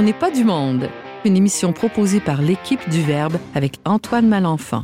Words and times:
On 0.00 0.02
n'est 0.02 0.14
pas 0.14 0.30
du 0.30 0.44
monde, 0.44 0.88
une 1.26 1.36
émission 1.36 1.74
proposée 1.74 2.20
par 2.20 2.40
l'équipe 2.40 2.88
du 2.88 3.02
Verbe 3.02 3.36
avec 3.54 3.74
Antoine 3.84 4.26
Malenfant. 4.26 4.80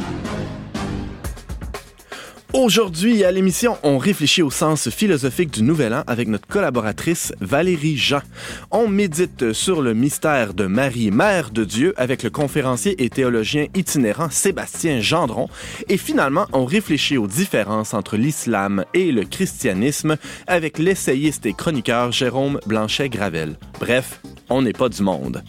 Aujourd'hui, 2.58 3.22
à 3.22 3.32
l'émission, 3.32 3.76
on 3.82 3.98
réfléchit 3.98 4.40
au 4.40 4.50
sens 4.50 4.88
philosophique 4.88 5.50
du 5.50 5.62
Nouvel 5.62 5.92
An 5.92 6.04
avec 6.06 6.26
notre 6.26 6.46
collaboratrice 6.46 7.34
Valérie 7.38 7.98
Jean. 7.98 8.22
On 8.70 8.88
médite 8.88 9.52
sur 9.52 9.82
le 9.82 9.92
mystère 9.92 10.54
de 10.54 10.64
Marie, 10.64 11.10
Mère 11.10 11.50
de 11.50 11.64
Dieu, 11.64 11.92
avec 11.98 12.22
le 12.22 12.30
conférencier 12.30 13.04
et 13.04 13.10
théologien 13.10 13.66
itinérant 13.74 14.30
Sébastien 14.30 15.02
Gendron. 15.02 15.50
Et 15.90 15.98
finalement, 15.98 16.46
on 16.54 16.64
réfléchit 16.64 17.18
aux 17.18 17.26
différences 17.26 17.92
entre 17.92 18.16
l'islam 18.16 18.86
et 18.94 19.12
le 19.12 19.24
christianisme 19.24 20.16
avec 20.46 20.78
l'essayiste 20.78 21.44
et 21.44 21.52
chroniqueur 21.52 22.10
Jérôme 22.10 22.58
Blanchet-Gravel. 22.66 23.58
Bref, 23.78 24.22
on 24.48 24.62
n'est 24.62 24.72
pas 24.72 24.88
du 24.88 25.02
monde. 25.02 25.42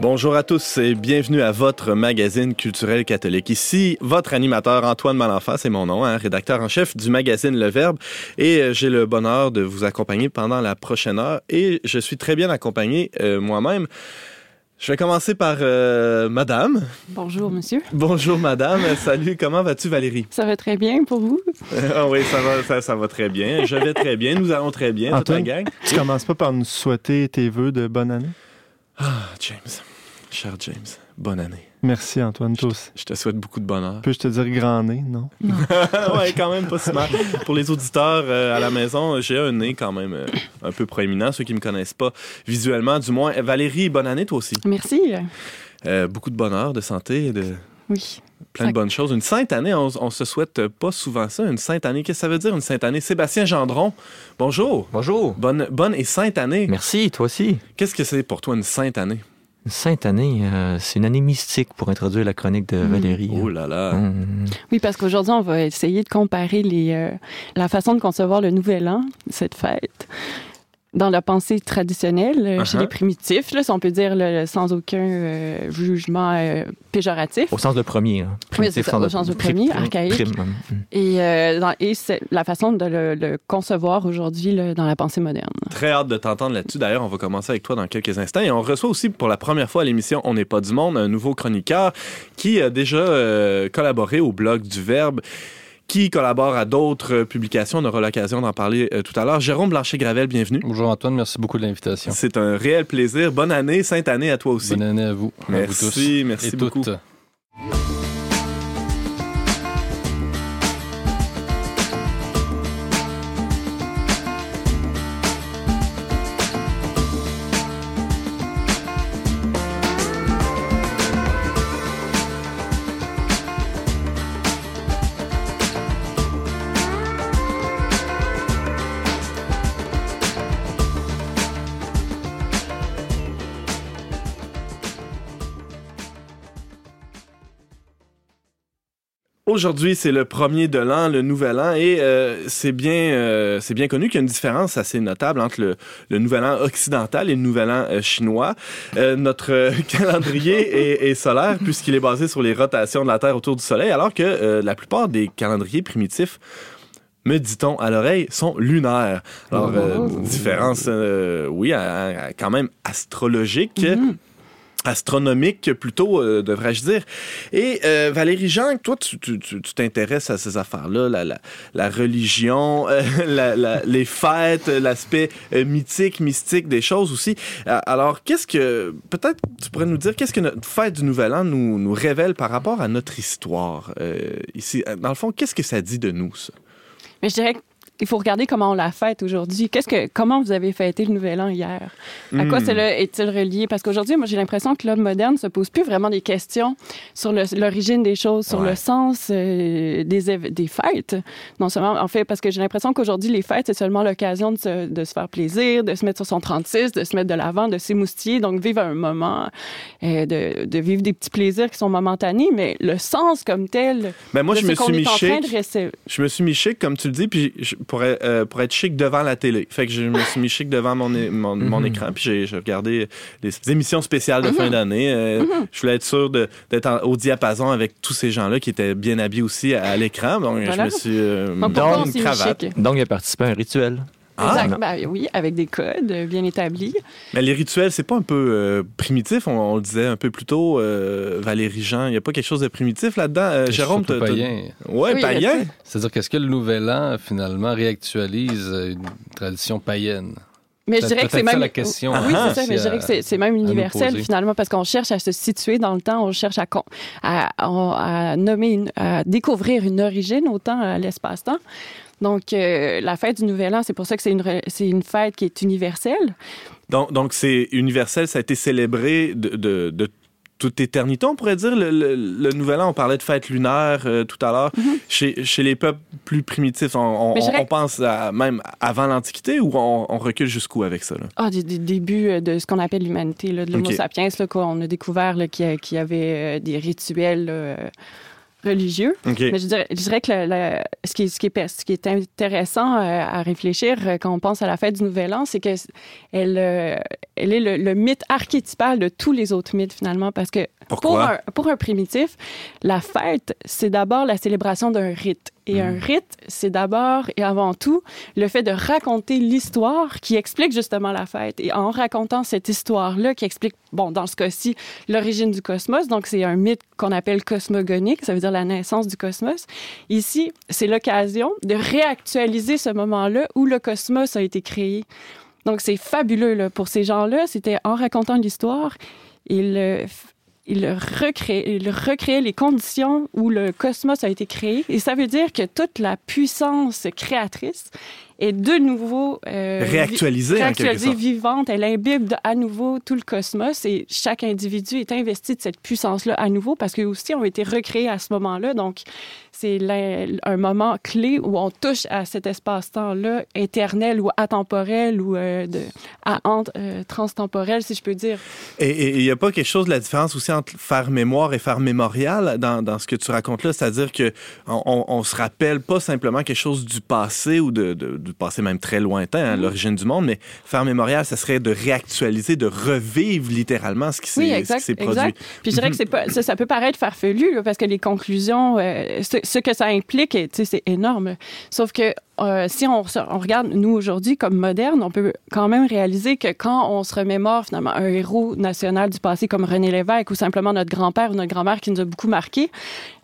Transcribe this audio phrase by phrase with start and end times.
[0.00, 3.50] Bonjour à tous et bienvenue à votre magazine culturel catholique.
[3.50, 7.68] Ici, votre animateur Antoine Malenfant, c'est mon nom, hein, rédacteur en chef du magazine Le
[7.68, 7.98] Verbe.
[8.38, 11.42] Et euh, j'ai le bonheur de vous accompagner pendant la prochaine heure.
[11.50, 13.88] Et je suis très bien accompagné euh, moi-même.
[14.78, 16.82] Je vais commencer par euh, Madame.
[17.10, 17.82] Bonjour, monsieur.
[17.92, 18.80] Bonjour, Madame.
[18.96, 20.26] Salut, comment vas-tu, Valérie?
[20.30, 21.42] Ça va très bien pour vous?
[21.94, 23.66] ah oui, ça va, ça, ça, va très bien.
[23.66, 24.34] Je vais très bien.
[24.34, 25.66] Nous allons très bien, Antoine, toute la gang.
[25.84, 28.30] Tu commences pas par nous souhaiter tes vœux de bonne année?
[28.96, 29.89] Ah, James.
[30.30, 30.74] Cher James,
[31.18, 31.66] bonne année.
[31.82, 32.90] Merci Antoine, toi aussi.
[32.94, 34.00] Je te souhaite beaucoup de bonheur.
[34.02, 35.28] Peux-je te dire grand nez, non?
[35.42, 35.54] Non.
[36.18, 37.08] ouais, quand même pas si mal.
[37.46, 40.26] Pour les auditeurs euh, à la maison, j'ai un nez quand même euh,
[40.62, 42.12] un peu proéminent, ceux qui me connaissent pas
[42.46, 43.32] visuellement, du moins.
[43.40, 44.54] Valérie, bonne année toi aussi.
[44.64, 45.14] Merci.
[45.86, 47.54] Euh, beaucoup de bonheur, de santé, de
[47.88, 48.20] Oui.
[48.52, 49.10] plein de bonnes choses.
[49.10, 51.44] Une sainte année, on, on se souhaite pas souvent ça.
[51.44, 53.00] Une sainte année, qu'est-ce que ça veut dire une sainte année?
[53.00, 53.92] Sébastien Gendron,
[54.38, 54.86] bonjour.
[54.92, 55.32] Bonjour.
[55.38, 56.66] Bonne, bonne et sainte année.
[56.68, 57.58] Merci, toi aussi.
[57.76, 59.18] Qu'est-ce que c'est pour toi une sainte année?
[59.66, 63.30] Une sainte année, euh, c'est une année mystique pour introduire la chronique de Valérie.
[63.32, 63.90] Oh là là.
[63.94, 64.46] Hum.
[64.72, 67.10] Oui, parce qu'aujourd'hui, on va essayer de comparer les, euh,
[67.56, 70.08] la façon de concevoir le Nouvel An, cette fête,
[70.92, 72.80] dans la pensée traditionnelle, euh, chez Uh-huh.
[72.80, 77.52] les primitifs, là, si on peut dire là, sans aucun euh, jugement euh, péjoratif.
[77.52, 78.22] Au sens de premier.
[78.22, 78.36] hein.
[78.70, 80.14] c'est ça, au sens de premier, archaïque.
[80.14, 80.54] prime, hum.
[80.90, 85.20] Et, euh, dans- et c'est la façon de le, le concevoir aujourd'hui dans la pensée
[85.20, 85.50] moderne.
[85.70, 86.78] Très hâte de t'entendre là-dessus.
[86.78, 88.40] D'ailleurs, on va commencer avec toi dans quelques instants.
[88.40, 90.96] Et on reçoit aussi pour la première fois à l'émission On n'est pas du monde
[90.98, 91.92] un nouveau chroniqueur
[92.36, 95.20] qui a déjà euh, collaboré au blog du Verbe
[95.90, 97.78] qui collabore à d'autres euh, publications.
[97.78, 99.40] On aura l'occasion d'en parler euh, tout à l'heure.
[99.40, 100.60] Jérôme Blanchet-Gravel, bienvenue.
[100.62, 102.12] Bonjour Antoine, merci beaucoup de l'invitation.
[102.14, 103.32] C'est un réel plaisir.
[103.32, 104.70] Bonne année, sainte année à toi aussi.
[104.70, 105.82] Bonne année à vous, à vous tous.
[105.82, 106.82] Merci, merci et beaucoup.
[106.82, 107.99] toutes.
[139.54, 143.74] Aujourd'hui, c'est le premier de l'an, le nouvel an, et euh, c'est bien, euh, c'est
[143.74, 145.74] bien connu qu'il y a une différence assez notable entre le,
[146.08, 148.54] le nouvel an occidental et le nouvel an euh, chinois.
[148.96, 150.54] Notre calendrier
[151.02, 153.90] est, est solaire puisqu'il est basé sur les rotations de la Terre autour du Soleil,
[153.90, 156.38] alors que la plupart des calendriers primitifs
[157.26, 159.22] me dit-on à l'oreille, sont lunaires.
[159.50, 160.88] Alors, euh, différence,
[161.50, 163.82] oui, à- à- quand même astrologique.
[163.84, 164.16] Mhm.
[164.84, 167.04] Astronomique plutôt, euh, devrais-je dire.
[167.52, 169.18] Et euh, Valérie Jean, toi, tu
[169.74, 171.38] t'intéresses à ces affaires-là, la, la,
[171.74, 177.36] la religion, euh, la- les fêtes, l'aspect euh, mythique, mystique des choses aussi.
[177.66, 181.34] Euh, alors, qu'est-ce que, peut-être tu pourrais nous dire, qu'est-ce que notre fête du Nouvel
[181.34, 184.82] An nous, nous révèle par rapport à notre histoire euh, ici?
[184.98, 186.52] Dans le fond, qu'est-ce que ça dit de nous, ça?
[187.22, 187.54] Mais je dirais
[188.00, 189.68] qu'il faut regarder comment on la fête aujourd'hui.
[189.68, 191.90] Qu'est-ce que, comment vous avez fêté le Nouvel An hier?
[192.38, 192.64] À quoi Hmm.
[192.64, 193.66] cela est-il relié?
[193.66, 196.76] Parce qu'aujourd'hui, moi, j'ai l'impression que l'homme moderne se pose plus vraiment des questions
[197.14, 198.70] sur l'origine des choses, sur Ouais.
[198.70, 201.14] le sens euh, des, des fêtes.
[201.58, 204.56] Non seulement, en fait, parce que j'ai l'impression qu'aujourd'hui, les fêtes, c'est seulement l'occasion de
[204.58, 207.34] se, de se faire plaisir, de se mettre sur son 36, de se mettre de
[207.34, 209.48] l'avant, de s'émoustiller, donc vivre un moment,
[210.02, 214.14] euh, de, de vivre des petits plaisirs qui sont momentanés, mais le sens comme tel,
[214.32, 215.90] Ben moi, de je ce me suis mis chic.
[216.06, 218.62] Je me suis mis chic, comme tu le dis, puis je- pour, être- euh, pour
[218.62, 219.66] être chic devant la télé.
[219.68, 221.86] Fait que je me suis mis chic devant mon, é- mon, mon Mhm.
[221.86, 223.08] écran, puis j'ai j'ai regardé
[223.42, 225.12] les émissions spéciales de fin d'année.
[225.12, 225.42] Euh,
[225.72, 228.94] Je voulais être sûr de- d'être en- au diapason avec tous ces gens-là qui étaient
[228.94, 230.40] bien habillés aussi à, à l'écran.
[230.40, 231.18] Donc, je me suis...
[231.18, 231.74] euh, Donc?
[232.76, 233.98] Donc, il a participé à un rituel.
[234.40, 234.80] Ah, Exact.
[234.80, 236.94] Ben oui, avec des codes bien établis.
[237.34, 239.46] Mais les rituels, c'est pas un peu euh, primitif?
[239.48, 242.06] On, on le disait un peu plus tôt, euh, Valérie Jean.
[242.06, 243.40] Il n'y a pas quelque chose de primitif là-dedans?
[243.42, 244.62] Euh, Jérôme, t'as- païen.
[244.88, 245.64] Ouais, Oui, païen.
[245.84, 249.02] C'est-à-dire qu'est-ce que le Nouvel An, finalement, réactualise une
[249.36, 250.34] tradition païenne?
[250.86, 252.76] Mais je C'est dirais que c'est ça même la question, Oui, hein, c'est ça, mais
[252.76, 256.00] je dirais que c'est- même universel finalement parce qu'on cherche à se situer dans le
[256.00, 256.82] temps, on cherche à, con-
[257.22, 261.58] à, à- à nommer, une- à découvrir une origine autant à l'espace-temps.
[262.20, 265.02] Donc, euh, la fête du Nouvel An, c'est pour ça que c'est une, c'est une
[265.02, 266.34] fête qui est universelle.
[266.88, 270.08] Donc, donc c'est universel, ça a été célébré de, de, de
[270.58, 271.74] toute éternité, on pourrait dire.
[271.74, 274.70] Le, le- le Nouvel An, on parlait de fête lunaire euh, tout à l'heure.
[275.08, 277.66] chez, chez les peuples plus primitifs, on, Mm-hmm.
[277.68, 281.14] Pense à, même avant l'Antiquité ou on, on recule jusqu'où avec ça?
[281.14, 281.26] là?
[281.36, 284.86] Ah, des, des débuts euh, de ce qu'on appelle l'humanité, de l'Homo sapiens, qu'on a
[284.86, 287.76] découvert qu'il y avait des rituels là,
[288.64, 289.14] religieux.
[289.52, 291.84] Mais je dirais, je dirais que le- le- ce, qui est, ce, qui est, ce
[291.84, 295.32] qui est intéressant euh, à réfléchir euh, quand on pense à la fête du Nouvel
[295.34, 295.88] An, c'est que c-
[296.32, 296.96] elle, euh,
[297.36, 300.66] elle est le, le mythe archétypal de tous les autres mythes, finalement, parce que
[301.00, 302.36] pour un, pour un primitif,
[302.82, 305.50] la fête, c'est d'abord la célébration d'un rite.
[305.70, 308.02] Et un rite, c'est d'abord et avant tout
[308.34, 311.60] le fait de raconter l'histoire qui explique justement la fête.
[311.60, 314.74] Et en racontant cette histoire-là, qui explique, bon, dans ce cas-ci,
[315.08, 319.06] l'origine du cosmos, donc c'est un mythe qu'on appelle cosmogonique, ça veut dire la naissance
[319.06, 319.66] du cosmos.
[320.08, 325.04] Ici, c'est l'occasion de réactualiser ce moment-là où le cosmos a été créé.
[325.66, 326.68] Donc c'est fabuleux là.
[326.68, 327.46] pour ces gens-là.
[327.46, 328.96] C'était en racontant l'histoire,
[329.46, 330.08] ils,
[330.70, 334.84] ils recréaient, ils recréaient les conditions où le cosmos a été créé.
[334.88, 337.90] Et ça veut dire que toute la puissance créatrice
[338.40, 339.90] est de nouveau euh, vi-
[340.56, 341.16] réactualisée, sorte.
[341.18, 341.68] vivante.
[341.70, 345.80] Elle imbibe de- à nouveau tout le cosmos et chaque individu est investi de cette
[345.80, 348.74] puissance-là à nouveau parce qu'eux aussi ont été recréés à ce moment-là.
[348.74, 349.02] Donc,
[349.52, 349.78] c'est
[350.44, 355.80] un moment clé où on touche à cet espace-temps-là éternel ou atemporel ou euh, de,
[356.24, 358.38] à, entre, euh, transtemporel, si je peux dire.
[358.78, 361.58] Et il n'y a pas quelque chose de la différence aussi entre faire mémoire et
[361.58, 364.32] faire mémorial dans, dans ce que tu racontes là, c'est-à-dire que
[364.66, 368.34] on, on, on se rappelle pas simplement quelque chose du passé ou de, de- du
[368.34, 369.52] passé même très lointain, Mm-hmm.
[369.52, 374.20] hein, l'origine du monde, mais faire mémorial, ça serait de réactualiser, de revivre littéralement ce
[374.20, 374.46] qui s'est Oui,
[374.96, 375.12] produit.
[375.12, 375.38] exact.
[375.62, 378.78] Puis je dirais que pas, ça, ça peut paraître farfelu là, parce que les conclusions,
[378.78, 381.36] euh, ce, ce que ça implique, c'est énorme.
[381.70, 383.02] Sauf que euh, si on,
[383.38, 387.66] regarde nous aujourd'hui comme moderne, on peut quand même réaliser que quand on se remémore
[387.66, 391.52] finalement un héros national du passé comme René Lévesque ou simplement notre grand-père ou notre
[391.52, 392.70] grand-mère qui nous a beaucoup marqué,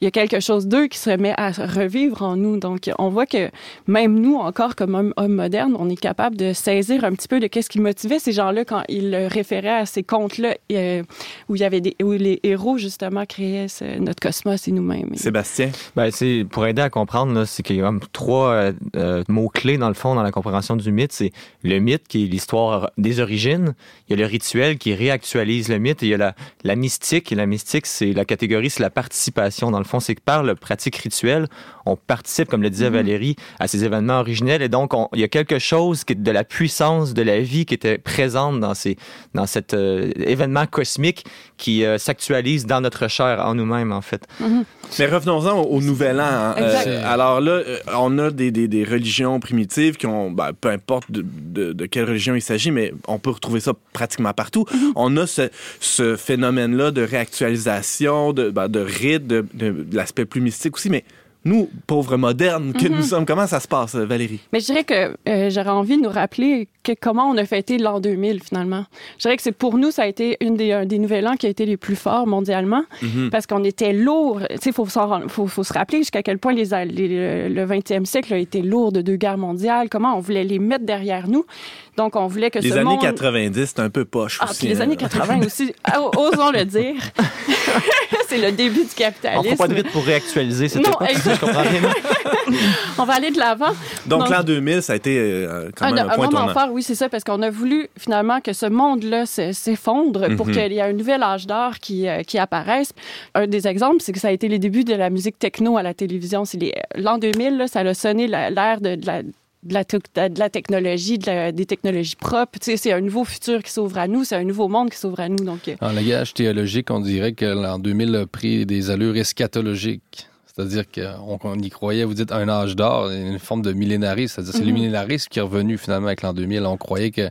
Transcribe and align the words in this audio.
il 0.01 0.05
y 0.05 0.09
a 0.09 0.11
quelque 0.11 0.41
chose 0.41 0.67
d'eux 0.67 0.87
qui 0.87 0.99
se 0.99 1.11
remet 1.11 1.35
à 1.37 1.51
revivre 1.51 2.23
en 2.23 2.37
nous. 2.37 2.59
Donc 2.59 2.91
on 2.99 3.09
voit 3.09 3.27
que 3.27 3.51
même 3.87 4.19
nous 4.21 4.37
encore 4.37 4.77
comme 4.77 4.95
hommes, 4.95 5.15
hommes 5.17 5.35
modernes, 5.35 5.77
on 5.79 5.89
est 5.89 6.01
capable 6.01 6.37
de 6.37 6.53
saisir 6.53 7.05
un 7.05 7.13
petit 7.13 7.29
peu 7.29 7.41
de 7.41 7.47
qu'est-ce 7.47 7.71
qui 7.71 7.81
motivait 7.81 8.19
ces 8.19 8.33
gens-là 8.33 8.65
quand 8.65 8.83
ils 8.89 9.15
référaient 9.15 9.69
à 9.81 9.87
ces 9.87 10.03
contes-là 10.03 10.55
euh, 10.73 11.03
où 11.49 11.57
il 11.57 11.61
y 11.61 11.65
avait 11.65 11.81
des 11.81 11.97
où 12.03 12.13
les 12.13 12.41
héros 12.43 12.79
justement 12.79 13.25
créaient 13.27 13.69
ce- 13.69 13.99
notre 13.99 14.21
cosmos 14.21 14.69
et 14.69 14.73
nous-mêmes. 14.73 15.15
Sébastien, 15.15 15.71
Ben, 15.95 16.11
c'est 16.11 16.45
pour 16.51 16.67
aider 16.67 16.83
à 16.83 16.91
comprendre, 16.91 17.45
c'est 17.45 17.63
qu'il 17.63 17.77
y 17.77 17.81
a 17.81 17.85
comme 17.85 18.01
trois 18.13 18.49
euh, 18.51 18.73
euh, 19.07 19.23
mots-clés 19.29 19.79
dans 19.79 19.89
le 19.89 19.95
fond 19.95 20.15
dans 20.15 20.23
la 20.23 20.33
compréhension 20.33 20.77
du 20.77 20.93
mythe. 20.93 21.13
C'est 21.13 21.33
le 21.63 21.79
mythe 21.79 22.09
qui 22.09 22.25
est 22.25 22.27
l'histoire 22.27 22.91
des 22.99 23.21
origines, 23.21 23.75
il 24.09 24.13
y 24.13 24.21
a 24.21 24.25
le 24.25 24.27
rituel 24.27 24.79
qui 24.79 24.95
réactualise 24.95 25.69
le 25.69 25.79
mythe 25.79 26.03
et 26.03 26.07
il 26.07 26.11
y 26.11 26.15
a 26.15 26.19
la, 26.19 26.35
la 26.65 26.77
mystique. 26.77 27.33
Et 27.33 27.35
la 27.35 27.47
mystique, 27.47 27.87
c'est 27.87 28.13
la 28.13 28.25
catégorie, 28.25 28.71
c'est 28.71 28.83
la 28.83 28.91
participation. 28.91 29.71
Dans 29.71 29.79
le 29.79 29.85
fond, 29.85 30.01
c'est 30.01 30.15
que 30.15 30.21
par 30.21 30.43
le 30.43 30.55
pratique 30.55 30.97
rituel, 30.97 31.47
on 31.87 31.97
participe, 31.97 32.49
comme 32.49 32.63
le 32.63 32.71
disait 32.71 32.91
Valérie, 32.91 33.37
à 33.61 33.69
ces 33.69 33.85
événements 33.85 34.21
originels 34.21 34.61
et 34.63 34.69
donc 34.69 34.93
on- 34.95 35.09
il 35.15 35.21
y 35.21 35.25
a 35.25 35.29
quelque 35.29 35.59
chose 35.59 36.05
qui 36.05 36.13
est 36.13 36.17
de 36.23 36.31
la 36.31 36.45
puissance 36.45 37.15
de 37.15 37.23
la 37.23 37.41
vie 37.41 37.65
qui 37.65 37.75
était 37.75 37.99
présente 37.99 38.61
dans 38.61 38.75
ces 38.75 38.97
dans 39.35 39.47
cet 39.47 39.73
euh, 39.75 40.11
événement 40.17 40.67
cosmique 40.67 41.25
qui 41.57 41.85
euh, 41.85 41.97
s'actualise 41.99 42.67
dans 42.67 42.81
notre 42.81 43.09
chair 43.09 43.43
en 43.47 43.55
nous-mêmes 43.55 43.93
en 43.93 44.01
fait. 44.03 44.27
mais 44.99 45.07
revenons-en 45.07 45.61
au, 45.61 45.65
au 45.77 45.81
Nouvel 45.81 46.21
An. 46.21 46.25
hein. 46.25 46.55
Euh, 46.59 47.03
alors 47.07 47.41
là, 47.41 47.61
on 47.97 48.19
a 48.19 48.31
des, 48.31 48.51
des, 48.51 48.69
des 48.69 48.85
religions 48.85 49.39
primitives 49.41 49.97
qui 49.97 50.07
ont, 50.07 50.31
ben, 50.31 50.51
peu 50.61 50.69
importe 50.71 51.11
de, 51.11 51.25
de, 51.25 51.73
de 51.73 51.87
quelle 51.87 52.05
religion 52.05 52.35
il 52.35 52.43
s'agit, 52.43 52.71
mais 52.71 52.93
on 53.09 53.19
peut 53.19 53.31
retrouver 53.31 53.61
ça 53.61 53.73
pratiquement 53.93 54.33
partout. 54.33 54.65
On 54.95 55.17
a 55.17 55.27
ce, 55.27 55.49
ce 55.81 56.17
phénomène-là 56.17 56.91
de 56.91 57.03
réactualisation, 57.03 58.33
de, 58.33 58.51
ben, 58.51 58.69
de 58.69 58.81
rite, 58.81 59.27
de, 59.27 59.47
de- 59.55 59.71
de 59.85 59.97
l'aspect 59.97 60.25
plus 60.25 60.41
mystique 60.41 60.77
aussi, 60.77 60.91
mais 60.91 61.05
nous, 61.47 61.71
pauvres 61.87 62.17
modernes 62.19 62.73
que 62.75 62.89
nous 62.89 63.03
sommes, 63.03 63.25
comment 63.25 63.47
ça 63.47 63.61
se 63.61 63.69
passe, 63.69 63.95
euh, 63.95 64.05
Valérie? 64.05 64.41
Mais 64.53 64.61
je 64.61 64.67
dirais 64.67 64.85
que 64.85 65.17
euh, 65.29 65.49
j'aurais 65.51 65.71
envie 65.71 65.97
de 65.97 66.03
nous 66.03 66.11
rappeler 66.11 66.69
que 66.83 66.93
comment 67.01 67.25
on 67.31 67.37
a 67.39 67.45
fêté 67.47 67.79
l'an 67.79 67.99
2000 68.01 68.43
finalement. 68.43 68.85
Je 69.17 69.23
dirais 69.23 69.37
que 69.37 69.43
c'est 69.43 69.53
pour 69.53 69.79
nous 69.79 69.91
ça 69.91 70.03
a 70.03 70.07
été 70.07 70.37
une 70.41 70.57
des, 70.57 70.73
un 70.73 70.85
des 70.87 70.99
nouvelles 70.99 71.27
ans 71.27 71.37
qui 71.37 71.47
a 71.47 71.49
été 71.49 71.65
les 71.67 71.77
plus 71.77 71.97
forts 71.97 72.27
mondialement 72.27 72.83
parce 73.31 73.47
qu'on 73.47 73.65
était 73.65 73.93
lourd. 73.93 74.41
Sais, 74.61 74.73
faut, 74.73 74.85
faut, 74.85 75.47
faut 75.47 75.65
se 75.65 75.73
rappeler 75.73 75.99
jusqu'à 75.99 76.23
quel 76.23 76.39
point 76.39 76.53
les, 76.53 76.67
les- 76.87 77.49
le 77.49 77.65
20e 77.67 78.05
siècle 78.05 78.35
a 78.35 78.39
été 78.39 78.61
lourd 78.63 78.93
de 78.93 79.01
deux 79.01 79.17
guerres 79.17 79.39
mondiales. 79.39 79.89
Comment 79.89 80.17
on 80.17 80.21
voulait 80.21 80.45
les 80.45 80.59
mettre 80.59 80.85
derrière 80.85 81.29
nous. 81.29 81.45
Donc 81.97 82.15
on 82.17 82.27
voulait 82.27 82.51
que 82.51 82.59
Les 82.59 82.69
ce 82.71 82.75
années 82.75 82.85
monde... 82.85 83.01
90, 83.01 83.67
c'est 83.75 83.81
un 83.81 83.91
peu 83.91 84.05
poche 84.05 84.39
Ah, 84.41 84.51
aussi. 84.51 84.59
puis 84.61 84.69
les 84.69 84.79
hein. 84.79 84.85
années 84.85 84.97
80 84.97 85.41
aussi, 85.47 85.75
ah, 85.85 86.01
osons 86.01 86.51
le 86.51 86.65
dire. 86.65 86.95
c'est 88.29 88.39
le 88.39 88.53
début 88.53 88.81
du 88.85 88.91
On 88.93 88.97
capitalisme. 88.99 89.57
pas 89.57 89.69
de 89.69 89.75
rythme 89.75 89.91
pour 89.91 90.05
réactualiser 90.05 90.69
cette 90.69 90.85
Non, 90.85 90.91
époque, 90.93 91.11
exact. 91.11 91.35
je 91.37 91.41
comprends 91.41 91.63
bien. 91.63 91.81
On 92.99 93.05
va 93.05 93.15
aller 93.15 93.31
de 93.31 93.39
l'avant. 93.39 93.73
Donc 94.07 94.29
l'an 94.29 94.43
2000, 94.43 94.83
ça 94.83 94.93
a 94.93 94.97
été 94.97 95.17
euh, 95.19 95.71
quand 95.75 95.87
Un, 95.87 95.93
même 95.93 96.09
un, 96.09 96.13
un 96.13 96.15
point 96.15 96.27
moment 96.27 96.39
tournant. 96.47 96.53
fort, 96.53 96.69
oui, 96.73 96.83
c'est 96.83 96.95
ça, 96.95 97.09
parce 97.09 97.25
qu'on 97.25 97.43
a 97.43 97.51
voulu 97.51 97.89
finalement 97.99 98.41
que 98.41 98.53
ce 98.53 98.67
monde-là 98.67 99.27
s'effondre 99.27 100.29
pour 100.37 100.47
Mhm. 100.47 100.53
qu'il 100.53 100.73
y 100.73 100.79
ait 100.79 100.83
un 100.83 100.93
nouvel 100.93 101.23
âge 101.23 101.47
d'or 101.47 101.79
qui, 101.81 102.09
euh, 102.09 102.23
qui 102.23 102.39
apparaisse. 102.39 102.93
Un 103.35 103.47
des 103.47 103.67
exemples, 103.67 103.97
c'est 104.01 104.13
que 104.13 104.21
ça 104.21 104.29
a 104.29 104.33
été 104.33 104.49
les 104.49 104.59
débuts 104.59 104.85
de 104.85 104.95
la 104.95 105.11
musique 105.11 105.39
techno 105.39 105.77
à 105.77 105.83
la 105.83 105.95
télévision. 105.95 106.45
L'an 106.95 107.19
2000, 107.19 107.57
là, 107.57 107.69
ça 107.69 107.81
a 107.81 107.95
sonné 107.95 108.27
l'ère 108.29 108.81
de, 108.81 108.95
de 108.97 109.07
la 109.07 109.23
de 109.63 109.75
la, 109.75 109.85
tec- 109.85 110.15
de 110.15 110.39
la 110.39 110.49
technologie, 110.51 111.19
de 111.19 111.27
la- 111.27 111.53
des 111.53 111.67
technologies 111.67 112.17
propres. 112.17 112.59
Tu 112.61 112.71
sais, 112.73 112.77
c'est 112.77 112.93
un 112.93 113.01
nouveau 113.01 113.25
futur 113.25 113.63
qui 113.63 113.71
s'ouvre 113.73 113.99
à 113.99 114.07
nous, 114.09 114.25
c'est 114.25 114.37
un 114.37 114.45
nouveau 114.45 114.69
monde 114.69 114.91
qui 114.91 114.99
s'ouvre 114.99 115.21
à 115.21 115.29
nous. 115.29 115.45
Donc, 115.45 115.69
euh, 115.69 115.75
En 115.81 115.93
langage 115.93 116.35
théologique, 116.35 116.91
on 116.91 117.01
dirait 117.01 117.33
que 117.33 117.47
l'an 117.47 117.79
2000 117.79 118.15
a 118.17 118.27
pris 118.27 118.65
des 118.67 118.91
allures 118.91 119.17
eschatologiques. 119.17 120.29
C'est-à-dire 120.47 120.85
qu'on 120.91 121.39
on 121.43 121.59
y 121.59 121.69
croyait, 121.69 122.05
vous 122.05 122.15
dites, 122.15 122.33
un 122.33 122.49
âge 122.49 122.77
d'or, 122.77 123.11
une 123.11 123.39
forme 123.39 123.61
de 123.63 123.73
millénarisme. 123.75 124.35
C'est-à-dire 124.37 124.55
c'est 124.55 124.61
le 124.65 124.69
Mhm. 124.69 124.75
millénarisme 124.75 125.29
qui 125.29 125.39
est 125.39 125.43
revenu 125.43 125.77
finalement 125.77 126.07
avec 126.07 126.23
l'an 126.23 126.33
2000. 126.33 126.65
On 126.65 126.79
croyait 126.79 127.11
que, 127.11 127.29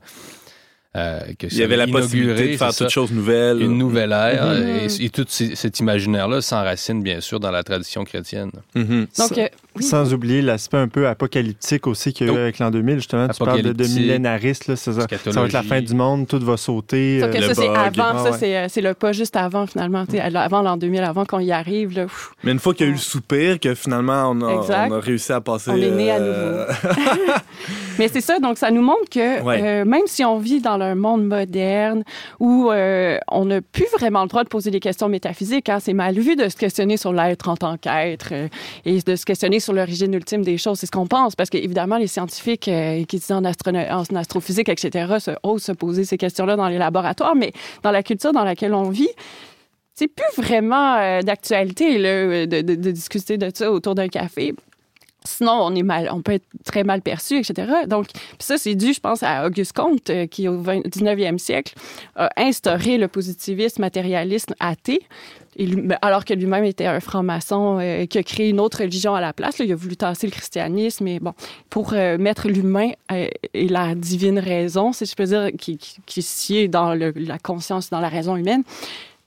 euh, 0.96 1.20
que 1.38 1.48
Il 1.48 1.58
y 1.58 1.64
avait 1.64 1.76
la 1.78 1.88
possibilité 1.88 2.52
de 2.54 2.58
faire 2.58 2.74
toutes 2.74 2.90
choses 2.90 3.12
nouvelles. 3.12 3.62
une 3.62 3.78
nouvelle 3.78 4.12
ère. 4.14 4.46
Mhm. 4.46 4.68
Et, 5.02 5.06
et 5.06 5.10
tout 5.10 5.26
cet 5.28 5.80
imaginaire-là 5.80 6.42
s'enracine 6.42 7.04
bien 7.04 7.20
sûr 7.22 7.40
dans 7.40 7.52
la 7.52 7.64
tradition 7.64 8.04
chrétienne. 8.06 8.52
Mhm. 8.76 9.08
donc 9.18 9.38
euh, 9.38 9.48
Sans 9.82 10.14
oublier 10.14 10.42
l'aspect 10.42 10.78
un 10.78 10.88
peu 10.88 11.08
apocalyptique 11.08 11.86
aussi 11.88 12.14
qu'il 12.14 12.28
y 12.28 12.30
a 12.30 12.34
eu 12.34 12.36
Oh. 12.36 12.40
avec 12.40 12.60
l'an 12.60 12.72
2000. 12.72 12.96
Justement, 12.96 13.28
tu 13.28 13.44
parles 13.44 13.62
de, 13.62 13.74
de. 13.74 13.84
Là, 13.84 14.76
ça, 14.76 14.76
ça, 14.76 14.92
va 14.92 15.46
être 15.46 15.52
la 15.54 15.64
fin 15.64 15.82
du 15.82 15.94
monde, 15.94 16.28
tout 16.28 16.40
va 16.40 16.56
sauter. 16.58 17.20
Sauf 17.20 17.32
que 17.32 17.38
euh, 17.38 17.42
ça, 17.42 17.48
le 17.48 17.54
c'est 17.54 17.68
avant, 17.68 18.04
Ah 18.14 18.24
ça, 18.24 18.32
ouais. 18.32 18.38
c'est, 18.40 18.58
euh, 18.58 18.66
c'est 18.70 18.82
le 18.82 18.94
pas 18.94 19.12
juste 19.12 19.36
avant, 19.36 19.68
finalement. 19.68 20.06
Avant 20.36 20.62
l'an 20.62 20.78
2000, 20.78 21.02
avant 21.02 21.26
qu'on 21.26 21.40
y 21.40 21.52
arrive. 21.52 21.96
Là, 21.96 22.06
Mais 22.44 22.52
une 22.54 22.60
fois 22.60 22.74
qu'il 22.74 22.86
y 22.86 22.90
a 22.90 22.92
eu 22.92 22.96
le 22.96 23.00
soupir, 23.00 23.60
que 23.60 23.76
finalement 23.76 24.30
on 24.32 24.42
a, 24.42 24.88
on 24.88 24.92
a 24.94 25.00
réussi 25.00 25.32
à 25.34 25.42
passer. 25.42 25.72
On 25.72 25.76
est 25.76 25.92
né 25.92 26.12
à 26.12 26.16
euh, 26.18 26.66
Mais 28.00 28.08
c'est 28.10 28.22
ça, 28.22 28.40
donc 28.40 28.58
ça 28.58 28.72
nous 28.72 28.82
montre 28.82 29.10
que 29.10 29.42
Ouais. 29.42 29.62
euh, 29.64 29.86
même 29.86 30.02
si 30.06 30.24
on 30.26 30.38
vit 30.40 30.60
dans 30.62 30.78
un 30.86 30.96
monde 30.96 31.26
moderne 31.26 32.04
où 32.40 32.72
euh, 32.72 33.18
on 33.30 33.46
n'a 33.46 33.62
plus 33.62 33.86
vraiment 33.98 34.22
le 34.24 34.28
droit 34.28 34.44
de 34.44 34.50
poser 34.50 34.72
des 34.72 34.80
questions 34.80 35.10
métaphysiques, 35.10 35.70
hein, 35.70 35.80
c'est 35.80 35.94
mal 35.94 36.16
vu 36.18 36.36
de 36.36 36.48
se 36.50 36.56
questionner 36.56 36.98
sur 36.98 37.14
l'être 37.14 37.50
en 37.50 37.58
tant 37.58 37.78
qu'être 37.78 38.30
euh, 38.32 38.48
et 38.86 39.02
de 39.02 39.16
se 39.16 39.26
questionner 39.26 39.60
sur 39.60 39.74
l'origine 39.74 40.14
ultime 40.14 40.44
des 40.44 40.58
choses. 40.58 40.80
C'est 40.80 40.86
ce 40.86 40.92
qu'on 40.92 41.08
pense, 41.08 41.36
parce 41.36 41.50
qu'évidemment, 41.50 41.98
les 41.98 42.08
scientifiques 42.08 42.68
euh, 42.68 43.04
qui 43.06 43.18
étudient 43.18 43.44
en, 43.44 44.16
astrophysique, 44.16 44.70
etc., 44.70 45.16
se, 45.20 45.32
osent 45.44 45.64
se 45.64 45.72
poser 45.72 46.06
ces 46.06 46.18
questions-là 46.18 46.56
dans 46.56 46.68
les 46.68 46.78
laboratoires, 46.78 47.36
mais 47.36 47.52
dans 47.84 47.92
la 47.92 48.04
culture 48.04 48.32
dans 48.32 48.44
laquelle 48.44 48.74
on 48.74 48.90
vit, 48.90 49.10
c'est 49.94 50.08
plus 50.08 50.42
vraiment 50.44 51.22
d'actualité 51.22 51.98
de- 51.98 52.62
de 52.62 52.92
discuter 52.92 53.38
de 53.38 53.50
ça 53.54 53.72
autour 53.72 53.96
d'un 53.96 54.10
café. 54.10 54.54
Sinon, 55.26 55.60
on 55.62 55.76
est 55.76 55.84
mal, 55.84 56.10
on 56.12 56.22
peut 56.22 56.34
être 56.34 56.46
très 56.64 56.84
mal 56.84 57.02
perçu, 57.02 57.40
etc. 57.40 57.72
Donc, 57.88 58.08
ça, 58.40 58.58
c'est 58.58 58.76
dû, 58.76 58.94
je 58.94 59.00
pense, 59.00 59.24
à 59.24 59.46
Auguste 59.46 59.74
Comte, 59.74 60.10
euh, 60.10 60.28
qui, 60.28 60.48
au 60.48 60.58
20 60.58 60.88
19e 60.88 61.38
siècle, 61.38 61.74
a 62.16 62.30
instauré 62.38 62.98
le 62.98 63.08
positivisme 63.08 63.82
matérialisme 63.82 64.54
athée, 64.60 65.02
alors 66.02 66.26
que 66.26 66.34
lui-même 66.34 66.64
était 66.66 66.86
un 66.86 67.00
franc-maçon 67.00 67.80
euh, 67.80 68.06
qui 68.06 68.18
a 68.18 68.24
créé 68.24 68.50
une 68.50 68.60
autre 68.60 68.80
religion 68.80 69.16
à 69.16 69.22
la 69.22 69.34
place. 69.34 69.58
là. 69.58 69.66
il 69.66 69.72
a 69.72 69.76
voulu 69.76 69.96
tasser 69.96 70.28
le 70.28 70.32
christianisme, 70.32 71.06
mais 71.06 71.20
bon, 71.20 71.34
pour 71.70 71.94
euh, 71.94 72.18
mettre 72.18 72.48
l'humain 72.48 72.92
et 73.12 73.30
la 73.68 73.96
divine 73.96 74.40
raison, 74.40 74.94
si 74.94 75.06
je 75.06 75.16
peux 75.16 75.26
dire, 75.26 75.50
qui, 75.58 75.78
qui, 75.78 75.98
qui 76.06 76.22
sied 76.22 76.68
dans 76.68 76.94
la 76.94 77.40
conscience, 77.40 77.90
dans 77.90 78.02
la 78.02 78.10
raison 78.10 78.36
humaine. 78.36 78.64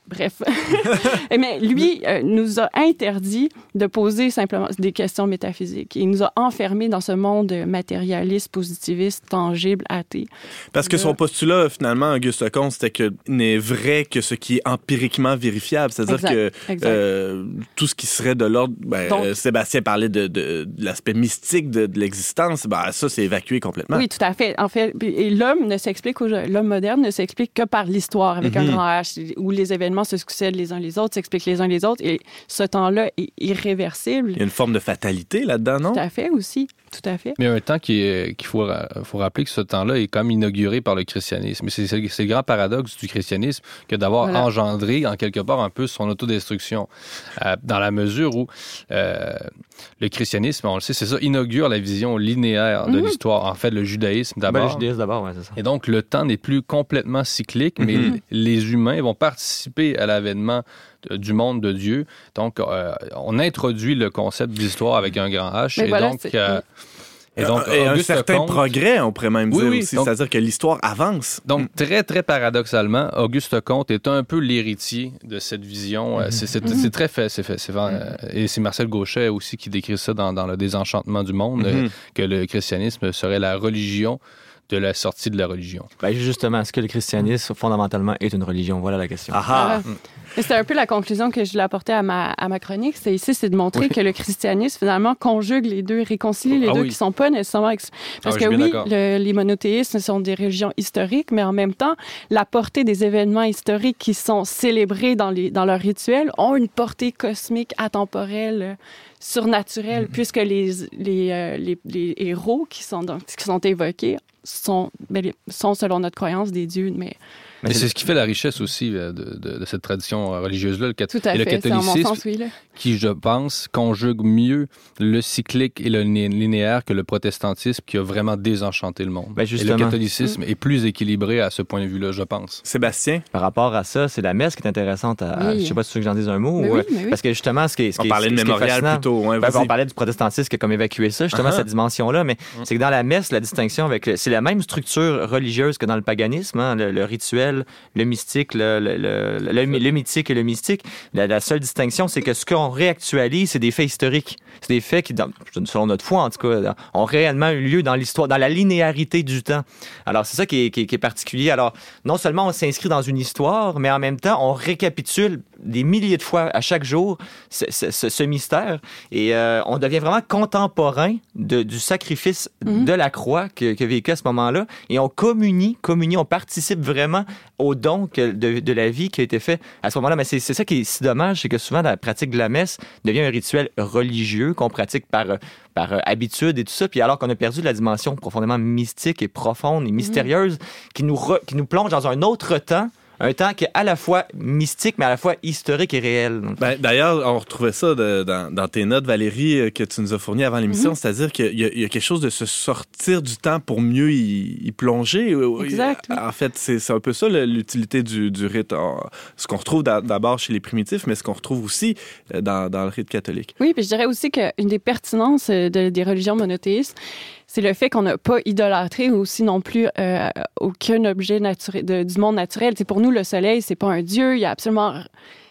Bref. 0.08 0.42
Mais 1.38 1.58
lui 1.60 2.02
euh, 2.06 2.22
nous 2.22 2.58
a 2.60 2.68
interdit 2.74 3.48
de 3.74 3.86
poser 3.86 4.30
simplement 4.30 4.68
des 4.78 4.92
questions 4.92 5.26
métaphysiques. 5.26 5.96
Il 5.96 6.10
nous 6.10 6.22
a 6.22 6.32
enfermés 6.36 6.88
dans 6.88 7.00
ce 7.00 7.12
monde 7.12 7.52
matérialiste, 7.66 8.48
positiviste, 8.50 9.24
tangible, 9.28 9.84
athée. 9.88 10.26
Parce 10.72 10.88
que 10.88 10.96
son 10.96 11.14
postulat, 11.14 11.68
finalement, 11.68 12.12
Auguste 12.12 12.48
Comte, 12.50 12.72
c'était 12.72 12.90
que 12.90 13.12
n'est 13.28 13.58
vrai 13.58 14.04
que 14.10 14.20
ce 14.20 14.34
qui 14.34 14.56
est 14.56 14.68
empiriquement 14.68 15.36
vérifiable. 15.36 15.92
C'est-à-dire 15.92 16.20
que 16.30 16.50
euh, 16.84 17.44
tout 17.76 17.86
ce 17.86 17.94
qui 17.94 18.06
serait 18.06 18.34
de 18.34 18.44
l'ordre. 18.44 18.74
Ben, 18.80 19.12
euh, 19.12 19.34
Sébastien 19.34 19.82
parlait 19.82 20.08
de, 20.08 20.26
de- 20.26 20.64
de 20.64 20.84
l'aspect 20.84 21.14
mystique 21.14 21.70
de, 21.70 21.86
de 21.86 21.98
l'existence. 22.00 22.66
Ben, 22.66 22.90
ça, 22.92 23.08
c'est 23.08 23.24
évacué 23.24 23.60
complètement. 23.60 23.96
Oui, 23.98 24.08
tout 24.08 24.18
à 24.22 24.32
fait. 24.32 24.58
En 24.58 24.68
fait, 24.68 24.92
l'homme 25.02 25.66
ne 25.66 25.76
s'explique, 25.76 26.20
l'homme 26.20 26.66
moderne 26.68 27.02
ne 27.02 27.10
s'explique 27.10 27.52
que 27.54 27.64
par 27.64 27.84
l'histoire 27.84 28.38
avec 28.38 28.56
un 28.56 28.62
Mhm. 28.64 28.70
grand 28.70 28.86
H, 29.00 29.32
où 29.36 29.50
les 29.50 29.72
événements 29.72 29.97
se 30.04 30.16
succèdent 30.16 30.56
les 30.56 30.72
uns 30.72 30.80
les 30.80 30.98
autres, 30.98 31.14
s'expliquent 31.14 31.46
les 31.46 31.60
uns 31.60 31.66
les 31.66 31.84
autres, 31.84 32.04
et 32.04 32.20
ce 32.46 32.62
temps-là 32.62 33.10
est 33.16 33.32
irréversible. 33.38 34.32
Il 34.32 34.38
y 34.38 34.40
a 34.40 34.44
une 34.44 34.50
forme 34.50 34.72
de 34.72 34.78
fatalité 34.78 35.44
là-dedans, 35.44 35.78
non? 35.80 35.92
Tout 35.92 36.00
à 36.00 36.10
fait 36.10 36.30
aussi, 36.30 36.68
tout 36.90 37.08
à 37.08 37.18
fait. 37.18 37.34
Mais 37.38 37.44
il 37.44 37.48
y 37.48 37.50
a 37.50 37.54
un 37.54 37.60
temps 37.60 37.78
qu'il 37.78 38.34
faut, 38.44 38.64
ra- 38.64 38.88
faut 39.04 39.18
rappeler 39.18 39.44
que 39.44 39.50
ce 39.50 39.60
temps-là 39.60 39.98
est 39.98 40.08
comme 40.08 40.30
inauguré 40.30 40.80
par 40.80 40.94
le 40.94 41.04
christianisme. 41.04 41.68
C'est 41.68 41.90
le 41.92 42.24
grand 42.26 42.42
paradoxe 42.42 42.96
du 42.96 43.08
christianisme 43.08 43.62
que 43.88 43.96
d'avoir 43.96 44.24
Voilà. 44.24 44.44
engendré, 44.44 45.06
en 45.06 45.16
quelque 45.16 45.40
part, 45.40 45.60
un 45.60 45.70
peu 45.70 45.86
son 45.86 46.08
autodestruction. 46.08 46.88
Euh, 47.44 47.56
dans 47.62 47.78
la 47.78 47.90
mesure 47.90 48.34
où 48.36 48.46
euh, 48.90 49.32
le 50.00 50.08
christianisme, 50.08 50.66
on 50.66 50.74
le 50.76 50.80
sait, 50.80 50.92
c'est 50.94 51.06
ça, 51.06 51.16
inaugure 51.20 51.68
la 51.68 51.78
vision 51.78 52.16
linéaire 52.16 52.86
de 52.86 52.98
Mhm. 52.98 53.06
l'histoire. 53.06 53.44
En 53.44 53.54
fait, 53.54 53.70
le 53.70 53.84
judaïsme 53.84 54.40
Ben, 54.40 54.48
le 54.48 54.52
d'abord. 54.52 54.72
judaïsme 54.72 54.98
d'abord, 54.98 55.22
ouais, 55.24 55.32
c'est 55.36 55.44
ça. 55.44 55.52
Et 55.56 55.62
donc, 55.62 55.86
le 55.86 56.02
temps 56.02 56.24
n'est 56.24 56.36
plus 56.36 56.62
complètement 56.62 57.24
cyclique, 57.24 57.78
mais 57.78 57.96
Mhm. 57.96 58.18
les 58.30 58.72
humains 58.72 59.00
vont 59.02 59.14
participer 59.14 59.96
à 59.98 60.06
l'avènement 60.06 60.62
du 61.10 61.32
monde 61.32 61.60
de 61.60 61.72
Dieu. 61.72 62.06
Donc, 62.34 62.60
euh, 62.60 62.92
on 63.16 63.38
introduit 63.38 63.94
le 63.94 64.10
concept 64.10 64.52
d'histoire 64.52 64.96
avec 64.96 65.16
un 65.16 65.30
grand 65.30 65.50
H. 65.52 65.74
Mais 65.78 65.86
et, 65.86 65.88
voilà, 65.88 66.10
donc, 66.10 66.20
euh, 66.34 66.60
et 67.36 67.44
donc, 67.44 67.62
et 67.72 67.86
un 67.86 67.96
certain 68.02 68.38
Comte- 68.38 68.48
progrès, 68.48 68.98
on 68.98 69.12
pourrait 69.12 69.30
même 69.30 69.52
Oui, 69.52 69.60
dire 69.62 69.70
oui, 69.70 69.78
aussi. 69.78 69.96
C'est-à-dire 69.96 70.28
que 70.28 70.38
l'histoire 70.38 70.78
avance. 70.82 71.40
Donc, 71.46 71.68
très, 71.76 72.02
très 72.02 72.24
paradoxalement, 72.24 73.10
Auguste 73.16 73.60
Comte 73.60 73.92
est 73.92 74.08
un 74.08 74.24
peu 74.24 74.38
l'héritier 74.38 75.12
de 75.22 75.38
cette 75.38 75.64
vision. 75.64 76.18
Euh, 76.20 76.26
C'est 76.30 76.48
c'est- 76.48 76.64
Mhm. 76.64 76.74
c'est 76.74 76.90
très 76.90 77.06
fait. 77.06 77.28
c'est 77.28 77.44
fait- 77.44 77.58
c'est 77.58 77.72
fait, 77.72 77.78
euh, 77.78 78.16
et 78.32 78.48
c'est 78.48 78.60
Marcel 78.60 78.88
Gauchet 78.88 79.28
aussi 79.28 79.56
qui 79.56 79.70
décrit 79.70 79.96
ça 79.96 80.14
dans, 80.14 80.32
dans 80.32 80.46
Le 80.48 80.56
Désenchantement 80.56 81.22
du 81.22 81.32
monde, 81.32 81.64
que 82.14 82.22
le 82.22 82.44
christianisme 82.46 83.12
serait 83.12 83.38
la 83.38 83.56
religion 83.56 84.18
de 84.68 84.76
la 84.76 84.92
sortie 84.94 85.30
de 85.30 85.38
la 85.38 85.46
religion. 85.46 85.86
Ben, 86.02 86.12
justement, 86.12 86.60
est-ce 86.60 86.72
que 86.74 86.80
le 86.80 86.88
christianisme, 86.88 87.54
fondamentalement, 87.54 88.14
est 88.20 88.32
une 88.34 88.42
religion? 88.42 88.80
Voilà 88.80 88.98
la 88.98 89.08
question. 89.08 89.32
Ah 89.36 89.44
ah! 89.48 89.80
Ah. 89.84 89.90
C'était 90.36 90.54
un 90.54 90.64
peu 90.64 90.74
la 90.74 90.86
conclusion 90.86 91.30
que 91.30 91.42
je 91.44 91.52
voulais 91.52 91.62
apporter 91.64 91.92
à 91.94 92.02
ma, 92.02 92.32
à 92.32 92.48
ma 92.48 92.58
chronique. 92.60 92.96
C'est 92.98 93.14
ici, 93.14 93.32
c'est 93.34 93.48
de 93.48 93.56
montrer 93.56 93.88
que 93.88 94.00
le 94.00 94.12
christianisme, 94.12 94.78
finalement, 94.78 95.14
conjugue 95.14 95.64
les 95.64 95.82
deux, 95.82 96.02
réconcilie 96.02 96.58
les 96.60 96.68
Ah 96.68 96.72
deux 96.74 96.82
oui. 96.82 96.88
qui 96.90 96.94
sont 96.94 97.12
pas 97.12 97.30
nécessairement... 97.30 97.70
ex- 97.70 97.90
Parce 98.22 98.36
Ah 98.36 98.40
que 98.40 98.48
oui, 98.54 98.70
le- 98.86 99.16
les 99.18 99.32
monothéismes 99.32 99.98
sont 100.00 100.20
des 100.20 100.34
religions 100.34 100.72
historiques, 100.76 101.32
mais 101.32 101.42
en 101.42 101.52
même 101.52 101.72
temps, 101.72 101.94
la 102.30 102.44
portée 102.44 102.84
des 102.84 103.04
événements 103.04 103.42
historiques 103.44 103.96
qui 103.98 104.12
sont 104.12 104.44
célébrés 104.44 105.16
dans, 105.16 105.30
les, 105.30 105.50
dans 105.50 105.64
leurs 105.64 105.80
rituels 105.80 106.30
ont 106.36 106.54
une 106.56 106.68
portée 106.68 107.10
cosmique, 107.10 107.72
atemporelle, 107.78 108.76
surnaturelle, 109.20 110.04
Mm-hmm. 110.04 110.12
puisque 110.12 110.36
les, 110.36 110.72
les, 110.96 111.30
euh, 111.32 111.56
les, 111.56 111.78
les 111.86 112.14
héros 112.18 112.66
qui 112.68 112.84
sont, 112.84 113.02
donc, 113.02 113.24
qui 113.24 113.44
sont 113.44 113.58
évoqués 113.60 114.16
sont, 114.44 114.90
ben, 115.10 115.32
sont, 115.48 115.74
selon 115.74 116.00
notre 116.00 116.16
croyance, 116.16 116.52
des 116.52 116.66
dieux, 116.66 116.92
mais 116.94 117.16
Mais 117.62 117.74
c'est 117.74 117.88
ce 117.88 117.94
qui 117.94 118.04
fait 118.04 118.14
la 118.14 118.24
richesse 118.24 118.60
aussi 118.60 118.94
euh, 118.94 119.12
de, 119.12 119.36
de- 119.36 119.58
de 119.58 119.64
cette 119.64 119.82
tradition 119.82 120.34
euh, 120.34 120.40
religieuse-là, 120.40 120.86
le, 120.88 120.92
cat- 120.92 121.06
tout 121.08 121.20
à 121.24 121.34
et 121.34 121.38
le 121.38 121.44
fait. 121.44 121.60
C'est 121.60 121.72
en 121.72 121.76
mon 121.76 121.80
catholicisme, 121.82 122.14
sens, 122.14 122.24
oui. 122.24 122.36
Là. 122.36 122.46
qui, 122.76 122.98
je 122.98 123.08
pense, 123.08 123.66
conjugue 123.72 124.22
mieux 124.22 124.68
le 125.00 125.20
cyclique 125.20 125.80
et 125.80 125.88
le 125.90 126.02
liné- 126.02 126.28
linéaire 126.28 126.84
que 126.84 126.92
le 126.92 127.02
protestantisme 127.04 127.82
qui 127.86 127.96
a 127.98 128.02
vraiment 128.02 128.36
désenchanté 128.36 129.04
le 129.04 129.10
monde. 129.10 129.32
Ben, 129.34 129.44
et 129.44 129.64
le 129.64 129.76
catholicisme 129.76 130.42
est 130.44 130.54
plus 130.54 130.84
équilibré 130.84 131.40
à 131.40 131.50
ce 131.50 131.62
point 131.62 131.80
de 131.80 131.86
vue-là, 131.86 132.12
je 132.12 132.22
pense. 132.22 132.60
Sébastien, 132.64 133.22
Par 133.32 133.42
rapport 133.42 133.74
à 133.74 133.84
ça, 133.84 134.08
c'est 134.08 134.22
la 134.22 134.34
messe 134.34 134.54
qui 134.56 134.62
est 134.62 134.68
intéressante. 134.68 135.22
À, 135.22 135.50
Oui. 135.52 135.60
Je 135.62 135.66
sais 135.66 135.74
pas 135.74 135.82
si 135.82 135.92
tu 135.92 135.98
veux 135.98 136.04
que 136.04 136.10
j'en 136.10 136.14
dise 136.14 136.28
un 136.28 136.38
mot. 136.38 136.60
Ou, 136.60 136.74
oui, 136.74 136.80
euh, 136.80 136.82
oui. 136.90 137.06
Parce 137.10 137.22
que 137.22 137.30
justement, 137.30 137.66
ce 137.68 137.76
qui 137.76 137.84
est, 137.84 137.92
ce 137.92 138.00
on 138.00 138.02
qui 138.02 138.08
est- 138.08 138.10
parlait 138.10 138.30
de 138.30 138.34
mémorial 138.36 138.82
plutôt. 138.82 139.22
Ben, 139.22 139.38
vas-y. 139.38 139.56
on 139.56 139.66
parlait 139.66 139.86
du 139.86 139.94
protestantisme 139.94 140.48
qui 140.48 140.54
a 140.56 140.58
comme 140.58 140.72
évacué 140.72 141.10
ça, 141.10 141.26
justement, 141.26 141.48
Ah. 141.48 141.56
cette 141.56 141.66
dimension-là, 141.68 142.24
mais 142.24 142.36
c'est 142.64 142.74
que 142.76 142.80
dans 142.80 142.90
la 142.90 143.02
messe, 143.02 143.32
la 143.32 143.40
distinction 143.40 143.84
avec. 143.86 144.06
le- 144.06 144.16
C'est 144.16 144.30
la 144.30 144.40
même 144.40 144.62
structure 144.62 145.28
religieuse 145.28 145.78
que 145.78 145.86
dans 145.86 145.96
le 145.96 146.02
paganisme, 146.02 146.60
hein, 146.60 146.74
le, 146.76 146.90
le 146.92 147.04
rituel, 147.04 147.47
le 147.94 148.04
mystique, 148.04 148.54
le, 148.54 148.78
le, 148.80 148.96
le- 148.96 149.38
le- 149.52 149.78
le 149.78 149.90
mythique 149.90 150.30
et 150.30 150.34
le 150.34 150.42
mystique. 150.42 150.82
La, 151.14 151.26
la 151.26 151.40
seule 151.40 151.60
distinction, 151.60 152.08
c'est 152.08 152.22
que 152.22 152.34
ce 152.34 152.44
qu'on 152.46 152.68
réactualise, 152.70 153.50
c'est 153.52 153.58
des 153.58 153.70
faits 153.70 153.86
historiques. 153.86 154.36
C'est 154.60 154.72
des 154.74 154.80
faits 154.80 155.06
qui, 155.06 155.14
dans- 155.14 155.30
selon 155.64 155.86
notre 155.86 156.04
foi 156.04 156.22
en 156.22 156.30
tout 156.30 156.38
cas, 156.38 156.74
ont 156.94 157.04
réellement 157.04 157.50
eu 157.50 157.60
lieu 157.60 157.82
dans 157.82 157.94
l'histoire, 157.94 158.28
dans 158.28 158.36
la 158.36 158.48
linéarité 158.48 159.22
du 159.22 159.42
temps. 159.42 159.62
Alors, 160.06 160.26
c'est 160.26 160.36
ça 160.36 160.46
qui 160.46 160.66
est, 160.66 160.70
qui 160.70 160.80
est- 160.82 160.86
qui 160.86 160.94
est 160.94 160.98
particulier. 160.98 161.50
Alors, 161.50 161.72
non 162.04 162.16
seulement 162.16 162.46
on 162.46 162.52
s'inscrit 162.52 162.88
dans 162.88 163.02
une 163.02 163.18
histoire, 163.18 163.78
mais 163.78 163.90
en 163.90 163.98
même 163.98 164.18
temps, 164.18 164.38
on 164.48 164.52
récapitule 164.52 165.42
des 165.62 165.84
milliers 165.84 166.16
de 166.16 166.22
fois 166.22 166.50
à 166.54 166.60
chaque 166.60 166.84
jour 166.84 167.18
ce, 167.50 167.64
ce- 167.68 167.90
ce- 167.90 168.08
ce 168.08 168.22
mystère 168.22 168.80
et 169.10 169.34
euh, 169.34 169.60
on 169.66 169.78
devient 169.78 169.98
vraiment 169.98 170.20
contemporain 170.26 171.16
de- 171.34 171.62
du 171.62 171.78
sacrifice 171.78 172.48
Mhm. 172.64 172.84
de 172.84 172.92
la 172.92 173.10
croix 173.10 173.48
que, 173.48 173.74
que 173.74 173.84
vécu 173.84 174.10
à 174.12 174.16
ce 174.16 174.22
moment-là 174.26 174.66
et 174.88 174.98
on 174.98 175.08
communie, 175.08 175.76
communie, 175.82 176.16
on 176.16 176.24
participe 176.24 176.80
vraiment 176.80 177.24
au 177.58 177.74
don 177.74 178.06
que- 178.06 178.30
de, 178.30 178.60
de 178.60 178.72
la 178.72 178.88
vie 178.90 179.08
qui 179.08 179.20
a 179.20 179.24
été 179.24 179.38
fait 179.40 179.60
à 179.82 179.90
ce 179.90 179.98
moment-là. 179.98 180.16
Mais 180.16 180.24
c'est 180.24 180.38
ça 180.40 180.64
qui 180.64 180.80
est 180.80 180.84
si 180.84 181.02
dommage, 181.02 181.42
c'est 181.42 181.48
que 181.48 181.58
souvent 181.58 181.82
la 181.82 181.96
pratique 181.96 182.30
de 182.30 182.38
la 182.38 182.48
messe 182.48 182.78
devient 183.04 183.22
un 183.22 183.30
rituel 183.30 183.70
religieux 183.78 184.54
qu'on 184.54 184.70
pratique 184.70 185.06
par, 185.06 185.28
euh, 185.30 185.36
par 185.74 185.92
euh, 185.92 185.98
habitude 186.04 186.58
et 186.58 186.64
tout 186.64 186.72
ça, 186.72 186.88
puis 186.88 187.00
alors 187.00 187.18
qu'on 187.18 187.30
a 187.30 187.34
perdu 187.34 187.62
la 187.62 187.72
dimension 187.72 188.14
profondément 188.16 188.58
mystique 188.58 189.22
et 189.22 189.28
profonde 189.28 189.86
et 189.88 189.92
mystérieuse 189.92 190.58
qui, 190.94 191.02
nous 191.02 191.14
re- 191.16 191.44
qui 191.46 191.56
nous 191.56 191.66
plonge 191.66 191.90
dans 191.90 192.06
un 192.06 192.22
autre 192.22 192.58
temps, 192.58 192.90
un 193.20 193.32
temps 193.32 193.52
qui 193.54 193.64
est 193.64 193.70
à 193.74 193.84
la 193.84 193.96
fois 193.96 194.24
mystique, 194.34 194.94
mais 194.98 195.04
à 195.04 195.08
la 195.08 195.16
fois 195.16 195.34
historique 195.42 195.92
et 195.94 195.98
réel. 196.00 196.40
Ben, 196.60 196.76
D'ailleurs, 196.78 197.22
on 197.26 197.38
retrouvait 197.38 197.72
ça 197.72 197.94
de- 197.94 198.22
dans, 198.22 198.52
dans 198.54 198.68
tes 198.68 198.84
notes, 198.84 199.04
Valérie, 199.06 199.58
euh, 199.60 199.70
que 199.70 199.82
tu 199.84 200.00
nous 200.00 200.14
as 200.14 200.18
fournies 200.18 200.44
avant 200.44 200.58
l'émission. 200.58 200.94
C'est-à-dire 200.94 201.32
qu'il 201.32 201.58
y, 201.58 201.64
a- 201.64 201.70
il 201.72 201.80
y 201.80 201.84
a 201.84 201.88
quelque 201.88 202.02
chose 202.02 202.20
de 202.20 202.30
se 202.30 202.46
sortir 202.46 203.22
du 203.22 203.36
temps 203.36 203.60
pour 203.60 203.80
mieux 203.80 204.12
y, 204.12 204.58
y 204.66 204.72
plonger. 204.72 205.36
Exact, 205.64 206.06
oui. 206.10 206.16
En 206.18 206.32
fait, 206.32 206.52
c'est 206.56 206.90
un 206.90 207.00
peu 207.00 207.12
ça 207.12 207.28
l'utilité 207.28 208.02
du, 208.02 208.30
du 208.30 208.46
rite. 208.46 208.72
En- 208.72 209.00
Ce 209.36 209.46
qu'on 209.46 209.56
retrouve 209.56 209.82
d'a- 209.82 210.00
d'abord 210.00 210.38
chez 210.38 210.52
les 210.52 210.60
primitifs, 210.60 211.06
mais 211.06 211.14
ce 211.14 211.22
qu'on 211.22 211.32
retrouve 211.32 211.64
aussi 211.64 211.96
euh, 212.34 212.40
dans, 212.40 212.70
dans 212.70 212.84
le 212.84 212.90
rite 212.90 213.08
catholique. 213.08 213.54
Oui, 213.60 213.72
puis 213.74 213.82
je 213.82 213.88
dirais 213.88 214.06
aussi 214.06 214.30
qu'une 214.30 214.68
des 214.68 214.78
pertinences 214.78 215.50
euh, 215.50 215.68
de- 215.70 215.88
des 215.90 216.04
religions 216.04 216.36
monothéistes, 216.36 216.96
c'est 217.48 217.62
le 217.62 217.72
fait 217.72 217.88
qu'on 217.90 218.02
n'a 218.02 218.18
pas 218.18 218.38
idolâtré 218.44 219.10
aussi 219.10 219.42
non 219.42 219.60
plus 219.60 219.88
euh, 219.98 220.28
aucun 220.60 221.04
objet 221.06 221.40
naturel, 221.40 221.84
de- 221.84 222.02
du 222.04 222.20
monde 222.20 222.36
naturel. 222.36 222.74
C'est 222.76 222.84
pour 222.84 223.00
nous, 223.00 223.10
le 223.10 223.24
soleil, 223.24 223.62
c'est 223.62 223.74
pas 223.74 223.88
un 223.88 224.02
dieu. 224.02 224.36
Il 224.36 224.40
y 224.40 224.44
a 224.44 224.50
absolument 224.50 225.02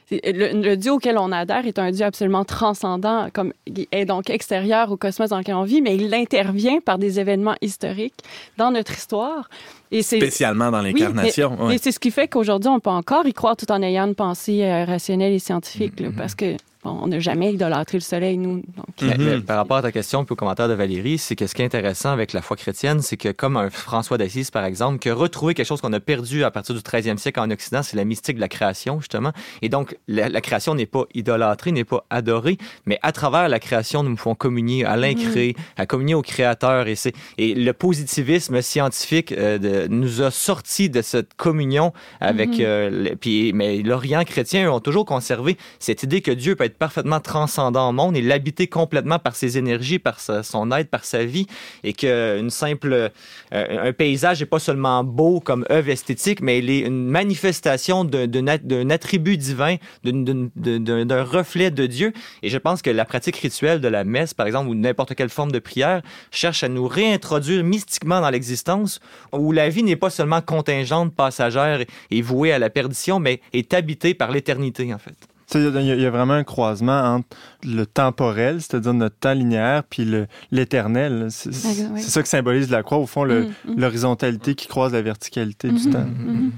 le, 0.10 0.62
le, 0.62 0.77
Dieu 0.77 0.94
auquel 0.94 1.18
on 1.18 1.32
adhère 1.32 1.66
est 1.66 1.80
un 1.80 1.92
Dieu 1.92 2.06
absolument 2.06 2.46
transcendant, 2.46 3.27
comme 3.34 3.51
est 3.92 4.06
donc 4.06 4.30
extérieur 4.30 4.92
au 4.92 4.96
cosmos 4.96 5.32
dans 5.32 5.39
lequel 5.39 5.56
on 5.56 5.63
vit, 5.63 5.82
mais 5.82 5.96
il 5.98 6.13
intervient 6.13 6.80
par 6.80 6.98
des 6.98 7.20
événements 7.20 7.56
historiques 7.62 8.24
dans 8.58 8.72
notre 8.72 8.94
histoire. 8.94 9.50
Et 9.92 10.04
Spécialement 10.04 10.72
dans 10.72 10.82
l'incarnation. 10.82 11.58
Oui, 11.60 11.75
Et 11.75 11.77
c'est 11.77 11.92
ce 11.92 12.00
qui 12.00 12.12
fait 12.12 12.27
qu'aujourd'hui, 12.27 12.70
on 12.70 12.80
peut 12.80 12.89
encore 12.89 13.27
y 13.27 13.34
croire 13.34 13.58
tout 13.58 13.70
en 13.72 13.82
ayant 13.82 14.06
une 14.08 14.16
pensée 14.16 14.63
euh, 14.63 14.86
rationnelle 14.86 15.34
et 15.34 15.39
scientifique, 15.39 16.00
là, 16.00 16.10
mm-hmm. 16.10 16.16
parce 16.16 16.36
que 16.36 16.56
on 16.84 17.07
n'a 17.07 17.19
jamais 17.19 17.53
idolâtré 17.53 17.98
le 17.98 18.03
soleil, 18.03 18.38
nous. 18.38 18.62
Mhm. 19.01 19.43
par 19.43 19.57
rapport 19.57 19.77
à 19.77 19.81
ta 19.81 19.91
question, 19.91 20.25
puis 20.25 20.34
au 20.34 20.36
commentaire 20.36 20.67
de 20.67 20.74
Valérie, 20.74 21.17
c'est 21.17 21.36
que 21.36 21.48
ce 21.48 21.53
qui 21.53 21.62
est 21.62 21.65
intéressant 21.65 22.12
avec 22.12 22.34
la 22.34 22.41
foi 22.41 22.55
chrétienne, 22.55 23.01
c'est 23.01 23.17
que 23.17 23.29
comme 23.29 23.57
un 23.57 23.69
François 23.69 24.17
d'Assise, 24.17 24.51
par 24.51 24.65
exemple, 24.65 25.00
que 25.00 25.10
retrouver 25.10 25.53
quelque 25.53 25.65
chose 25.65 25.81
qu'on 25.81 25.93
a 25.93 26.00
perdu 26.00 26.43
à 26.43 26.51
partir 26.51 26.75
du 26.75 26.81
13e 26.81 27.17
siècle 27.17 27.39
en 27.39 27.50
Occident, 27.50 27.84
c'est 27.84 27.98
la 27.98 28.05
mystique 28.05 28.36
de 28.36 28.41
la 28.41 28.48
création, 28.48 29.00
justement. 29.00 29.31
Et 29.62 29.69
donc, 29.69 29.98
la, 30.07 30.41
création 30.41 30.75
n'est 30.75 30.86
pas 30.86 31.05
idolâtrée, 31.13 31.72
n'est 31.72 31.84
pas 31.84 32.05
adorée, 32.10 32.57
mais 32.86 33.00
à 33.01 33.12
travers 33.12 33.50
la 33.50 33.60
création, 33.60 34.03
nous 34.03 34.15
pouvons 34.15 34.36
communier 34.36 34.86
à 34.86 34.98
l'incréé, 34.98 35.55
mhm. 35.57 35.63
à 35.77 35.86
communier 35.86 36.15
au 36.15 36.22
Créateur. 36.22 36.88
Et, 36.88 36.96
et 37.38 37.55
le 37.55 37.74
positivisme 37.74 38.62
scientifique 38.62 39.31
euh, 39.31 39.57
de, 39.57 39.88
nous 39.88 40.22
a 40.22 40.31
sortis 40.31 40.89
de 40.89 41.01
cette 41.01 41.34
communion 41.34 41.93
avec... 42.19 42.50
Mhm. 42.50 42.55
Euh, 42.60 43.15
puis, 43.19 43.51
mais 43.53 43.81
l'Orient 43.81 44.24
chrétien 44.24 44.72
ont 44.72 44.79
toujours 44.79 45.05
conservé 45.05 45.57
cette 45.79 46.03
idée 46.03 46.22
que 46.22 46.31
Dieu 46.31 46.55
peut 46.55 46.67
être 46.68 46.78
parfaitement 46.78 47.20
transcendant 47.20 47.90
au 47.90 47.92
monde 47.92 48.16
et 48.16 48.22
l'habiter 48.22 48.68
complètement 48.68 49.20
par 49.20 49.36
ses 49.36 49.58
énergies, 49.58 50.00
par 50.00 50.20
son 50.20 50.72
aide, 50.72 50.88
par 50.88 51.04
sa 51.06 51.26
vie, 51.26 51.48
et 51.84 51.94
qu'une 51.94 52.50
simple, 52.50 53.12
euh, 53.54 53.90
un 53.90 53.94
paysage 53.94 54.40
n'est 54.40 54.46
pas 54.46 54.60
seulement 54.60 55.04
beau 55.04 55.40
comme 55.40 55.66
œuvre 55.72 55.90
esthétique, 55.90 56.42
mais 56.42 56.60
il 56.60 56.70
est 56.70 56.80
une 56.80 57.06
manifestation 57.06 58.06
d'un 58.06 58.90
attribut 58.90 59.38
divin, 59.38 59.76
d'un 60.04 61.24
reflet 61.24 61.72
de 61.72 61.86
Dieu. 61.86 62.14
Et 62.44 62.50
je 62.50 62.58
pense 62.58 62.82
que 62.82 62.90
la 62.90 63.06
pratique 63.06 63.38
rituelle 63.38 63.82
de 63.82 63.88
la 63.88 64.04
messe, 64.04 64.34
par 64.34 64.48
exemple, 64.48 64.70
ou 64.70 64.76
n'importe 64.76 65.16
quelle 65.16 65.30
forme 65.30 65.52
de 65.52 65.60
prière, 65.60 66.02
cherche 66.32 66.64
à 66.64 66.70
nous 66.70 66.88
réintroduire 66.88 67.64
mystiquement 67.64 68.22
dans 68.22 68.30
l'existence, 68.30 69.00
où 69.32 69.52
la 69.52 69.70
vie 69.70 69.84
n'est 69.84 69.96
pas 69.96 70.10
seulement 70.10 70.42
contingente, 70.42 71.14
passagère 71.14 71.84
et 72.12 72.22
vouée 72.22 72.52
à 72.52 72.60
la 72.60 72.70
perdition, 72.70 73.20
mais 73.20 73.42
est 73.54 73.74
habitée 73.74 74.14
par 74.14 74.32
l'éternité, 74.32 74.94
en 74.94 74.98
fait. 74.98 75.37
Il 75.54 75.62
y, 75.62 76.06
a 76.06 76.10
vraiment 76.10 76.34
un 76.34 76.44
croisement 76.44 77.16
entre 77.16 77.30
le 77.63 77.86
temporel, 77.86 78.62
c'est-à-dire 78.62 78.94
notre 78.94 79.16
temps 79.16 79.34
linéaire, 79.34 79.84
puis 79.86 80.06
l'éternel. 80.51 81.27
C'est 81.30 81.54
ça 81.54 82.22
que 82.22 82.27
symbolise 82.27 82.70
la 82.70 82.84
croix, 82.84 82.98
au 82.98 83.06
fond, 83.06 83.25
mm, 83.25 83.48
mm. 83.66 83.80
l'horizontalité 83.80 84.56
qui 84.56 84.68
croise 84.68 84.92
la 84.92 85.01
verticalité 85.01 85.70
du 85.70 85.75
mm-hmm. 85.75 85.92
temps. 85.92 86.06
Mm-hmm. 86.06 86.50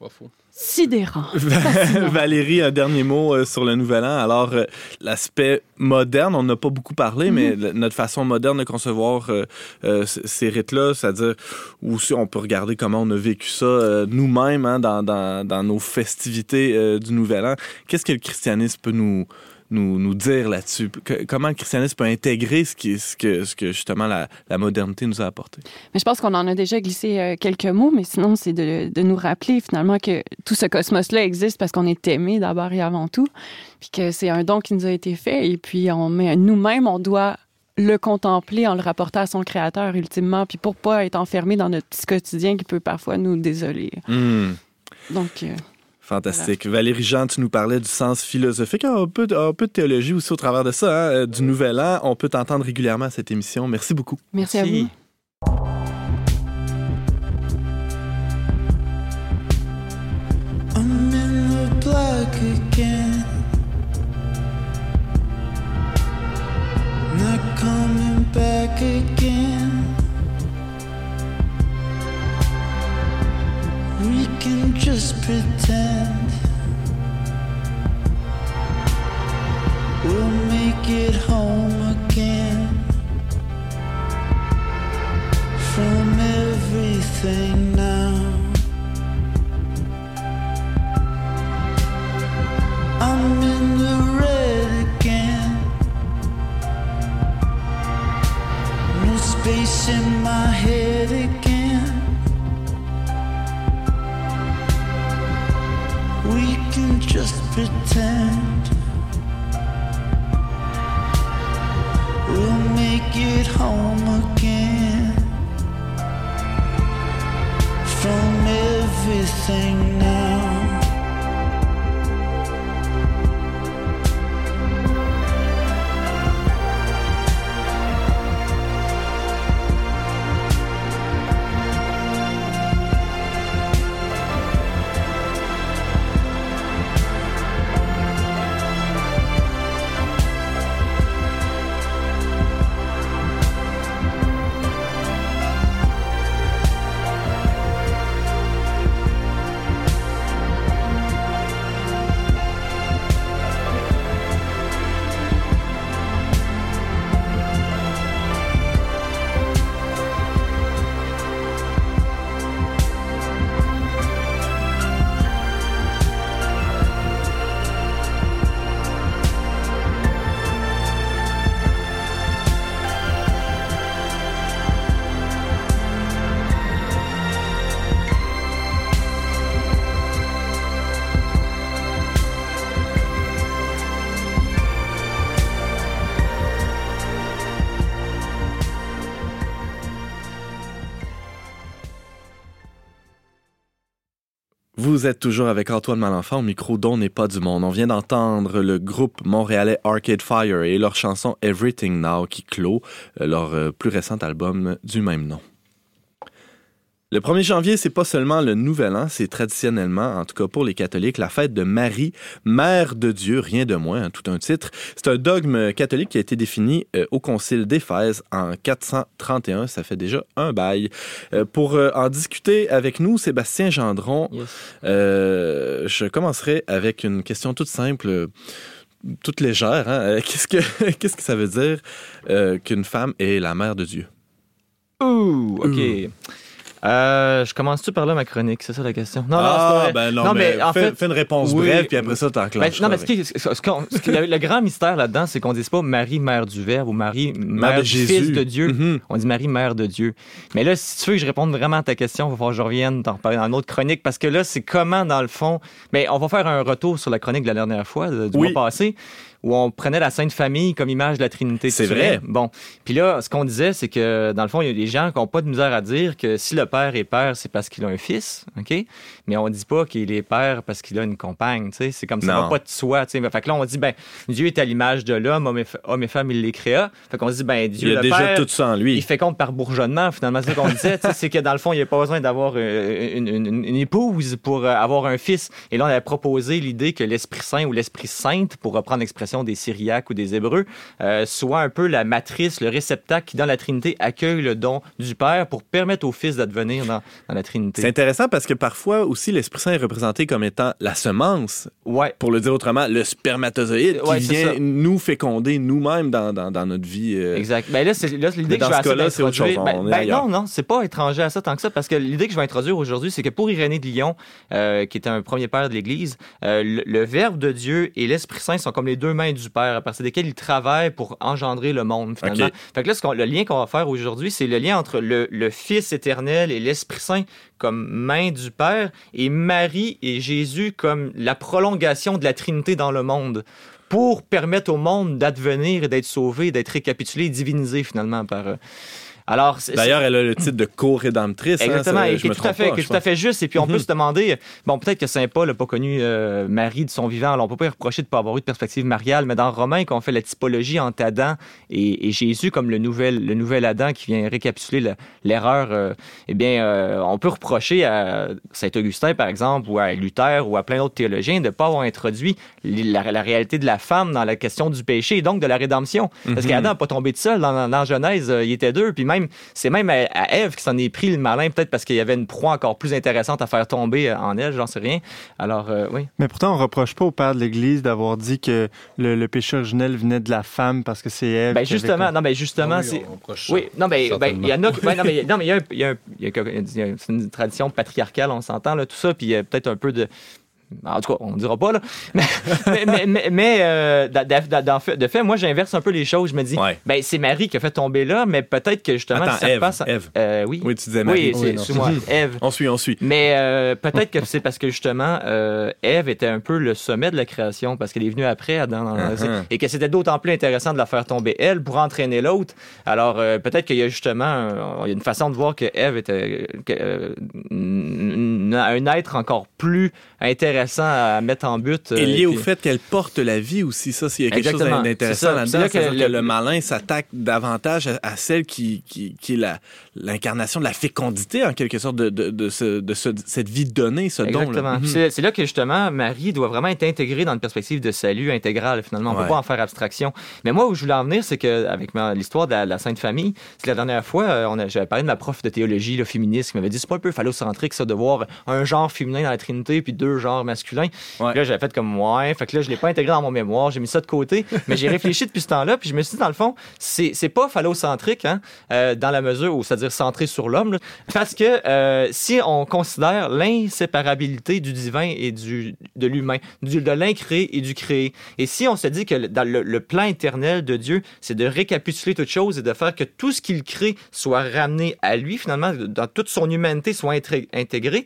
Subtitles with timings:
[0.00, 1.26] Pas faux sidérant.
[2.10, 4.16] Valérie, un dernier mot euh, sur le Nouvel An.
[4.16, 4.64] Alors, euh,
[5.02, 7.72] l'aspect moderne, on n'a pas beaucoup parlé, mais mhm.
[7.72, 11.34] notre façon moderne de concevoir euh, ces rites-là, c'est-à-dire
[11.86, 15.78] aussi on peut regarder comment on a vécu ça nous-mêmes hein, dans, dans, dans, nos
[15.78, 17.54] festivités du Nouvel An.
[17.86, 19.26] Qu'est-ce que le christianisme peut nous
[19.70, 20.90] nous, nous dire là-dessus?
[21.28, 25.06] comment le christianisme peut intégrer ce, qui, ce, que, ce que justement la, la modernité
[25.06, 25.60] nous a apporté?
[25.92, 28.90] Mais je pense qu'on en a déjà glissé euh, quelques mots, mais sinon, c'est de,
[28.92, 32.80] de, nous rappeler finalement que tout ce cosmos-là existe parce qu'on est aimé d'abord et
[32.80, 33.28] avant tout,
[33.80, 36.86] puis que c'est un don qui nous a été fait, et puis on met nous-mêmes,
[36.86, 37.36] on doit
[37.78, 41.68] le contempler en le rapportant à son créateur ultimement, puis pour pas être enfermé dans
[41.68, 43.90] notre petit quotidien qui peut parfois nous désoler.
[44.08, 44.52] Hmm.
[45.10, 45.42] Donc.
[45.42, 45.54] Euh,
[46.06, 46.66] Fantastique.
[46.66, 48.84] Valérie Jean, tu nous parlais du sens philosophique.
[48.84, 51.80] Un peu, un peu de théologie aussi au travers de ça, hein, euh, du Nouvel
[51.80, 51.98] An.
[52.04, 53.66] On peut t'entendre régulièrement à cette émission.
[53.66, 54.16] Merci beaucoup.
[54.32, 54.86] Merci, à vous.
[74.98, 76.30] Just pretend.
[80.02, 81.14] We'll make it
[107.56, 108.68] pretend
[112.28, 115.16] We'll make it home again
[118.00, 119.75] From everything
[195.06, 197.62] Êtes toujours avec Antoine Malenfant au micro dont n'est pas du monde.
[197.62, 202.82] On vient d'entendre le groupe montréalais Arcade Fire et leur chanson Everything Now qui clôt
[203.20, 205.38] euh, leur euh, plus récent album du même nom.
[207.16, 210.66] Le 1er janvier, c'est pas seulement le Nouvel An, c'est traditionnellement, en tout cas pour
[210.66, 212.12] les catholiques, la fête de Marie,
[212.44, 214.70] Mère de Dieu, rien de moins, hein, tout un titre.
[214.96, 219.66] C'est un dogme catholique qui a été défini euh, au Concile d'Éphèse en 431.
[219.66, 220.90] Ça fait déjà un bail.
[221.32, 224.28] Euh, pour euh, en discuter avec nous, Sébastien Gendron,
[224.82, 228.26] je commencerai avec une question toute simple
[229.22, 229.88] toute légère.
[229.88, 230.18] Hein.
[230.20, 231.80] Qu'est-ce que qu'est-ce que ça veut dire
[232.62, 234.06] qu'une femme est la mère de Dieu?
[235.02, 236.10] Ouh, OK.
[236.86, 238.62] Euh, je commence-tu par là ma chronique?
[238.62, 239.24] C'est ça la question?
[239.28, 242.80] Non, ah, ben non, mais, en fait, fais une réponse brève, puis après ça, t'enclenches.
[242.80, 246.46] Ben, non, mais ce, le, grand mystère là-dedans, c'est qu'on ne dit pas Marie, mère
[246.46, 248.68] du Verbe ou Marie, mère, du Fils de Dieu.
[248.68, 249.00] Mm-hmm.
[249.08, 250.14] On dit Marie, mère de Dieu.
[250.54, 252.50] Mais là, si tu veux que je réponde vraiment à ta question, il va falloir
[252.52, 255.22] que je revienne t'en reparler dans une autre chronique, parce que là, c'est comment, dans
[255.22, 255.60] le fond...
[255.92, 258.52] Mais on va faire un retour sur la chronique de la dernière fois, du mois
[258.54, 258.94] passé
[259.42, 261.70] où on prenait la Sainte Famille comme image de la Trinité.
[261.70, 262.20] C'est vrai.
[262.22, 262.50] Bon.
[262.84, 265.10] Puis là, ce qu'on disait, c'est que dans le fond, il y a des gens
[265.12, 267.68] qui n'ont pas de misère à dire que si le père est père, c'est parce
[267.68, 268.74] qu'il a un fils, OK?
[269.26, 271.90] Mais on dit pas qu'il est père parce qu'il a une compagne, tu sais.
[271.92, 273.30] C'est comme ça, va pas de soi, tu sais.
[273.30, 273.92] Fait que là, on dit, ben,
[274.28, 275.46] Dieu est à l'image de l'homme,
[275.84, 276.90] homme, et femme, il les créa.
[277.10, 278.96] Fait qu'on dit, ben, Dieu, il a déjà tout ça en lui.
[278.96, 280.40] Il fait compte par bourgeonnement, finalement.
[280.42, 282.54] C'est ce qu'on disait, c'est que dans le fond, il n'y a pas besoin d'avoir
[282.56, 285.50] euh, une, épouse pour euh, avoir un fils.
[285.70, 289.25] Et là, on avait proposé l'idée que l'Esprit Saint ou l'Esprit Sainte, pour reprendre l'expression
[289.44, 290.66] des Syriaques ou des Hébreux,
[291.00, 294.82] euh, soit un peu la matrice, le réceptacle qui, dans la Trinité, accueille le don
[294.98, 297.82] du Père pour permettre au Fils d'advenir dans, dans la Trinité.
[297.82, 301.68] C'est intéressant parce que parfois aussi, l'Esprit Saint est représenté comme étant la semence.
[301.84, 302.14] Ouais.
[302.18, 306.86] Pour le dire autrement, le spermatozoïde qui vient nous féconder nous-mêmes dans, dans, dans, notre
[306.86, 307.14] vie.
[307.16, 307.36] Euh.
[307.36, 307.70] Exact.
[307.70, 309.54] Ben là, c'est l'idée que je vais cas-là, c'est autre chose.
[309.54, 312.26] Ben, ben non, non, c'est pas étranger à ça tant que ça parce que l'idée
[312.26, 314.16] que je vais introduire aujourd'hui, c'est que pour Irénée de Lyon,
[314.52, 318.40] euh, qui est un premier père de l'Église, le, le, Verbe de Dieu et l'Esprit
[318.40, 321.72] Saint sont comme les deux mains du Père à partir desquels il travaille pour engendrer
[321.72, 322.48] le monde, finalement.
[322.74, 325.50] Fait que là, le lien qu'on va faire aujourd'hui, c'est le lien entre le, le
[325.50, 327.22] Fils éternel et l'Esprit Saint
[327.58, 332.92] comme main du Père et Marie et Jésus comme la prolongation de la Trinité dans
[332.92, 333.44] le monde
[333.88, 338.56] pour permettre au monde d'advenir et d'être sauvé, d'être récapitulé, divinisé finalement par, euh,
[339.28, 341.60] alors, D'ailleurs, elle a le titre de co-rédemptrice.
[341.60, 343.42] Hein, Exactement, et qui est, tout à, fait, tout à fait juste.
[343.42, 343.78] Et puis, on peut mhm.
[343.80, 344.36] se demander,
[344.66, 347.48] bon, peut-être que Saint Paul n'a pas connu euh, Marie de son vivant, alors on
[347.48, 349.84] peut pas lui reprocher de ne pas avoir eu de perspective mariale, mais dans Romain,
[349.84, 351.34] quand on fait la typologie entre Adam
[351.70, 355.92] et, Jésus comme le nouvel, le nouvel Adam qui vient récapituler l'erreur, euh,
[356.28, 360.62] eh bien, euh, on peut reprocher à Saint-Augustin, par exemple, ou à Luther, ou à
[360.62, 364.36] plein d'autres théologiens de ne pas avoir introduit la, réalité de la femme dans la
[364.36, 366.10] question du péché et donc de la rédemption.
[366.24, 366.50] Parce mhm.
[366.50, 367.40] qu'Adam n'a pas tombé de seul.
[367.40, 369.15] Dans, dans Genèse, il était deux, puis même
[369.54, 372.14] c'est même à, Ève qui s'en est pris le malin, peut-être parce qu'il y avait
[372.14, 374.98] une proie encore plus intéressante à faire tomber euh, en elle, j'en sais rien.
[375.38, 376.08] Alors, euh, oui.
[376.18, 379.96] Mais pourtant, on reproche pas au père de l'Église d'avoir dit que le, péché originel
[379.96, 381.54] venait de la femme parce que c'est Ève.
[381.54, 383.04] Ben justement, non, mais justement, c'est.
[383.48, 384.70] Oui, non, mais il y en a.
[384.70, 385.94] non, mais il y a,
[387.08, 389.92] une tradition patriarcale, on s'entend là, tout ça, puis il y a peut-être un peu
[389.92, 390.08] de
[390.84, 391.80] en tout cas, on ne dira pas, là.
[392.14, 396.30] Mais, mais, euh, de, fait, moi, j'inverse un peu les choses.
[396.30, 399.22] Je me dis, ben, c'est Marie qui a fait tomber là, mais peut-être que justement,
[399.22, 399.46] Attends,
[399.86, 400.60] Ève, euh, oui.
[400.64, 401.32] oui, tu disais Marie.
[401.34, 402.36] Oui, c'est moi, Ève.
[402.40, 402.98] On suit, on suit.
[403.00, 405.20] Mais euh, peut-être que c'est parce que justement,
[405.82, 408.96] Ève était un peu le sommet de la création, parce qu'elle est venue après Adam,
[408.96, 409.44] uh-huh.
[409.50, 412.54] et que c'était d'autant plus intéressant de la faire tomber elle pour entraîner l'autre.
[412.86, 414.48] Alors, peut-être qu'il y a justement
[414.84, 416.46] il y a une façon de voir que Ève était
[417.50, 421.92] un être encore plus intéressant intéressant à mettre en but.
[421.92, 424.50] Et lié euh, au fait qu'elle porte la vie aussi, ça, s'il y a quelque
[424.50, 425.68] chose d'intéressant là-dedans.
[425.68, 426.22] que, le...
[426.22, 429.46] malin s'attaque davantage à, celle qui, qui, qui est
[429.94, 434.08] l'incarnation de la fécondité, en quelque sorte, de, de, de, ce, de cette vie donnée,
[434.08, 434.40] ce don.
[434.40, 434.78] Exactement.
[434.80, 435.10] Mhm.
[435.10, 438.82] C'est là que, justement, Marie doit vraiment être intégrée dans une perspective de salut intégral,
[438.82, 439.10] finalement.
[439.10, 440.12] On ne peut pas en faire abstraction.
[440.44, 443.68] Mais moi, où je voulais en venir, c'est qu'avec l'histoire de la, Sainte Famille, c'est
[443.68, 446.68] la dernière fois, euh, j'avais parlé de ma prof de théologie, le féministe, qui m'avait
[446.68, 449.82] dit c'est pas un peu phallocentrique, ça, de voir un genre féminin dans la Trinité,
[449.82, 450.86] puis deux genres masculin.
[451.20, 452.32] Là, j'avais fait comme ouais.
[452.34, 453.70] Fait que là, je l'ai pas intégré dans mon mémoire.
[453.70, 454.46] J'ai mis ça de côté.
[454.68, 455.76] mais j'ai réfléchi depuis ce temps-là.
[455.76, 458.40] Puis je me suis dit, dans le fond, c'est, c'est pas phallocentrique, hein,
[458.72, 460.78] euh, dans la mesure où, c'est-à-dire centré sur l'homme.
[461.12, 466.90] Parce que euh, si on considère l'inséparabilité du divin et du, de l'humain, du, de
[466.90, 470.64] l'incréé et du créé, et si on se dit que dans le, le plan éternel
[470.64, 473.96] de Dieu, c'est de récapituler toute chose et de faire que tout ce qu'il crée
[474.10, 477.14] soit ramené à lui, finalement, dans toute son humanité soit
[477.52, 478.04] intégré,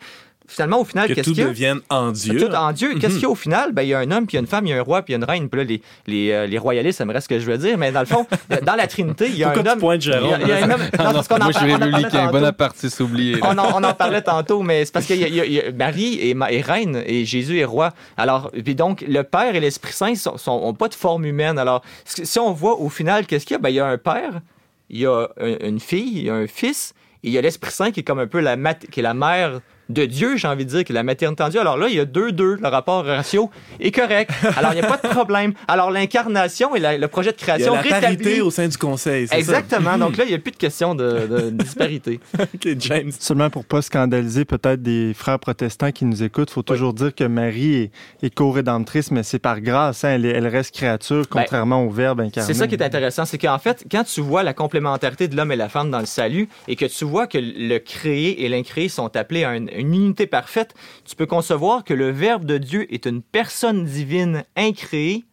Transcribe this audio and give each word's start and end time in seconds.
finalement, 0.50 0.80
au 0.80 0.84
final, 0.84 1.08
qu'est-ce 1.08 1.30
qu'il 1.30 1.38
y 1.38 1.40
a? 1.42 1.44
tout 1.44 1.50
devienne 1.50 1.80
en 1.88 2.10
Dieu. 2.10 2.38
Tout 2.38 2.54
en 2.54 2.72
Dieu. 2.72 2.94
Qu'est-ce 2.94 3.14
qu'il 3.14 3.22
y 3.22 3.26
a 3.26 3.30
au 3.30 3.34
final? 3.34 3.72
Ben, 3.72 3.82
il 3.82 3.88
y 3.88 3.94
a 3.94 4.00
un 4.00 4.10
homme, 4.10 4.26
puis 4.26 4.34
il 4.34 4.38
y 4.38 4.38
a 4.38 4.40
une 4.40 4.46
femme, 4.46 4.66
il 4.66 4.70
y 4.70 4.72
a 4.72 4.78
un 4.78 4.82
roi, 4.82 5.02
puis 5.02 5.12
il 5.12 5.16
y 5.16 5.20
a 5.20 5.24
une 5.24 5.30
reine. 5.30 5.48
Puis 5.48 5.60
là, 5.60 5.64
les, 5.64 5.82
les, 6.06 6.30
euh, 6.32 6.46
les 6.46 6.58
royalistes, 6.58 6.98
ça 6.98 7.04
me 7.04 7.12
reste 7.12 7.24
ce 7.24 7.28
que 7.28 7.38
je 7.38 7.46
veux 7.46 7.58
dire. 7.58 7.78
Mais 7.78 7.92
dans 7.92 8.00
le 8.00 8.06
fond, 8.06 8.26
dans 8.62 8.74
la 8.74 8.86
Trinité, 8.86 9.26
il 9.28 9.36
y 9.36 9.44
a 9.44 9.50
un 9.50 9.66
homme. 9.66 9.78
Point 9.78 9.98
de 9.98 10.02
il, 10.02 10.10
y 10.10 10.12
a, 10.12 10.40
il 10.40 10.48
y 10.48 10.52
a 10.52 10.64
un 10.64 10.70
homme. 10.70 10.82
Non, 10.98 11.12
parce 11.12 11.28
qu'on 11.28 11.38
moi, 11.38 11.52
je 11.52 11.58
suis 11.58 11.72
républicain. 11.72 12.30
Bonapartiste 12.30 13.00
oublié. 13.00 13.38
On 13.42 13.56
en, 13.58 13.80
on 13.80 13.84
en 13.84 13.94
parlait 13.94 14.22
tantôt, 14.22 14.62
mais 14.62 14.84
c'est 14.84 14.92
parce 14.92 15.06
que 15.06 15.14
y 15.14 15.60
a, 15.60 15.72
Marie 15.72 16.18
est, 16.20 16.36
est, 16.36 16.60
reine 16.60 17.02
et 17.06 17.24
Jésus 17.24 17.58
est 17.58 17.64
roi. 17.64 17.92
Alors, 18.16 18.50
puis 18.64 18.74
donc, 18.74 19.04
le 19.06 19.22
Père 19.22 19.54
et 19.54 19.60
l'Esprit 19.60 19.92
Saint 19.92 20.14
sont, 20.14 20.36
sont, 20.36 20.74
pas 20.74 20.88
de 20.88 20.94
forme 20.94 21.24
humaine. 21.24 21.58
Alors, 21.58 21.82
si 22.04 22.38
on 22.38 22.52
voit 22.52 22.80
au 22.80 22.88
final, 22.88 23.26
qu'est-ce 23.26 23.46
qu'il 23.46 23.54
y 23.54 23.56
a? 23.56 23.58
Ben, 23.58 23.70
il 23.70 23.76
y 23.76 23.80
a 23.80 23.86
un 23.86 23.98
père, 23.98 24.40
il 24.88 25.00
y 25.00 25.06
a 25.06 25.28
une 25.38 25.80
fille, 25.80 26.12
il 26.18 26.24
y 26.24 26.30
a 26.30 26.34
un 26.34 26.46
fils, 26.46 26.94
Et 27.22 27.28
il 27.28 27.32
y 27.32 27.38
a 27.38 27.40
l'Esprit 27.40 27.70
Saint 27.70 27.90
qui 27.90 28.00
est 28.00 28.02
comme 28.04 28.18
un 28.18 28.26
peu 28.26 28.40
la, 28.40 28.56
qui 28.74 29.00
est 29.00 29.02
la 29.02 29.14
mère 29.14 29.60
de 29.90 30.06
Dieu, 30.06 30.36
j'ai 30.36 30.48
envie 30.48 30.64
de 30.64 30.70
dire, 30.70 30.84
que 30.84 30.92
la 30.92 31.02
maternité 31.02 31.42
en 31.42 31.48
Dieu. 31.48 31.60
Alors 31.60 31.76
là, 31.76 31.88
il 31.88 31.94
y 31.94 32.00
a 32.00 32.04
deux, 32.04 32.32
deux, 32.32 32.56
le 32.56 32.68
rapport 32.68 33.04
ratio 33.04 33.50
est 33.80 33.90
correct. 33.90 34.30
Alors, 34.56 34.72
il 34.72 34.80
n'y 34.80 34.86
a 34.86 34.88
pas 34.88 34.96
de 34.96 35.12
problème. 35.12 35.52
Alors, 35.68 35.90
l'incarnation 35.90 36.74
et 36.74 36.98
le 36.98 37.08
projet 37.08 37.32
de 37.32 37.36
création 37.36 37.74
Il 37.82 37.88
y 37.88 37.92
a 37.92 38.00
la 38.00 38.00
parité 38.00 38.40
au 38.40 38.50
sein 38.50 38.68
du 38.68 38.78
conseil, 38.78 39.26
Exactement. 39.32 39.98
Donc 39.98 40.16
là, 40.16 40.24
il 40.24 40.28
n'y 40.28 40.34
a 40.34 40.38
plus 40.38 40.52
de 40.52 40.56
question 40.56 40.94
de, 40.94 41.50
disparité. 41.52 42.20
OK, 42.38 42.68
James. 42.78 43.10
Seulement 43.18 43.50
pour 43.50 43.64
pas 43.64 43.82
scandaliser 43.82 44.44
peut-être 44.44 44.82
des 44.82 45.12
frères 45.14 45.38
protestants 45.38 45.90
qui 45.90 46.04
nous 46.04 46.22
écoutent, 46.22 46.50
il 46.50 46.54
faut 46.54 46.62
toujours 46.62 46.94
dire 46.94 47.14
que 47.14 47.24
Marie 47.24 47.90
est, 48.22 48.34
co-rédemptrice, 48.34 49.10
mais 49.10 49.22
c'est 49.22 49.38
par 49.38 49.60
grâce. 49.60 50.04
Hein. 50.04 50.20
elle, 50.22 50.46
reste 50.46 50.74
créature, 50.74 51.22
ben, 51.22 51.42
contrairement 51.42 51.84
au 51.84 51.90
Verbe 51.90 52.20
incarné. 52.20 52.46
C'est 52.46 52.58
ça 52.58 52.66
qui 52.66 52.76
est 52.76 52.82
intéressant. 52.82 53.24
C'est 53.24 53.38
qu'en 53.38 53.58
fait, 53.58 53.84
quand 53.90 54.04
tu 54.04 54.20
vois 54.20 54.42
la 54.42 54.54
complémentarité 54.54 55.28
de 55.28 55.36
l'homme 55.36 55.52
et 55.52 55.56
la 55.56 55.68
femme 55.68 55.90
dans 55.90 55.98
le 55.98 56.06
salut 56.06 56.48
et 56.68 56.76
que 56.76 56.86
tu 56.86 57.04
vois 57.04 57.26
que 57.26 57.38
le 57.38 57.78
créé 57.78 58.44
et 58.44 58.48
l'incréé 58.48 58.88
sont 58.88 59.16
appelés 59.16 59.44
à 59.44 59.56
une 59.56 59.79
une 59.79 59.79
unité 59.80 60.26
parfaite, 60.26 60.74
tu 61.04 61.16
peux 61.16 61.26
concevoir 61.26 61.84
que 61.84 61.94
le 61.94 62.10
Verbe 62.10 62.44
de 62.44 62.58
Dieu 62.58 62.92
est 62.92 63.06
une 63.06 63.22
personne 63.22 63.84
divine 63.84 64.44
incréée, 64.56 65.24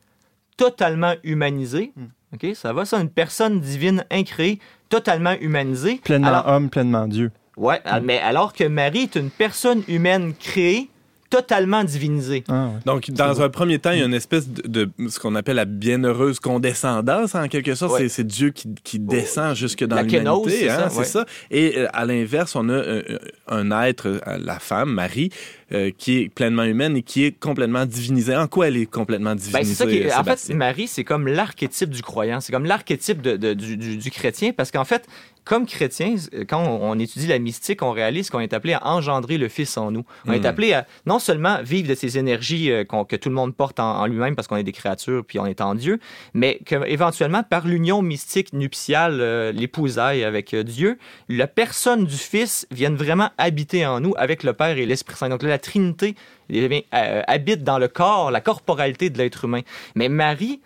totalement 0.58 1.14
humanisée. 1.24 1.94
Hmm. 1.96 2.08
OK, 2.34 2.56
ça 2.56 2.74
va, 2.74 2.86
ça, 2.86 3.00
une 3.00 3.10
personne 3.10 3.60
divine 3.60 4.06
incréée, 4.12 4.60
totalement 4.90 5.34
humanisée. 5.40 6.00
Pleinement 6.04 6.44
homme, 6.46 6.70
pleinement 6.70 7.08
Dieu. 7.08 7.32
Ouais, 7.56 7.82
hmm. 7.86 8.00
mais 8.04 8.20
alors 8.20 8.54
que 8.54 8.64
Marie 8.64 9.04
est 9.04 9.16
une 9.16 9.30
personne 9.30 9.84
humaine 9.88 10.34
créée, 10.34 10.90
totalement 11.30 11.84
divinisé. 11.84 12.44
Ah, 12.48 12.72
Donc, 12.86 13.10
dans 13.12 13.42
un 13.42 13.50
premier 13.50 13.80
temps, 13.80 13.92
il 13.92 14.00
y 14.00 14.02
a 14.02 14.06
une 14.06 14.14
espèce 14.14 14.48
de, 14.50 14.90
ce 15.10 15.20
qu'on 15.20 15.36
appelle 15.36 15.58
la 15.58 15.66
bienheureuse 15.66 16.40
condescendance, 16.40 17.36
en 17.36 17.48
quelque 17.48 17.76
sorte. 17.76 18.02
C'est 18.08 18.26
Dieu 18.26 18.52
qui, 18.52 18.74
qui 18.84 19.00
descend 19.00 19.56
jusque 19.56 19.84
dans 19.84 20.02
l'humanité. 20.02 20.70
Hein, 20.70 20.90
c'est 20.90 21.04
ça. 21.04 21.26
Et 21.52 21.78
euh, 21.78 21.88
à 21.94 22.06
l'inverse, 22.06 22.56
on 22.56 22.70
a 22.70 22.74
euh, 22.74 23.20
un, 23.48 23.72
être, 23.84 24.08
euh, 24.08 24.38
la 24.40 24.60
femme, 24.60 24.92
Marie, 24.92 25.30
qui 25.98 26.20
est 26.20 26.30
pleinement 26.30 26.64
humaine 26.64 26.96
et 26.98 27.04
qui 27.04 27.26
est 27.26 27.38
complètement 27.38 27.86
divinisée. 27.86 28.36
En 28.36 28.48
quoi 28.48 28.68
elle 28.68 28.78
est 28.78 28.86
complètement 28.86 29.36
divinisée? 29.36 29.60
Ben, 29.60 29.66
c'est 29.66 29.74
ça 29.74 29.86
qui 29.86 30.14
en 30.14 30.24
fait, 30.24 30.54
Marie, 30.54 30.88
c'est 30.88 31.04
comme 31.04 31.28
l'archétype 31.28 31.90
du 31.90 32.02
croyant. 32.02 32.40
C'est 32.40 32.52
comme 32.52 32.66
l'archétype 32.66 33.22
de, 33.22 33.54
du, 33.54 33.78
du, 33.78 34.12
chrétien 34.12 34.54
parce 34.54 34.72
qu'en 34.72 34.86
fait, 34.86 35.08
comme 35.48 35.66
chrétiens, 35.66 36.16
quand 36.50 36.62
on, 36.62 37.00
étudie 37.00 37.28
la 37.28 37.40
mystique, 37.40 37.82
on 37.82 37.92
réalise 37.92 38.30
qu'on 38.30 38.42
est 38.42 38.54
appelé 38.54 38.74
à 38.74 38.86
engendrer 38.86 39.38
le 39.38 39.48
Fils 39.48 39.78
en 39.78 39.92
nous. 39.92 40.04
On 40.26 40.34
est 40.34 40.40
hmm. 40.40 40.46
appelé 40.46 40.74
à 40.74 40.86
non 41.06 41.20
seulement 41.20 41.62
vivre 41.64 41.88
de 41.88 41.96
ces 41.96 42.18
énergies 42.18 42.70
euh, 42.70 42.84
que 42.84 43.16
tout 43.16 43.30
le 43.30 43.36
monde 43.36 43.56
porte 43.56 43.80
en, 43.80 44.06
lui-même 44.08 44.36
parce 44.36 44.48
qu'on 44.48 44.58
est 44.58 44.64
des 44.64 44.74
créatures 44.74 45.24
puis 45.26 45.40
on 45.40 45.46
est 45.46 45.62
en 45.62 45.74
Dieu, 45.74 46.00
mais 46.34 46.60
qu'éventuellement, 46.66 47.44
par 47.44 47.66
l'union 47.66 48.02
mystique 48.02 48.52
nuptiale, 48.52 49.20
euh, 49.22 49.54
l'épousaille 49.54 50.24
avec 50.26 50.54
euh, 50.54 50.64
Dieu, 50.64 50.98
la 51.30 51.48
personne 51.48 52.06
du 52.06 52.18
Fils 52.18 52.68
vienne 52.72 52.96
vraiment 52.96 53.30
habiter 53.38 53.86
en 53.86 54.02
nous 54.02 54.14
avec 54.18 54.44
le 54.44 54.52
Père 54.52 54.78
et 54.78 54.86
l'Esprit 54.86 55.16
Saint. 55.16 55.30
Donc 55.30 55.44
la 55.44 55.57
Trinité 55.58 56.16
habite 56.92 57.64
dans 57.64 57.80
le 57.80 57.88
corps, 57.88 58.32
la 58.32 58.42
corporalité 58.42 59.10
de 59.10 59.18
l'être 59.18 59.46
humain. 59.46 59.62
Mais 59.96 60.10
Marie, 60.10 60.62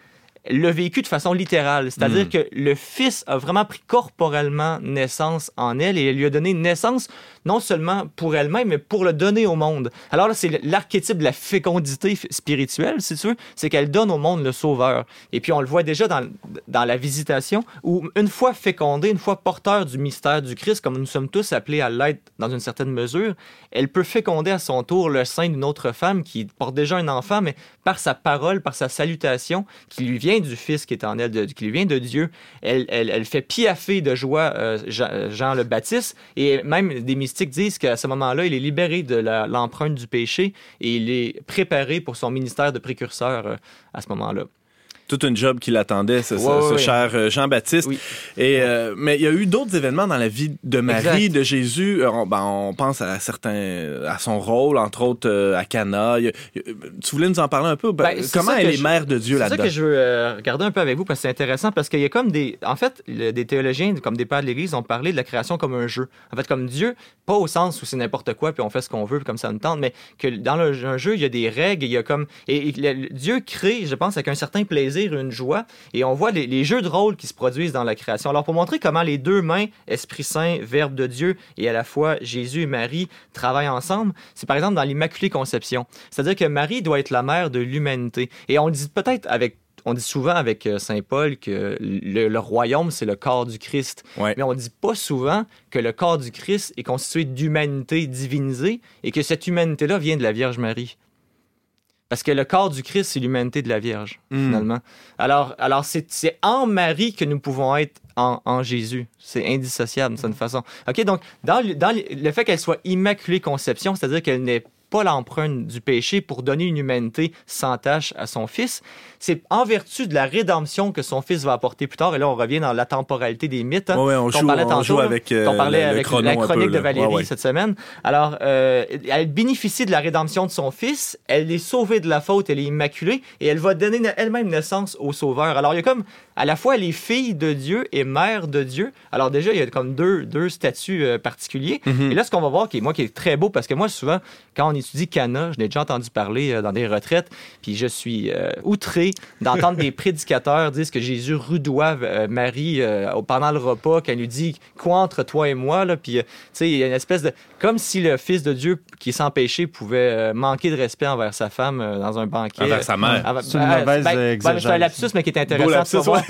l'a 0.49 0.71
vécu 0.71 1.01
de 1.01 1.08
façon 1.08 1.34
littérale. 1.34 1.91
C'est-à-dire 1.91 2.25
hmm. 2.25 2.30
que 2.30 2.47
le 2.51 2.75
Fils 2.75 3.23
a 3.27 3.38
vraiment 3.38 3.65
pris 3.65 3.82
corporellement 3.86 4.80
naissance 4.82 5.51
en 5.58 5.80
elle 5.80 5.97
et 5.97 6.06
elle 6.06 6.15
lui 6.15 6.25
a 6.25 6.30
donné 6.30 6.54
naissance 6.54 7.08
non 7.45 7.60
seulement 7.60 8.08
pour 8.15 8.36
elle-même, 8.36 8.67
mais 8.67 8.77
pour 8.77 9.04
le 9.04 9.13
donner 9.13 9.45
au 9.47 9.56
monde. 9.56 9.89
Alors 10.12 10.27
là, 10.27 10.34
c'est 10.34 10.63
l'archétype 10.63 11.17
de 11.17 11.23
la 11.23 11.32
fécondité 11.32 12.15
spirituelle, 12.30 13.01
si 13.01 13.15
tu 13.15 13.27
veux, 13.27 13.36
c'est 13.56 13.69
qu'elle 13.69 13.89
donne 13.89 14.12
au 14.12 14.17
monde 14.17 14.43
le 14.43 14.51
Sauveur. 14.51 15.06
Et 15.32 15.39
puis 15.39 15.51
on 15.51 15.62
le 15.62 15.67
voit 15.67 15.84
déjà 15.84 16.08
dans, 16.08 16.27
dans 16.67 16.86
la 16.86 16.97
visitation, 16.97 17.63
où 17.84 18.08
une 18.15 18.27
fois 18.27 18.54
fécondée, 18.54 19.10
une 19.10 19.17
fois 19.17 19.38
porteur 19.38 19.86
du 19.86 19.97
mystère 19.97 20.41
du 20.41 20.56
Christ, 20.56 20.82
comme 20.82 20.97
nous 20.97 21.06
sommes 21.06 21.30
tous 21.30 21.51
appelés 21.54 21.82
à 21.82 21.89
l'être 21.89 22.32
dans 22.38 22.49
une 22.49 22.60
certaine 22.60 22.91
mesure, 22.91 23.34
elle 23.71 23.88
peut 23.88 24.04
féconder 24.04 24.51
à 24.51 24.60
son 24.60 24.84
tour 24.84 25.10
le 25.10 25.25
sein 25.25 25.49
d'une 25.49 25.63
autre 25.63 25.91
femme 25.93 26.23
qui 26.23 26.45
porte 26.45 26.75
déjà 26.75 26.97
un 26.97 27.08
enfant, 27.08 27.41
mais 27.41 27.56
par 27.84 27.99
sa 27.99 28.13
parole, 28.13 28.62
par 28.62 28.75
sa 28.75 28.89
salutation, 28.89 29.65
qui 29.89 30.04
lui 30.04 30.17
vient 30.17 30.31
du 30.39 30.56
Fils 30.56 30.86
qui 30.86 30.94
est 30.94 31.04
en 31.04 31.17
elle, 31.20 31.54
qui 31.54 31.65
lui 31.65 31.72
vient 31.72 31.86
de 31.86 32.00
Dieu, 32.00 32.30
elle 32.62 33.26
fait 33.26 33.41
piaffer 33.41 34.02
de 34.02 34.15
joie 34.15 34.54
euh, 34.56 34.78
Jean, 34.88 35.54
le 35.54 35.63
Baptiste, 35.63 36.15
et 36.36 36.63
même 36.63 37.02
des 37.02 37.15
mystiques 37.15 37.50
disent 37.50 37.78
qu'à 37.78 37.98
ce 37.98 38.08
moment-là, 38.08 38.46
il 38.46 38.54
est 38.54 38.60
libéré 38.60 39.04
de 39.04 39.15
l'empreinte 39.15 39.96
du 39.96 40.08
péché 40.08 40.54
et 40.80 40.96
il 40.96 41.10
est 41.10 41.41
préparé 41.46 42.02
pour 42.02 42.15
son 42.15 42.32
ministère 42.32 42.72
de 42.72 42.80
précurseur 42.80 43.48
euh, 43.48 43.56
à 43.94 44.02
ce 44.02 44.10
moment-là 44.10 44.46
toute 45.12 45.26
une 45.26 45.36
job 45.36 45.60
qui 45.60 45.71
l'attendait, 45.71 46.24
ce, 46.24 46.38
cher 46.78 47.12
euh, 47.13 47.30
Jean-Baptiste. 47.30 47.89
Et 48.38 48.62
euh, 48.62 48.95
mais 48.97 49.17
il 49.17 49.21
y 49.21 49.28
a 49.28 49.32
eu 49.32 49.45
d'autres 49.45 49.76
événements 49.76 50.08
dans 50.08 50.15
la 50.15 50.30
vie 50.30 50.56
de 50.63 50.80
Marie, 50.80 51.30
de 51.30 51.43
Jésus. 51.43 52.02
Euh, 52.02 52.10
ben, 52.26 52.41
on, 52.41 52.74
pense 52.74 53.02
à 53.02 53.19
certains, 53.19 54.04
à 54.08 54.17
son 54.19 54.39
rôle, 54.39 54.78
entre 54.78 55.02
autres 55.02 55.54
à 55.54 55.65
Cana. 55.65 56.15
tu 56.54 57.12
voulais 57.12 57.28
nous 57.28 57.39
en 57.39 57.50
parler 57.50 57.67
un 57.67 57.76
peu? 57.76 57.91
Ben, 57.91 58.15
ben, 58.15 58.24
Comment 58.34 58.54
elle 58.54 58.74
est 58.74 58.82
mère 58.82 59.06
de 59.06 59.17
Dieu 59.17 59.38
là-dedans 59.38 59.56
C'est 59.56 59.62
ça 59.62 59.67
que 59.67 59.74
je 59.74 59.84
veux 59.84 60.36
regarder 60.38 60.63
un 60.63 60.71
peu 60.71 60.80
avec 60.80 60.97
vous 60.97 61.04
parce 61.04 61.19
que 61.19 61.24
c'est 61.24 61.30
intéressant 61.30 61.74
parce 61.74 61.89
qu'il 61.89 62.00
y 62.00 62.06
a 62.06 62.10
comme 62.10 62.32
des, 62.32 62.58
en 62.65 62.78
fait, 62.78 63.04
des 63.08 63.45
théologiens 63.45 63.93
comme 63.95 64.15
des 64.15 64.26
pères 64.26 64.41
de 64.41 64.45
l'Église 64.45 64.74
ont 64.74 64.84
parlé 64.84 65.12
de 65.12 65.17
la 65.17 65.26
création 65.26 65.58
comme 65.58 65.74
un 65.74 65.88
jeu. 65.88 66.08
En 66.32 66.38
fait, 66.38 66.47
comme 66.47 66.67
Dieu, 66.67 66.95
pas 67.26 67.36
au 67.36 67.47
sens 67.47 67.82
où 67.82 67.86
c'est 67.86 67.97
n'importe 67.97 68.34
quoi 68.36 68.54
puis 68.54 68.62
on 68.62 68.69
fait 68.69 68.82
ce 68.82 68.89
qu'on 68.89 69.04
veut 69.04 69.19
comme 69.19 69.38
ça 69.38 69.52
nous 69.52 69.60
tente, 69.60 69.80
mais 69.80 69.93
que 70.17 70.30
dans 70.30 70.56
le, 70.56 70.86
un 70.86 70.97
jeu 70.97 71.15
il 71.15 71.21
y 71.21 71.26
a 71.26 71.30
des 71.30 71.50
règles, 71.50 71.84
il 71.84 71.91
y 71.91 71.97
a 71.97 72.04
comme 72.04 72.28
et 72.47 72.71
Dieu 73.12 73.41
crée, 73.45 73.86
je 73.86 73.95
pense, 73.95 74.15
avec 74.15 74.30
un 74.30 74.36
certain 74.36 74.63
plaisir 74.63 75.01
une 75.06 75.32
joie. 75.32 75.66
Et 75.94 76.04
on 76.04 76.14
voit 76.14 76.32
les, 76.32 76.64
jeux 76.64 76.82
de 76.82 76.88
rôle 76.88 77.16
qui 77.16 77.28
se 77.28 77.34
produisent 77.34 77.72
dans 77.72 77.84
la 77.84 77.96
création. 77.96 78.30
Alors, 78.30 78.44
pour 78.44 78.54
montrer 78.54 78.80
comment 78.80 79.02
les 79.02 79.18
deux 79.18 79.42
mains, 79.42 79.66
Esprit 79.88 80.24
Saint, 80.24 80.58
Verbe 80.62 80.96
de 80.96 81.08
Dieu, 81.08 81.38
et 81.58 81.68
à 81.70 81.74
la 81.74 81.84
fois 81.84 82.18
Jésus 82.22 82.64
et 82.64 82.68
Marie, 82.68 83.10
travaillent 83.34 83.70
ensemble, 83.70 84.14
c'est 84.36 84.48
par 84.48 84.56
exemple 84.56 84.76
dans 84.76 84.84
l'Immaculée 84.84 85.30
Conception. 85.30 85.86
C'est-à-dire 86.10 86.36
que 86.36 86.46
Marie 86.46 86.82
doit 86.82 87.00
être 87.00 87.10
la 87.10 87.24
mère 87.24 87.50
de 87.50 87.60
l'humanité. 87.60 88.30
Et 88.48 88.60
on 88.60 88.70
dit 88.70 88.88
peut-être 88.94 89.28
avec 89.30 89.58
on 89.86 89.94
dit 89.94 90.02
souvent 90.02 90.36
avec 90.36 90.66
euh, 90.68 90.80
Saint 90.80 91.02
Paul 91.02 91.38
que 91.38 91.78
le, 91.80 92.38
royaume, 92.38 92.92
c'est 92.92 93.06
le 93.06 93.16
corps 93.16 93.46
du 93.46 93.60
Christ. 93.60 94.04
Mais 94.18 94.44
on 94.44 94.54
ne 94.54 94.60
dit 94.60 94.70
pas 94.70 94.96
souvent 94.96 95.46
que 95.70 95.80
le 95.80 95.92
corps 95.92 96.18
du 96.18 96.32
Christ 96.32 96.74
est 96.78 96.84
constitué 96.84 97.26
d'humanité 97.26 98.08
divinisée 98.08 98.82
et 99.04 99.12
que 99.12 99.22
cette 99.22 99.48
humanité-là 99.48 99.98
vient 99.98 100.18
de 100.18 100.24
la 100.24 100.32
Vierge 100.32 100.58
Marie. 100.58 100.98
Parce 102.12 102.24
que 102.24 102.32
le 102.34 102.43
corps 102.43 102.69
du 102.69 102.84
Christ, 102.84 103.12
c'est 103.12 103.21
l'humanité 103.21 103.62
de 103.62 103.69
la 103.69 103.80
Vierge, 103.80 104.19
hmm. 104.32 104.47
finalement. 104.47 104.80
Alors, 105.17 105.56
alors 105.58 105.86
c'est 105.86 106.38
en 106.41 106.67
Marie 106.67 107.13
que 107.13 107.24
nous 107.24 107.39
pouvons 107.39 107.74
être 107.78 108.02
en, 108.17 108.63
Jésus. 108.63 109.08
C'est 109.17 109.47
indissociable, 109.47 110.15
de 110.15 110.19
cette 110.19 110.36
façon. 110.36 110.62
OK, 110.89 111.02
donc, 111.06 111.21
dans, 111.45 111.65
dans 111.78 111.95
le 111.95 112.32
fait 112.34 112.43
qu'elle 112.43 112.60
soit 112.60 112.82
immaculée 112.84 113.39
conception, 113.39 113.95
c'est-à-dire 113.95 114.21
qu'elle 114.21 114.43
n'est 114.43 114.65
pas 114.91 115.04
l'empreinte 115.04 115.65
du 115.65 115.82
péché 115.82 116.21
pour 116.21 116.43
donner 116.43 116.65
une 116.65 116.77
humanité 116.77 117.32
sans 117.47 117.77
tâche 117.77 118.13
à 118.17 118.27
son 118.27 118.45
fils, 118.45 118.84
c'est 119.19 119.41
en 119.49 119.63
vertu 119.63 120.08
de 120.08 120.13
la 120.13 120.25
rédemption 120.25 120.91
que 120.91 121.01
son 121.01 121.21
fils 121.21 121.43
va 121.43 121.54
apporter 121.54 121.88
plus 121.88 121.97
tard. 121.97 122.13
Et 122.15 122.19
là, 122.19 122.27
on 122.27 122.36
revient 122.36 122.60
dans 122.60 122.73
la 122.73 122.86
temporalité 122.86 123.47
des 123.47 123.63
mythes. 123.63 123.89
Hein, 123.89 123.97
on, 123.97 124.30
joue, 124.30 124.45
parlait 124.45 124.65
tantôt, 124.65 124.99
avec, 124.99 125.32
euh, 125.32 125.47
on 125.47 125.56
parlait 125.56 125.84
avec 125.84 126.12
la 126.12 126.36
chronique 126.36 126.71
de 126.71 126.80
Valérie 126.80 127.25
cette 127.25 127.39
semaine. 127.39 127.75
Alors, 128.04 128.38
euh, 128.41 128.84
elle 129.08 129.32
bénéficie 129.32 129.86
de 129.86 129.91
la 129.91 129.99
rédemption 129.99 130.45
de 130.45 130.51
son 130.51 130.71
fils. 130.71 131.17
Elle 131.27 131.51
est 131.51 131.60
sauvée 131.60 131.99
de 131.99 132.10
la 132.10 132.19
faute. 132.19 132.49
Elle 132.49 132.60
est 132.60 132.63
immaculée. 132.63 133.21
Et 133.39 133.47
elle 133.47 133.60
va 133.60 133.73
donner 133.75 134.01
elle-même 134.17 134.49
naissance 134.49 134.97
au 134.99 135.13
Sauveur. 135.13 135.56
Alors, 135.58 135.73
il 135.73 135.77
y 135.77 135.80
a 135.80 135.84
comme, 135.84 136.04
à 136.36 136.45
la 136.45 136.56
fois, 136.56 136.75
elle 136.75 136.84
est 136.84 136.91
fille 136.91 137.34
de 137.34 137.54
Dieu 137.54 137.88
et 137.91 138.04
mère 138.04 138.47
de 138.47 138.63
Dieu. 138.63 138.91
Alors, 139.12 139.32
déjà, 139.32 139.51
il 139.54 139.60
y 139.60 139.62
a 139.62 139.67
comme 139.67 139.95
deux, 139.95 140.25
deux 140.25 140.49
statuts 140.49 141.06
euh, 141.06 141.17
particuliers. 141.17 141.80
Mm-hmm. 141.86 142.12
Et 142.12 142.15
là, 142.15 142.23
ce 142.23 142.32
qu'on 142.32 142.41
va 142.41 142.49
voir, 142.49 142.67
qui 142.67 142.77
est, 142.77 142.82
moi, 142.82 142.93
qui 142.93 143.04
est 143.04 143.13
très 143.13 143.38
beau, 143.38 143.49
parce 143.49 143.67
que 143.67 143.75
moi, 143.75 143.88
souvent, 143.88 144.19
quand 144.56 144.69
on 144.69 144.73
étudie 144.82 145.08
Cana, 145.08 145.52
je 145.52 145.58
l'ai 145.58 145.67
déjà 145.67 145.82
entendu 145.82 146.10
parler 146.10 146.62
dans 146.62 146.72
des 146.72 146.88
retraites, 146.88 147.30
puis 147.62 147.76
je 147.76 147.88
suis 147.88 148.32
outré 148.63 149.12
d'entendre 149.41 149.78
des 149.78 149.91
prédicateurs 150.02 150.72
dire 150.72 150.91
que 150.91 151.00
Jésus 151.00 151.36
rudoive 151.36 152.04
euh, 152.04 152.28
Marie 152.30 152.82
euh, 152.82 153.10
pendant 153.28 153.52
le 153.52 153.60
repas, 153.60 154.02
qu'elle 154.02 154.17
lui 154.17 154.28
dit 154.28 154.60
quoi 154.78 154.98
entre 154.98 155.24
toi 155.24 155.50
et 155.50 155.54
moi, 155.54 155.86
là, 155.86 155.98
puis 155.98 156.20
euh, 156.20 156.22
tu 156.22 156.28
sais, 156.54 156.70
il 156.70 156.78
y 156.78 156.84
a 156.84 156.88
une 156.88 156.94
espèce 156.94 157.22
de 157.22 157.32
comme 157.60 157.78
si 157.78 158.02
le 158.02 158.17
Fils 158.17 158.44
de 158.44 158.54
Dieu 158.54 158.82
qui 159.00 159.10
est 159.10 159.13
sans 159.13 159.30
péché 159.30 159.67
pouvait 159.67 160.34
manquer 160.34 160.72
de 160.72 160.76
respect 160.76 161.08
envers 161.08 161.34
sa 161.34 161.50
femme 161.50 161.78
dans 161.78 162.17
un 162.17 162.26
banquet. 162.26 162.63
Envers 162.63 162.84
sa 162.84 162.98
mère. 162.98 163.24
c'est 163.44 163.58
une 163.58 163.67
mauvaise 163.67 164.04
ben, 164.04 164.38
ben, 164.38 164.60
C'est 164.60 164.67
un 164.67 164.78
lapsus, 164.78 165.08
mais 165.13 165.22
qui 165.22 165.30
est 165.30 165.39
intéressant. 165.39 165.86
C'est 165.86 165.98
vrai 166.00 166.22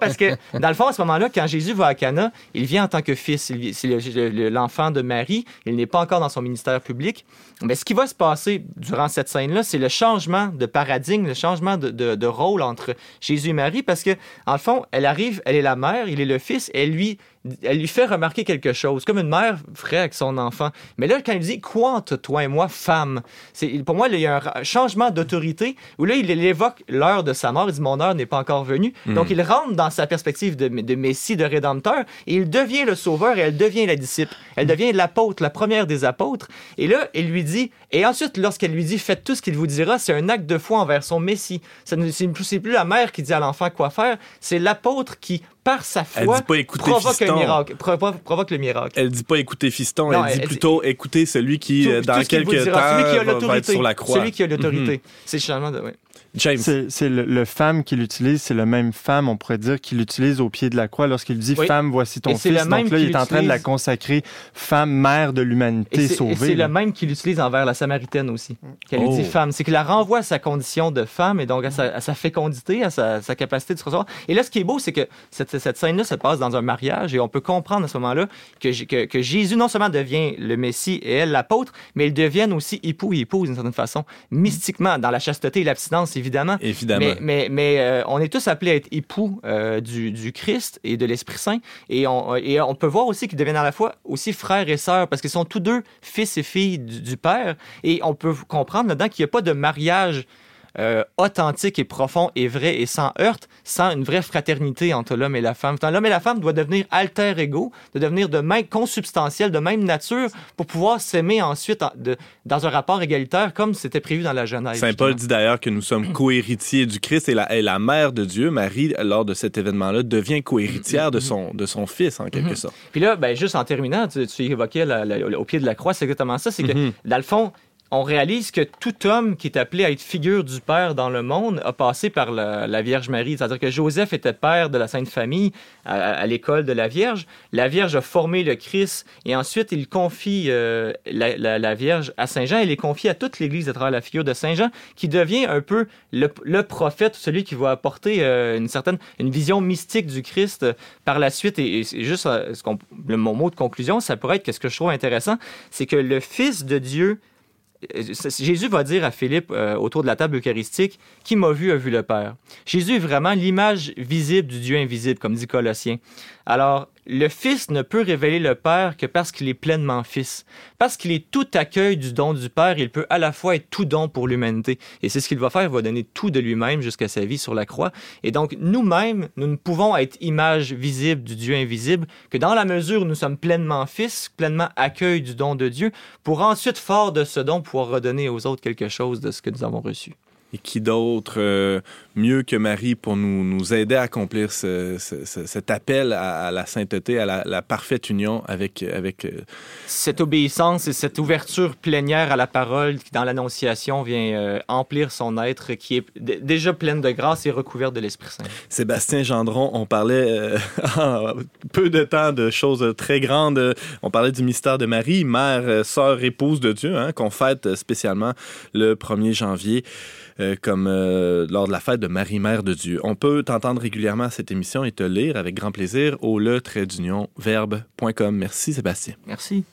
parce 0.00 0.16
que 0.16 0.36
dans 0.58 0.68
le 0.68 0.74
fond, 0.74 0.88
à 0.88 0.92
ce 0.92 1.00
moment-là, 1.02 1.28
quand 1.32 1.46
Jésus 1.46 1.74
va 1.74 1.86
à 1.86 1.94
Cana, 1.94 2.32
il 2.54 2.64
vient 2.64 2.84
en 2.84 2.88
tant 2.88 3.02
que 3.02 3.14
fils. 3.14 3.52
C'est 3.72 4.50
l'enfant 4.50 4.90
de 4.90 5.02
Marie. 5.02 5.44
Il 5.64 5.76
n'est 5.76 5.86
pas 5.86 6.00
encore 6.00 6.20
dans 6.20 6.28
son 6.28 6.42
ministère 6.42 6.80
public. 6.80 7.24
Mais 7.62 7.76
ce 7.84 7.86
qui 7.86 7.92
va 7.92 8.06
se 8.06 8.14
passer 8.14 8.64
durant 8.78 9.08
cette 9.08 9.28
scène-là, 9.28 9.62
c'est 9.62 9.76
le 9.76 9.90
changement 9.90 10.46
de 10.46 10.64
paradigme, 10.64 11.26
le 11.26 11.34
changement 11.34 11.76
de, 11.76 12.26
rôle 12.26 12.62
entre 12.62 12.94
Jésus 13.20 13.50
et 13.50 13.52
Marie, 13.52 13.82
parce 13.82 14.02
que, 14.02 14.12
en 14.46 14.56
fond, 14.56 14.86
elle 14.90 15.04
arrive, 15.04 15.42
elle 15.44 15.54
est 15.54 15.60
la 15.60 15.76
mère, 15.76 16.08
il 16.08 16.18
est 16.18 16.24
le 16.24 16.38
fils, 16.38 16.70
et 16.72 16.84
elle 16.84 16.92
lui 16.92 17.18
elle 17.62 17.78
lui 17.78 17.88
fait 17.88 18.06
remarquer 18.06 18.44
quelque 18.44 18.72
chose, 18.72 19.04
comme 19.04 19.18
une 19.18 19.28
mère 19.28 19.58
ferait 19.74 19.98
avec 19.98 20.14
son 20.14 20.38
enfant. 20.38 20.70
Mais 20.96 21.06
là, 21.06 21.20
quand 21.24 21.32
il 21.32 21.40
dit 21.40 21.60
quoi 21.60 21.92
entre 21.92 22.16
toi 22.16 22.42
et 22.42 22.48
moi, 22.48 22.68
femme, 22.68 23.20
c'est 23.52 23.68
pour 23.84 23.94
moi 23.94 24.08
il 24.08 24.18
y 24.18 24.26
a 24.26 24.40
un 24.56 24.62
changement 24.62 25.10
d'autorité 25.10 25.76
où 25.98 26.06
là 26.06 26.14
il, 26.14 26.30
évoque 26.30 26.82
l'heure 26.88 27.22
de 27.22 27.32
sa 27.32 27.52
mort. 27.52 27.68
Il 27.68 27.74
dit 27.74 27.80
mon 27.80 28.00
heure 28.00 28.14
n'est 28.14 28.26
pas 28.26 28.38
encore 28.38 28.64
venue. 28.64 28.94
Hmm. 29.04 29.14
Donc 29.14 29.30
il 29.30 29.40
rentre 29.42 29.72
dans 29.72 29.90
sa 29.90 30.06
perspective 30.06 30.56
de, 30.56 30.68
de, 30.68 30.94
Messie, 30.94 31.36
de 31.36 31.44
rédempteur, 31.44 32.04
et 32.26 32.34
il 32.34 32.48
devient 32.48 32.84
le 32.84 32.94
sauveur 32.94 33.36
et 33.36 33.42
elle 33.42 33.56
devient 33.56 33.86
la 33.86 33.96
disciple. 33.96 34.34
Elle 34.56 34.66
devient 34.66 34.92
l'apôtre, 34.92 35.42
la 35.42 35.50
première 35.50 35.86
des 35.86 36.04
apôtres. 36.04 36.48
Et 36.78 36.86
là, 36.86 37.08
il 37.12 37.28
lui 37.28 37.44
dit, 37.44 37.70
et 37.92 38.06
ensuite 38.06 38.38
lorsqu'elle 38.38 38.72
lui 38.72 38.84
dit 38.84 38.98
faites 38.98 39.22
tout 39.22 39.34
ce 39.34 39.42
qu'il 39.42 39.56
vous 39.56 39.66
dira, 39.66 39.98
c'est 39.98 40.14
un 40.14 40.28
acte 40.28 40.46
de 40.46 40.56
foi 40.56 40.78
envers 40.78 41.04
son 41.04 41.20
Messie. 41.20 41.60
Ce 41.84 41.94
n'est 41.94 42.60
plus 42.60 42.72
la 42.72 42.84
mère 42.84 43.12
qui 43.12 43.22
dit 43.22 43.32
à 43.32 43.40
l'enfant 43.40 43.68
quoi 43.70 43.90
faire, 43.90 44.16
c'est 44.40 44.58
l'apôtre 44.58 45.20
qui 45.20 45.42
par 45.64 45.82
sa 45.82 46.04
foi, 46.04 46.42
provoque, 46.42 47.22
un 47.22 47.34
miracle, 47.34 47.74
provoque, 47.76 48.50
le 48.50 48.58
miracle. 48.58 48.92
Elle 48.96 49.10
dit 49.10 49.24
pas 49.24 49.38
écouter 49.38 49.70
fiston, 49.70 50.12
elle, 50.12 50.38
dit 50.38 50.46
plutôt 50.46 50.82
écouter 50.82 51.24
celui 51.24 51.58
qui, 51.58 51.90
euh, 51.90 52.02
dans 52.02 52.22
quelques 52.22 52.64
temps, 52.66 52.70
va, 53.46 53.56
être 53.56 53.70
sur 53.70 53.82
la 53.82 53.94
croix. 53.94 54.18
Celui 54.18 54.30
qui 54.30 54.42
a 54.42 54.46
l'autorité. 54.46 54.92
Mhm. 54.92 55.10
C'est 55.24 55.38
finalement 55.38 55.70
de... 55.70 55.82
C'est 56.36 57.08
le, 57.08 57.44
femme 57.44 57.84
qu'il 57.84 58.02
utilise, 58.02 58.42
c'est 58.42 58.54
le 58.54 58.66
même 58.66 58.92
femme, 58.92 59.28
on 59.28 59.36
pourrait 59.36 59.58
dire, 59.58 59.80
qu'il 59.80 60.00
utilise 60.00 60.40
au 60.40 60.50
pied 60.50 60.68
de 60.68 60.76
la 60.76 60.88
croix 60.88 61.06
lorsqu'il 61.06 61.38
dit 61.38 61.54
Femme, 61.54 61.90
voici 61.92 62.20
ton 62.20 62.36
fils. 62.36 62.66
Donc 62.66 62.90
là, 62.90 62.98
il 62.98 63.10
est 63.10 63.16
en 63.16 63.26
train 63.26 63.42
de 63.42 63.48
la 63.48 63.58
consacrer 63.58 64.22
femme, 64.52 64.90
mère 64.90 65.32
de 65.32 65.42
l'humanité 65.42 66.08
sauvée. 66.08 66.34
C'est 66.34 66.54
le 66.54 66.68
même 66.68 66.92
qu'il 66.92 67.10
utilise 67.10 67.38
envers 67.40 67.64
la 67.64 67.74
Samaritaine 67.74 68.30
aussi, 68.30 68.56
qu'elle 68.88 69.02
oh. 69.04 69.14
dit 69.14 69.24
femme. 69.24 69.52
C'est 69.52 69.62
qu'il 69.62 69.74
la 69.74 69.84
renvoie 69.84 70.18
à 70.18 70.22
sa 70.22 70.38
condition 70.38 70.90
de 70.90 71.04
femme 71.04 71.40
et 71.40 71.46
donc 71.46 71.64
à 71.64 71.70
sa, 71.70 72.14
fécondité, 72.14 72.82
à 72.82 72.90
sa, 72.90 73.20
capacité 73.36 73.74
de 73.74 73.78
se 73.78 73.84
recevoir. 73.84 74.06
Et 74.26 74.34
là, 74.34 74.42
ce 74.42 74.50
qui 74.50 74.58
est 74.58 74.64
beau, 74.64 74.78
c'est 74.78 74.92
que 74.92 75.06
cette, 75.30 75.76
scène-là 75.76 76.04
se 76.04 76.14
passe 76.16 76.38
dans 76.38 76.56
un 76.56 76.62
mariage 76.62 77.14
et 77.14 77.20
on 77.20 77.28
peut 77.28 77.40
comprendre 77.40 77.84
à 77.84 77.88
ce 77.88 77.96
moment-là 77.98 78.28
que, 78.60 79.04
que, 79.04 79.22
Jésus 79.22 79.56
non 79.56 79.68
seulement 79.68 79.88
devient 79.88 80.34
le 80.38 80.56
Messie 80.56 81.00
et 81.02 81.12
elle 81.12 81.30
l'apôtre, 81.30 81.72
mais 81.94 82.08
ils 82.08 82.14
deviennent 82.14 82.52
aussi 82.52 82.80
époux 82.82 83.12
et 83.12 83.20
épouse 83.20 83.48
d'une 83.48 83.54
certaine 83.54 83.72
façon, 83.72 84.04
mystiquement, 84.30 84.98
dans 84.98 85.10
la 85.10 85.18
chasteté 85.18 85.60
et 85.60 85.64
l'abstinence, 85.64 86.16
évidemment. 86.24 86.56
Évidemment. 86.60 87.14
Mais, 87.20 87.48
mais, 87.50 87.78
euh, 87.78 88.02
on 88.06 88.18
est 88.18 88.32
tous 88.32 88.48
appelés 88.48 88.70
à 88.70 88.74
être 88.76 88.88
époux 88.90 89.40
euh, 89.44 89.80
du, 89.80 90.10
du, 90.10 90.32
Christ 90.32 90.80
et 90.84 90.96
de 90.96 91.06
l'Esprit 91.06 91.38
Saint. 91.38 91.58
Et 91.88 92.06
on, 92.06 92.34
et 92.36 92.60
on 92.60 92.74
peut 92.74 92.86
voir 92.86 93.06
aussi 93.06 93.28
qu'ils 93.28 93.38
deviennent 93.38 93.56
à 93.56 93.62
la 93.62 93.72
fois 93.72 93.96
aussi 94.04 94.32
frères 94.32 94.68
et 94.68 94.76
sœurs 94.76 95.08
parce 95.08 95.20
qu'ils 95.20 95.30
sont 95.30 95.44
tous 95.44 95.60
deux 95.60 95.82
fils 96.00 96.36
et 96.36 96.42
filles 96.42 96.78
du, 96.78 97.00
du 97.00 97.16
Père. 97.16 97.56
Et 97.82 98.00
on 98.02 98.14
peut 98.14 98.34
comprendre 98.48 98.88
là-dedans 98.88 99.08
qu'il 99.08 99.22
n'y 99.22 99.28
a 99.28 99.32
pas 99.32 99.42
de 99.42 99.52
mariage 99.52 100.26
euh, 100.78 101.04
authentique 101.18 101.78
et 101.78 101.84
profond 101.84 102.30
et 102.34 102.48
vrai 102.48 102.80
et 102.80 102.86
sans 102.86 103.12
heurte, 103.20 103.48
sans 103.62 103.92
une 103.92 104.04
vraie 104.04 104.22
fraternité 104.22 104.92
entre 104.92 105.16
l'homme 105.16 105.36
et 105.36 105.40
la 105.40 105.54
femme. 105.54 105.76
L'homme 105.82 106.06
et 106.06 106.10
la 106.10 106.20
femme 106.20 106.40
doivent 106.40 106.54
devenir 106.54 106.84
alter 106.90 107.34
ego, 107.38 107.72
de 107.94 108.00
devenir 108.00 108.28
de 108.28 108.38
même 108.38 108.66
consubstantiels, 108.66 109.50
de 109.50 109.58
même 109.58 109.84
nature, 109.84 110.28
pour 110.56 110.66
pouvoir 110.66 111.00
s'aimer 111.00 111.42
ensuite 111.42 111.84
de, 111.96 112.16
dans 112.44 112.66
un 112.66 112.70
rapport 112.70 113.00
égalitaire 113.02 113.54
comme 113.54 113.74
c'était 113.74 114.00
prévu 114.00 114.22
dans 114.22 114.32
la 114.32 114.46
Genèse. 114.46 114.78
Saint 114.78 114.92
Paul 114.94 115.14
dit 115.14 115.26
d'ailleurs 115.26 115.60
que 115.60 115.70
nous 115.70 115.82
sommes 115.82 116.12
cohéritiers 116.12 116.86
du 116.86 117.00
Christ 117.00 117.28
et 117.28 117.34
la, 117.34 117.54
et 117.54 117.62
la 117.62 117.78
mère 117.78 118.12
de 118.12 118.24
Dieu, 118.24 118.50
Marie, 118.50 118.94
lors 118.98 119.24
de 119.24 119.34
cet 119.34 119.58
événement-là, 119.58 120.02
devient 120.02 120.42
cohéritière 120.42 121.10
de 121.10 121.20
son, 121.20 121.52
de 121.54 121.66
son 121.66 121.86
fils, 121.86 122.20
en 122.20 122.28
quelque 122.28 122.50
mhm. 122.50 122.56
sorte. 122.56 122.74
Puis 122.92 123.00
là, 123.00 123.16
ben, 123.16 123.36
juste 123.36 123.54
en 123.54 123.64
terminant, 123.64 124.08
tu, 124.08 124.26
tu 124.26 124.42
évoquais 124.44 124.84
au 125.36 125.44
pied 125.44 125.60
de 125.60 125.66
la 125.66 125.74
croix, 125.74 125.94
c'est 125.94 126.04
exactement 126.04 126.38
ça, 126.38 126.50
c'est 126.50 126.62
que, 126.62 126.72
mhm. 126.72 126.92
dans 127.04 127.16
le 127.16 127.22
fond, 127.22 127.52
on 127.94 128.02
réalise 128.02 128.50
que 128.50 128.60
tout 128.62 129.06
homme 129.06 129.36
qui 129.36 129.46
est 129.46 129.56
appelé 129.56 129.84
à 129.84 129.90
être 129.90 130.00
figure 130.00 130.42
du 130.42 130.60
Père 130.60 130.94
dans 130.94 131.10
le 131.10 131.22
monde 131.22 131.60
a 131.64 131.72
passé 131.72 132.10
par 132.10 132.32
la, 132.32 132.82
Vierge 132.82 133.08
Marie. 133.08 133.36
C'est-à-dire 133.38 133.60
que 133.60 133.70
Joseph 133.70 134.12
était 134.12 134.32
père 134.32 134.68
de 134.68 134.78
la 134.78 134.88
Sainte 134.88 135.08
Famille 135.08 135.52
à, 135.84 136.26
l'école 136.26 136.64
de 136.64 136.72
la 136.72 136.88
Vierge. 136.88 137.26
La 137.52 137.68
Vierge 137.68 137.94
a 137.94 138.00
formé 138.00 138.42
le 138.42 138.56
Christ 138.56 139.06
et 139.24 139.36
ensuite 139.36 139.70
il 139.70 139.88
confie 139.88 140.46
euh, 140.48 140.92
la, 141.06 141.74
Vierge 141.74 142.12
à 142.16 142.26
Saint 142.26 142.46
Jean. 142.46 142.58
Il 142.58 142.70
est 142.70 142.76
confié 142.76 143.10
à 143.10 143.14
toute 143.14 143.38
l'Église 143.38 143.68
à 143.68 143.72
travers 143.72 143.92
la 143.92 144.00
figure 144.00 144.24
de 144.24 144.32
Saint 144.32 144.54
Jean 144.54 144.70
qui 144.96 145.08
devient 145.08 145.46
un 145.46 145.60
peu 145.60 145.86
le, 146.12 146.62
prophète, 146.62 147.14
celui 147.14 147.44
qui 147.44 147.54
va 147.54 147.70
apporter 147.70 148.24
euh, 148.24 148.58
une 148.58 148.68
certaine 148.68 148.98
une 149.20 149.30
vision 149.30 149.60
mystique 149.60 150.06
du 150.06 150.22
Christ 150.22 150.66
par 151.04 151.18
la 151.20 151.30
suite. 151.30 151.58
Et, 151.58 151.84
juste 151.84 152.26
euh, 152.26 152.54
ce 152.54 152.62
mon 153.14 153.34
mot 153.34 153.50
de 153.50 153.54
conclusion, 153.56 154.00
ça 154.00 154.16
pourrait 154.16 154.36
être 154.36 154.44
que 154.44 154.52
ce 154.52 154.58
que 154.58 154.68
je 154.68 154.76
trouve 154.76 154.90
intéressant, 154.90 155.36
c'est 155.70 155.86
que 155.86 155.96
le 155.96 156.18
Fils 156.18 156.64
de 156.64 156.78
Dieu 156.78 157.20
Jésus 158.38 158.68
va 158.68 158.84
dire 158.84 159.04
à 159.04 159.10
Philippe 159.10 159.50
euh, 159.50 159.76
autour 159.76 160.02
de 160.02 160.06
la 160.06 160.16
table 160.16 160.36
eucharistique 160.36 160.98
Qui 161.24 161.36
m'a 161.36 161.52
vu 161.52 161.72
a 161.72 161.76
vu 161.76 161.90
le 161.90 162.02
Père. 162.02 162.36
Jésus 162.66 162.96
est 162.96 162.98
vraiment 162.98 163.32
l'image 163.32 163.92
visible 163.96 164.48
du 164.48 164.60
Dieu 164.60 164.76
invisible, 164.76 165.18
comme 165.18 165.34
dit 165.34 165.46
Colossien. 165.46 165.98
Alors, 166.46 166.88
le 167.06 167.28
Fils 167.28 167.70
ne 167.70 167.82
peut 167.82 168.02
révéler 168.02 168.38
le 168.38 168.54
Père 168.54 168.96
que 168.96 169.06
parce 169.06 169.32
qu'il 169.32 169.48
est 169.48 169.54
pleinement 169.54 170.02
Fils. 170.04 170.44
Parce 170.78 170.96
qu'il 170.96 171.12
est 171.12 171.30
tout 171.30 171.46
accueil 171.54 171.96
du 171.96 172.12
don 172.12 172.34
du 172.34 172.48
Père, 172.48 172.78
il 172.78 172.90
peut 172.90 173.06
à 173.10 173.18
la 173.18 173.32
fois 173.32 173.56
être 173.56 173.68
tout 173.70 173.84
don 173.84 174.08
pour 174.08 174.28
l'humanité. 174.28 174.78
Et 175.02 175.08
c'est 175.08 175.20
ce 175.20 175.28
qu'il 175.28 175.38
va 175.38 175.50
faire, 175.50 175.62
il 175.62 175.68
va 175.68 175.82
donner 175.82 176.04
tout 176.04 176.30
de 176.30 176.40
lui-même 176.40 176.80
jusqu'à 176.80 177.08
sa 177.08 177.24
vie 177.24 177.38
sur 177.38 177.54
la 177.54 177.66
croix. 177.66 177.92
Et 178.22 178.30
donc, 178.30 178.56
nous-mêmes, 178.58 179.28
nous 179.36 179.46
ne 179.46 179.56
pouvons 179.56 179.96
être 179.96 180.16
image 180.20 180.72
visible 180.72 181.22
du 181.22 181.36
Dieu 181.36 181.54
invisible 181.54 182.06
que 182.30 182.38
dans 182.38 182.54
la 182.54 182.64
mesure 182.64 183.02
où 183.02 183.06
nous 183.06 183.14
sommes 183.14 183.38
pleinement 183.38 183.86
Fils, 183.86 184.30
pleinement 184.36 184.68
accueil 184.76 185.22
du 185.22 185.34
don 185.34 185.54
de 185.54 185.68
Dieu, 185.68 185.92
pour 186.22 186.42
ensuite, 186.42 186.78
fort 186.78 187.12
de 187.12 187.24
ce 187.24 187.40
don, 187.40 187.62
pouvoir 187.62 187.88
redonner 187.88 188.28
aux 188.28 188.46
autres 188.46 188.62
quelque 188.62 188.88
chose 188.88 189.20
de 189.20 189.30
ce 189.30 189.42
que 189.42 189.50
nous 189.50 189.64
avons 189.64 189.80
reçu. 189.80 190.14
Et 190.54 190.58
qui 190.58 190.80
d'autre 190.80 191.34
euh, 191.38 191.80
mieux 192.16 192.42
que 192.42 192.56
Marie 192.56 192.94
pour 192.94 193.16
nous, 193.16 193.44
nous 193.44 193.74
aider 193.74 193.94
à 193.96 194.02
accomplir 194.02 194.50
cet 194.52 195.70
appel 195.70 196.12
à, 196.12 196.50
la 196.50 196.66
sainteté, 196.66 197.18
à 197.18 197.26
la, 197.44 197.62
parfaite 197.62 198.10
union 198.10 198.42
avec... 198.46 198.82
avec 198.82 199.24
euh, 199.24 199.40
Cette 199.86 200.20
obéissance 200.20 200.86
et 200.86 200.92
cette 200.92 201.18
ouverture 201.18 201.76
plénière 201.76 202.30
à 202.32 202.36
la 202.36 202.46
parole 202.46 202.98
qui, 202.98 203.10
dans 203.10 203.24
l'Annonciation, 203.24 204.02
vient 204.02 204.34
euh, 204.34 204.58
emplir 204.68 205.10
son 205.10 205.36
être, 205.38 205.74
qui 205.74 205.96
est 205.96 206.06
déjà 206.18 206.72
pleine 206.72 207.00
de 207.00 207.10
grâce 207.10 207.46
et 207.46 207.50
recouverte 207.50 207.94
de 207.94 208.00
l'Esprit 208.00 208.30
Saint. 208.30 208.44
Sébastien 208.68 209.22
Gendron, 209.22 209.70
on 209.72 209.86
parlait 209.86 210.14
euh, 210.28 210.58
en 210.96 211.32
peu 211.72 211.90
de 211.90 212.04
temps 212.04 212.32
de 212.32 212.50
choses 212.50 212.94
très 212.96 213.20
grandes. 213.20 213.74
On 214.02 214.10
parlait 214.10 214.32
du 214.32 214.42
mystère 214.42 214.78
de 214.78 214.86
Marie, 214.86 215.24
mère, 215.24 215.84
sœur, 215.84 216.22
épouse 216.22 216.60
de 216.60 216.72
Dieu, 216.72 216.96
hein, 216.96 217.12
qu'on 217.12 217.30
fête 217.30 217.74
spécialement 217.74 218.32
le 218.72 218.94
1er 218.94 219.32
janvier. 219.32 219.84
Comme 220.62 220.84
lors 220.86 221.66
de 221.66 221.72
la 221.72 221.80
fête 221.80 222.00
de 222.00 222.06
Marie-Mère 222.06 222.62
de 222.62 222.74
Dieu. 222.74 223.00
On 223.02 223.14
peut 223.14 223.42
t'entendre 223.42 223.80
régulièrement 223.80 224.24
à 224.24 224.30
cette 224.30 224.50
émission 224.50 224.84
et 224.84 224.92
te 224.92 225.02
lire 225.02 225.36
avec 225.36 225.54
grand 225.54 225.72
plaisir 225.72 226.16
au 226.22 226.38
le 226.38 226.60
verbe.com. 227.36 228.36
Merci 228.36 228.72
Sébastien. 228.72 229.14
Merci. 229.26 229.64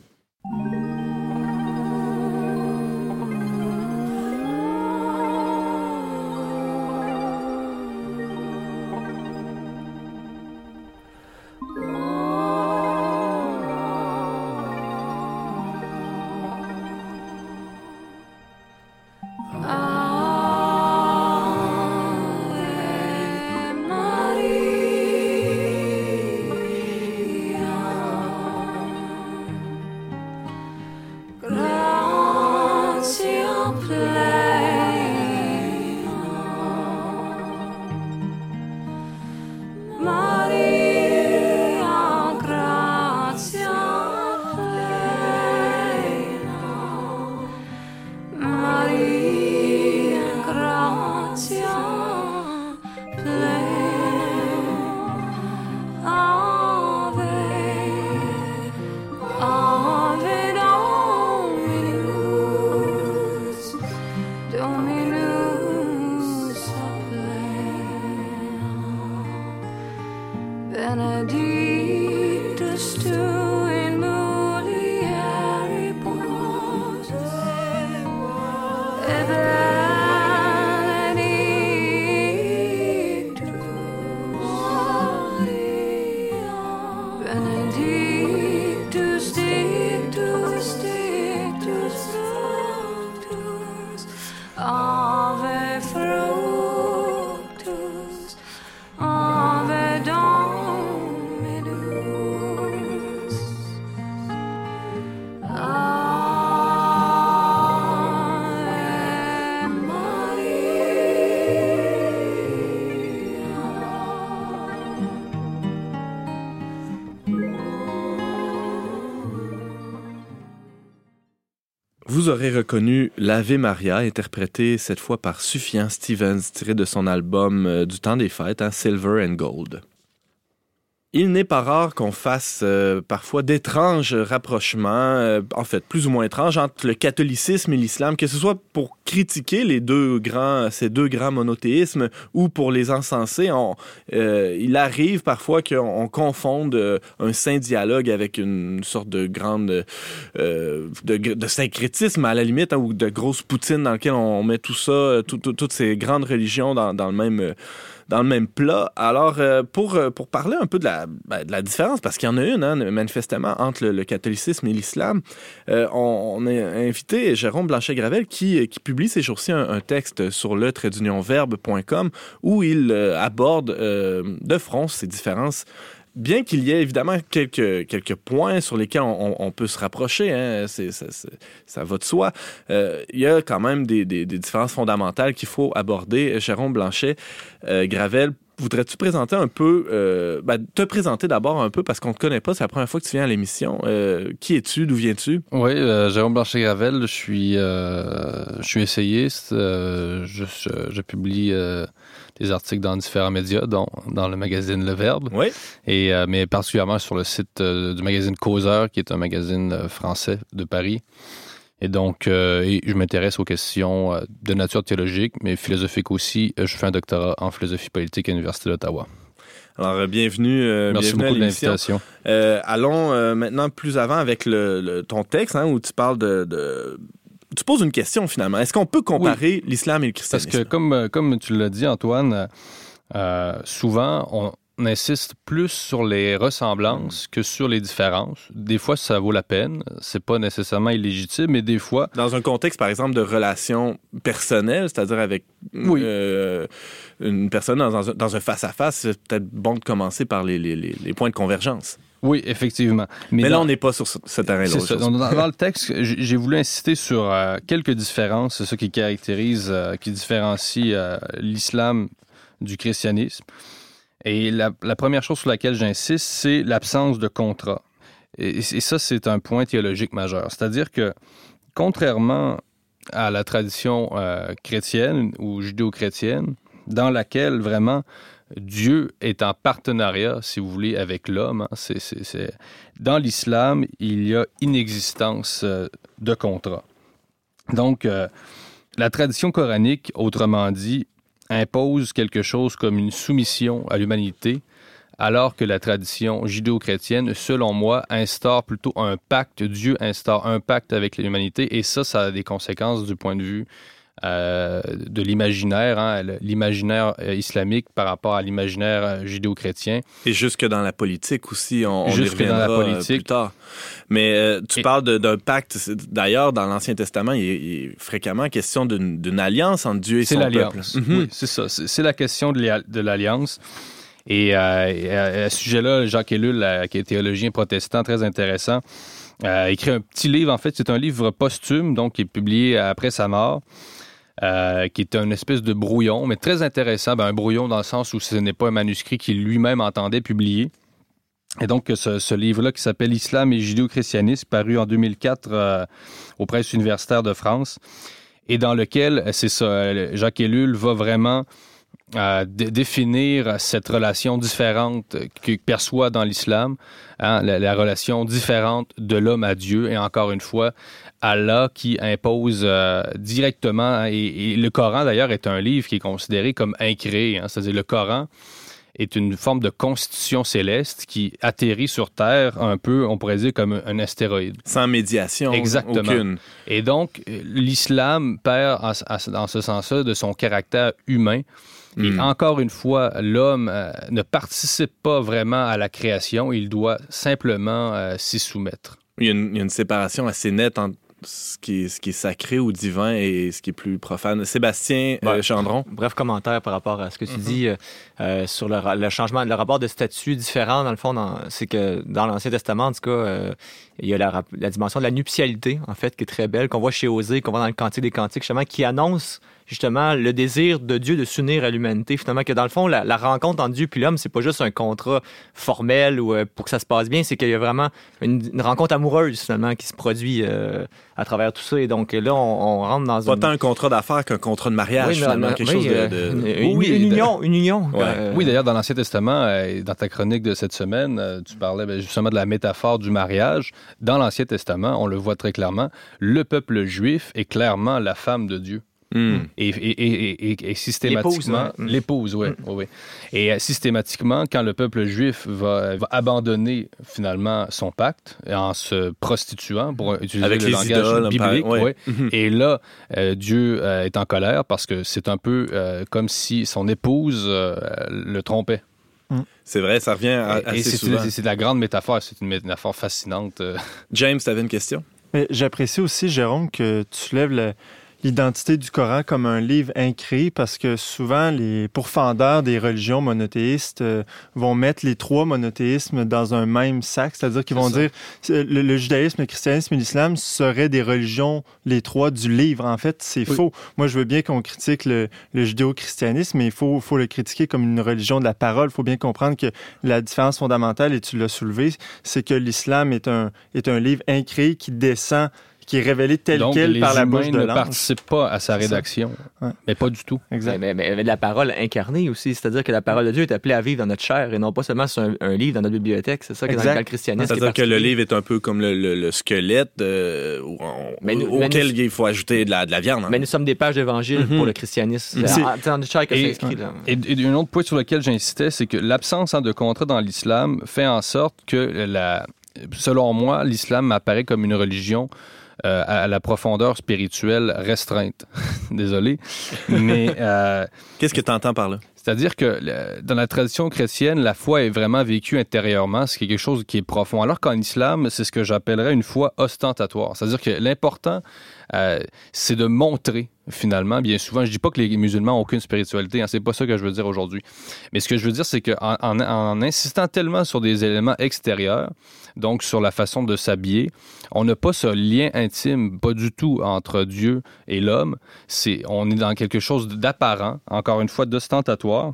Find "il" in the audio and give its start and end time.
131.13-131.33, 144.57-144.77, 172.63-172.91, 183.13-183.19, 283.99-284.27, 317.31-317.43, 386.53-386.69, 389.17-389.25, 389.51-389.57, 403.99-404.09, 486.65-486.71, 488.89-488.93, 511.99-512.09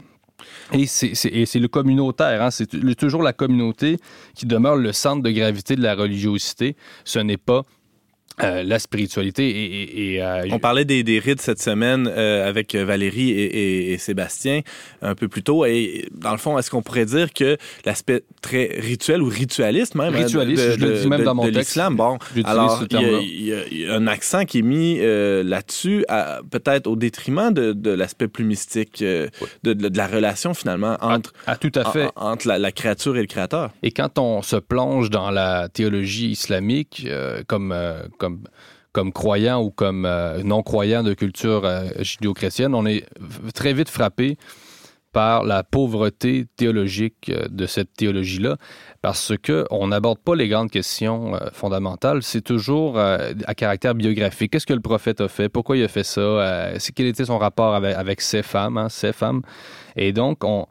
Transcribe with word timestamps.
Et 0.72 0.86
c'est 0.86 1.60
le 1.60 1.68
communautaire, 1.68 2.44
hein. 2.44 2.52
c'est 2.52 2.68
toujours 2.96 3.24
la 3.24 3.34
communauté 3.34 3.98
qui 4.36 4.46
demeure 4.46 4.76
le 4.76 4.92
centre 4.92 5.24
de 5.24 5.32
gravité 5.32 5.76
de 5.76 5.82
la 5.82 5.96
religiosité. 5.96 6.76
Ce 7.06 7.18
n'est 7.18 7.38
pas 7.38 7.64
euh, 8.44 8.62
la 8.62 8.78
spiritualité 8.78 9.50
et, 9.50 10.14
et, 10.14 10.22
euh, 10.22 10.46
on 10.52 10.60
parlait 10.60 10.86
des, 10.86 11.02
des, 11.02 11.18
rites 11.18 11.42
cette 11.42 11.60
semaine 11.60 12.08
euh, 12.08 12.48
avec 12.48 12.76
Valérie 12.76 13.32
et, 13.32 13.94
et, 13.94 13.98
Sébastien 13.98 14.62
un 15.02 15.16
peu 15.16 15.28
plus 15.28 15.42
tôt. 15.42 15.66
Et 15.66 16.08
dans 16.12 16.34
le 16.34 16.38
fond 16.38 16.56
est-ce 16.60 16.70
qu'on 16.70 16.84
pourrait 16.84 17.08
dire 17.08 17.34
que 17.34 17.58
l'aspect 17.84 18.22
très 18.44 18.78
rituel 18.78 19.24
ou 19.24 19.28
ritualiste 19.28 19.96
même 19.96 20.14
ritualiste 20.14 20.64
de, 20.64 20.72
je 20.74 20.86
le 20.86 21.00
dis 21.00 21.08
même 21.08 21.24
dans 21.24 21.34
mon 21.34 21.50
texte. 21.52 21.80
bon 21.94 22.20
alors 22.44 22.84
il 22.92 23.42
y, 23.42 23.86
a 23.88 23.96
un 23.96 24.06
accent 24.06 24.46
qui 24.46 24.60
est 24.60 24.62
mis 24.62 25.00
là-dessus 25.00 26.06
peut-être 26.52 26.86
au 26.86 26.96
détriment 26.96 27.52
de, 27.52 27.90
l'aspect 27.90 28.28
plus 28.28 28.44
mystique 28.44 29.00
de, 29.00 29.32
la 29.64 30.06
relation 30.06 30.54
finalement 30.54 30.96
entre 31.02 31.34
à, 31.48 31.56
tout 31.56 31.72
à 31.74 31.92
fait. 31.92 32.08
entre 32.16 32.48
la, 32.48 32.72
créature 32.72 33.18
et 33.18 33.22
le 33.22 33.28
créateur. 33.28 33.72
Et 33.82 33.90
quand 33.90 34.20
on 34.20 34.44
se 34.44 34.58
plonge 34.58 35.10
dans 35.10 35.32
la 35.32 35.70
théologie 35.70 36.30
islamique 36.30 37.08
comme, 37.48 37.76
comme 38.20 38.27
comme, 38.94 39.14
croyant 39.14 39.62
ou 39.62 39.70
comme 39.70 40.06
euh, 40.06 40.42
non-croyant 40.44 41.04
de 41.04 41.14
culture 41.14 41.66
euh, 41.66 41.88
judéo-chrétienne, 42.00 42.74
on 42.74 42.86
est 42.86 43.06
très 43.54 43.74
vite 43.74 43.90
frappé 43.90 44.38
par 45.14 45.44
la 45.44 45.64
pauvreté 45.64 46.46
théologique 46.58 47.30
euh, 47.30 47.48
de 47.50 47.66
cette 47.66 47.94
théologie-là, 47.94 48.58
parce 49.02 49.34
qu'on 49.38 49.88
n'aborde 49.88 50.20
pas 50.20 50.36
les 50.36 50.48
grandes 50.48 50.72
questions 50.72 51.40
fondamentales. 51.54 52.24
C'est 52.24 52.42
toujours 52.42 52.98
à 52.98 53.56
caractère 53.56 53.94
biographique. 53.94 54.52
Qu'est-ce 54.52 54.66
que 54.66 54.74
le 54.74 54.82
prophète 54.82 55.22
a 55.22 55.28
fait? 55.28 55.48
Pourquoi 55.48 55.78
il 55.78 55.84
a 55.84 55.88
fait 55.88 56.04
ça? 56.04 56.74
quel 56.96 57.06
était 57.06 57.26
son 57.26 57.38
rapport 57.38 57.76
avec, 57.76 58.22
ces 58.22 58.42
femmes? 58.42 58.78
Hein, 58.78 58.90
ces 58.90 59.14
femmes? 59.14 59.44
Et 59.96 60.12
donc, 60.12 60.44
on, 60.44 60.66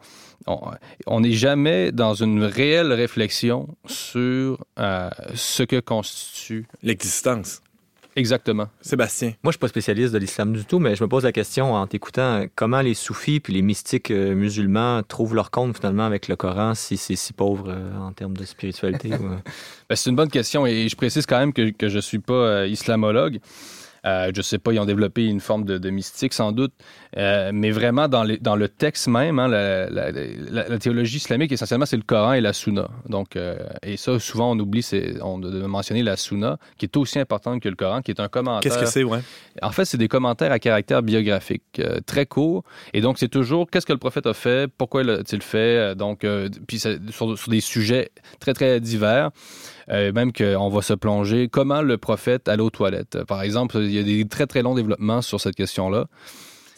on 0.47 1.21
n'est 1.21 1.33
jamais 1.33 1.93
dans 1.93 2.15
une 2.15 2.43
réelle 2.43 2.93
réflexion 2.93 3.69
sur 3.87 4.65
euh, 4.79 5.11
ce 5.35 5.63
que 5.63 5.81
constitue 5.81 6.67
l'existence. 6.83 7.63
Exactement. 8.19 8.69
Sébastien. 8.81 9.35
Moi, 9.43 9.51
je 9.51 9.57
suis 9.57 9.59
pas 9.59 9.69
spécialiste 9.69 10.15
de 10.15 10.19
l'islam 10.19 10.55
du 10.55 10.65
tout, 10.65 10.79
mais 10.79 10.97
je 10.97 11.05
me 11.05 11.09
pose 11.09 11.25
la 11.25 11.33
question 11.33 11.75
en 11.75 11.87
t'écoutant 11.87 12.47
comment 12.55 12.81
les 12.81 12.95
soufis 12.95 13.41
puis 13.41 13.53
les 13.53 13.61
mystiques 13.61 14.11
euh, 14.11 14.35
musulmans 14.35 15.03
trouvent 15.03 15.35
leur 15.35 15.51
compte 15.51 15.77
finalement 15.77 16.07
avec 16.07 16.27
le 16.29 16.35
Coran 16.35 16.75
si 16.75 16.97
c'est 16.97 17.15
si 17.15 17.35
pauvre 17.35 17.67
euh, 17.69 17.95
en 17.99 18.13
termes 18.13 18.37
de 18.37 18.45
spiritualité. 18.45 19.11
Ben, 19.89 19.95
c'est 19.95 20.11
une 20.11 20.17
bonne 20.17 20.31
question 20.31 20.67
et 20.67 20.89
je 20.89 20.97
précise 20.97 21.27
quand 21.27 21.39
même 21.39 21.53
que, 21.53 21.71
que 21.71 21.89
je 21.89 22.01
suis 22.01 22.19
pas 22.19 22.67
islamologue. 22.67 23.39
Euh, 24.07 24.31
je 24.35 24.41
sais 24.41 24.59
pas, 24.59 24.73
ils 24.73 24.79
ont 24.79 24.85
développé 24.85 25.25
une 25.25 25.41
forme 25.41 25.65
de, 25.65 25.91
mystique 25.91 26.33
sans 26.33 26.53
doute, 26.53 26.73
euh, 27.17 27.51
mais 27.53 27.71
vraiment 27.71 28.09
dans, 28.09 28.27
dans, 28.41 28.57
le 28.57 28.69
texte 28.69 29.09
même, 29.09 29.39
hein, 29.39 29.49
la, 29.49 30.79
théologie 30.79 31.17
islamique, 31.17 31.53
essentiellement, 31.53 31.87
c'est 31.87 31.97
le 31.97 32.03
Coran 32.03 32.35
et 32.35 32.41
la 32.41 32.53
Sunna. 32.53 32.89
Donc, 33.09 33.37
euh, 33.37 33.57
et 33.83 33.97
ça, 33.97 34.19
souvent, 34.19 34.53
on 34.53 34.59
oublie 34.59 34.87
on, 35.23 35.39
de 35.39 35.67
mentionner 35.67 36.03
la 36.03 36.17
Sunna, 36.17 36.59
qui 36.79 36.87
est 36.87 36.97
aussi 36.97 37.19
importante 37.19 37.61
que 37.61 37.69
le 37.69 37.77
Coran, 37.77 38.03
qui 38.03 38.11
est 38.11 38.21
un 38.21 38.29
commentaire. 38.29 38.61
Qu'est-ce 38.61 38.83
que 38.83 38.91
c'est, 38.91 39.05
ouais? 39.05 39.21
En 39.63 39.71
fait, 39.71 39.85
c'est 39.85 39.99
des 39.99 40.09
commentaires 40.09 40.53
à 40.53 40.59
caractère 40.59 41.03
biographique, 41.03 41.81
très 42.07 42.27
courts. 42.27 42.65
Et 42.93 43.01
donc, 43.01 43.19
c'est 43.19 43.29
toujours 43.29 43.71
qu'est-ce 43.71 43.87
que 43.87 43.93
le 43.93 43.99
prophète 43.99 44.27
a 44.27 44.35
fait, 44.35 44.71
pourquoi 44.77 45.03
l'a-t-il 45.03 45.43
fait, 45.43 45.95
donc, 45.95 46.27
puis 46.67 46.79
sur, 46.79 47.39
sur, 47.39 47.51
des 47.51 47.61
sujets 47.61 48.11
très, 48.41 48.53
très 48.53 48.81
divers. 48.81 49.31
Euh, 49.89 50.13
même 50.13 50.33
qu'on 50.33 50.69
va 50.69 50.83
se 50.83 50.95
plonger. 50.95 51.49
Comment 51.49 51.81
le 51.81 51.97
prophète 51.97 52.49
allait 52.49 52.63
aux 52.63 52.71
toilettes? 52.71 53.23
Par 53.25 53.43
exemple, 53.43 53.77
il 53.79 53.93
y 53.93 53.99
a 53.99 54.03
des 54.03 54.27
très, 54.27 54.47
très 54.47 54.63
longs 54.63 54.75
développements 54.75 55.23
sur 55.23 55.41
cette 55.41 55.55
question-là. 55.55 56.07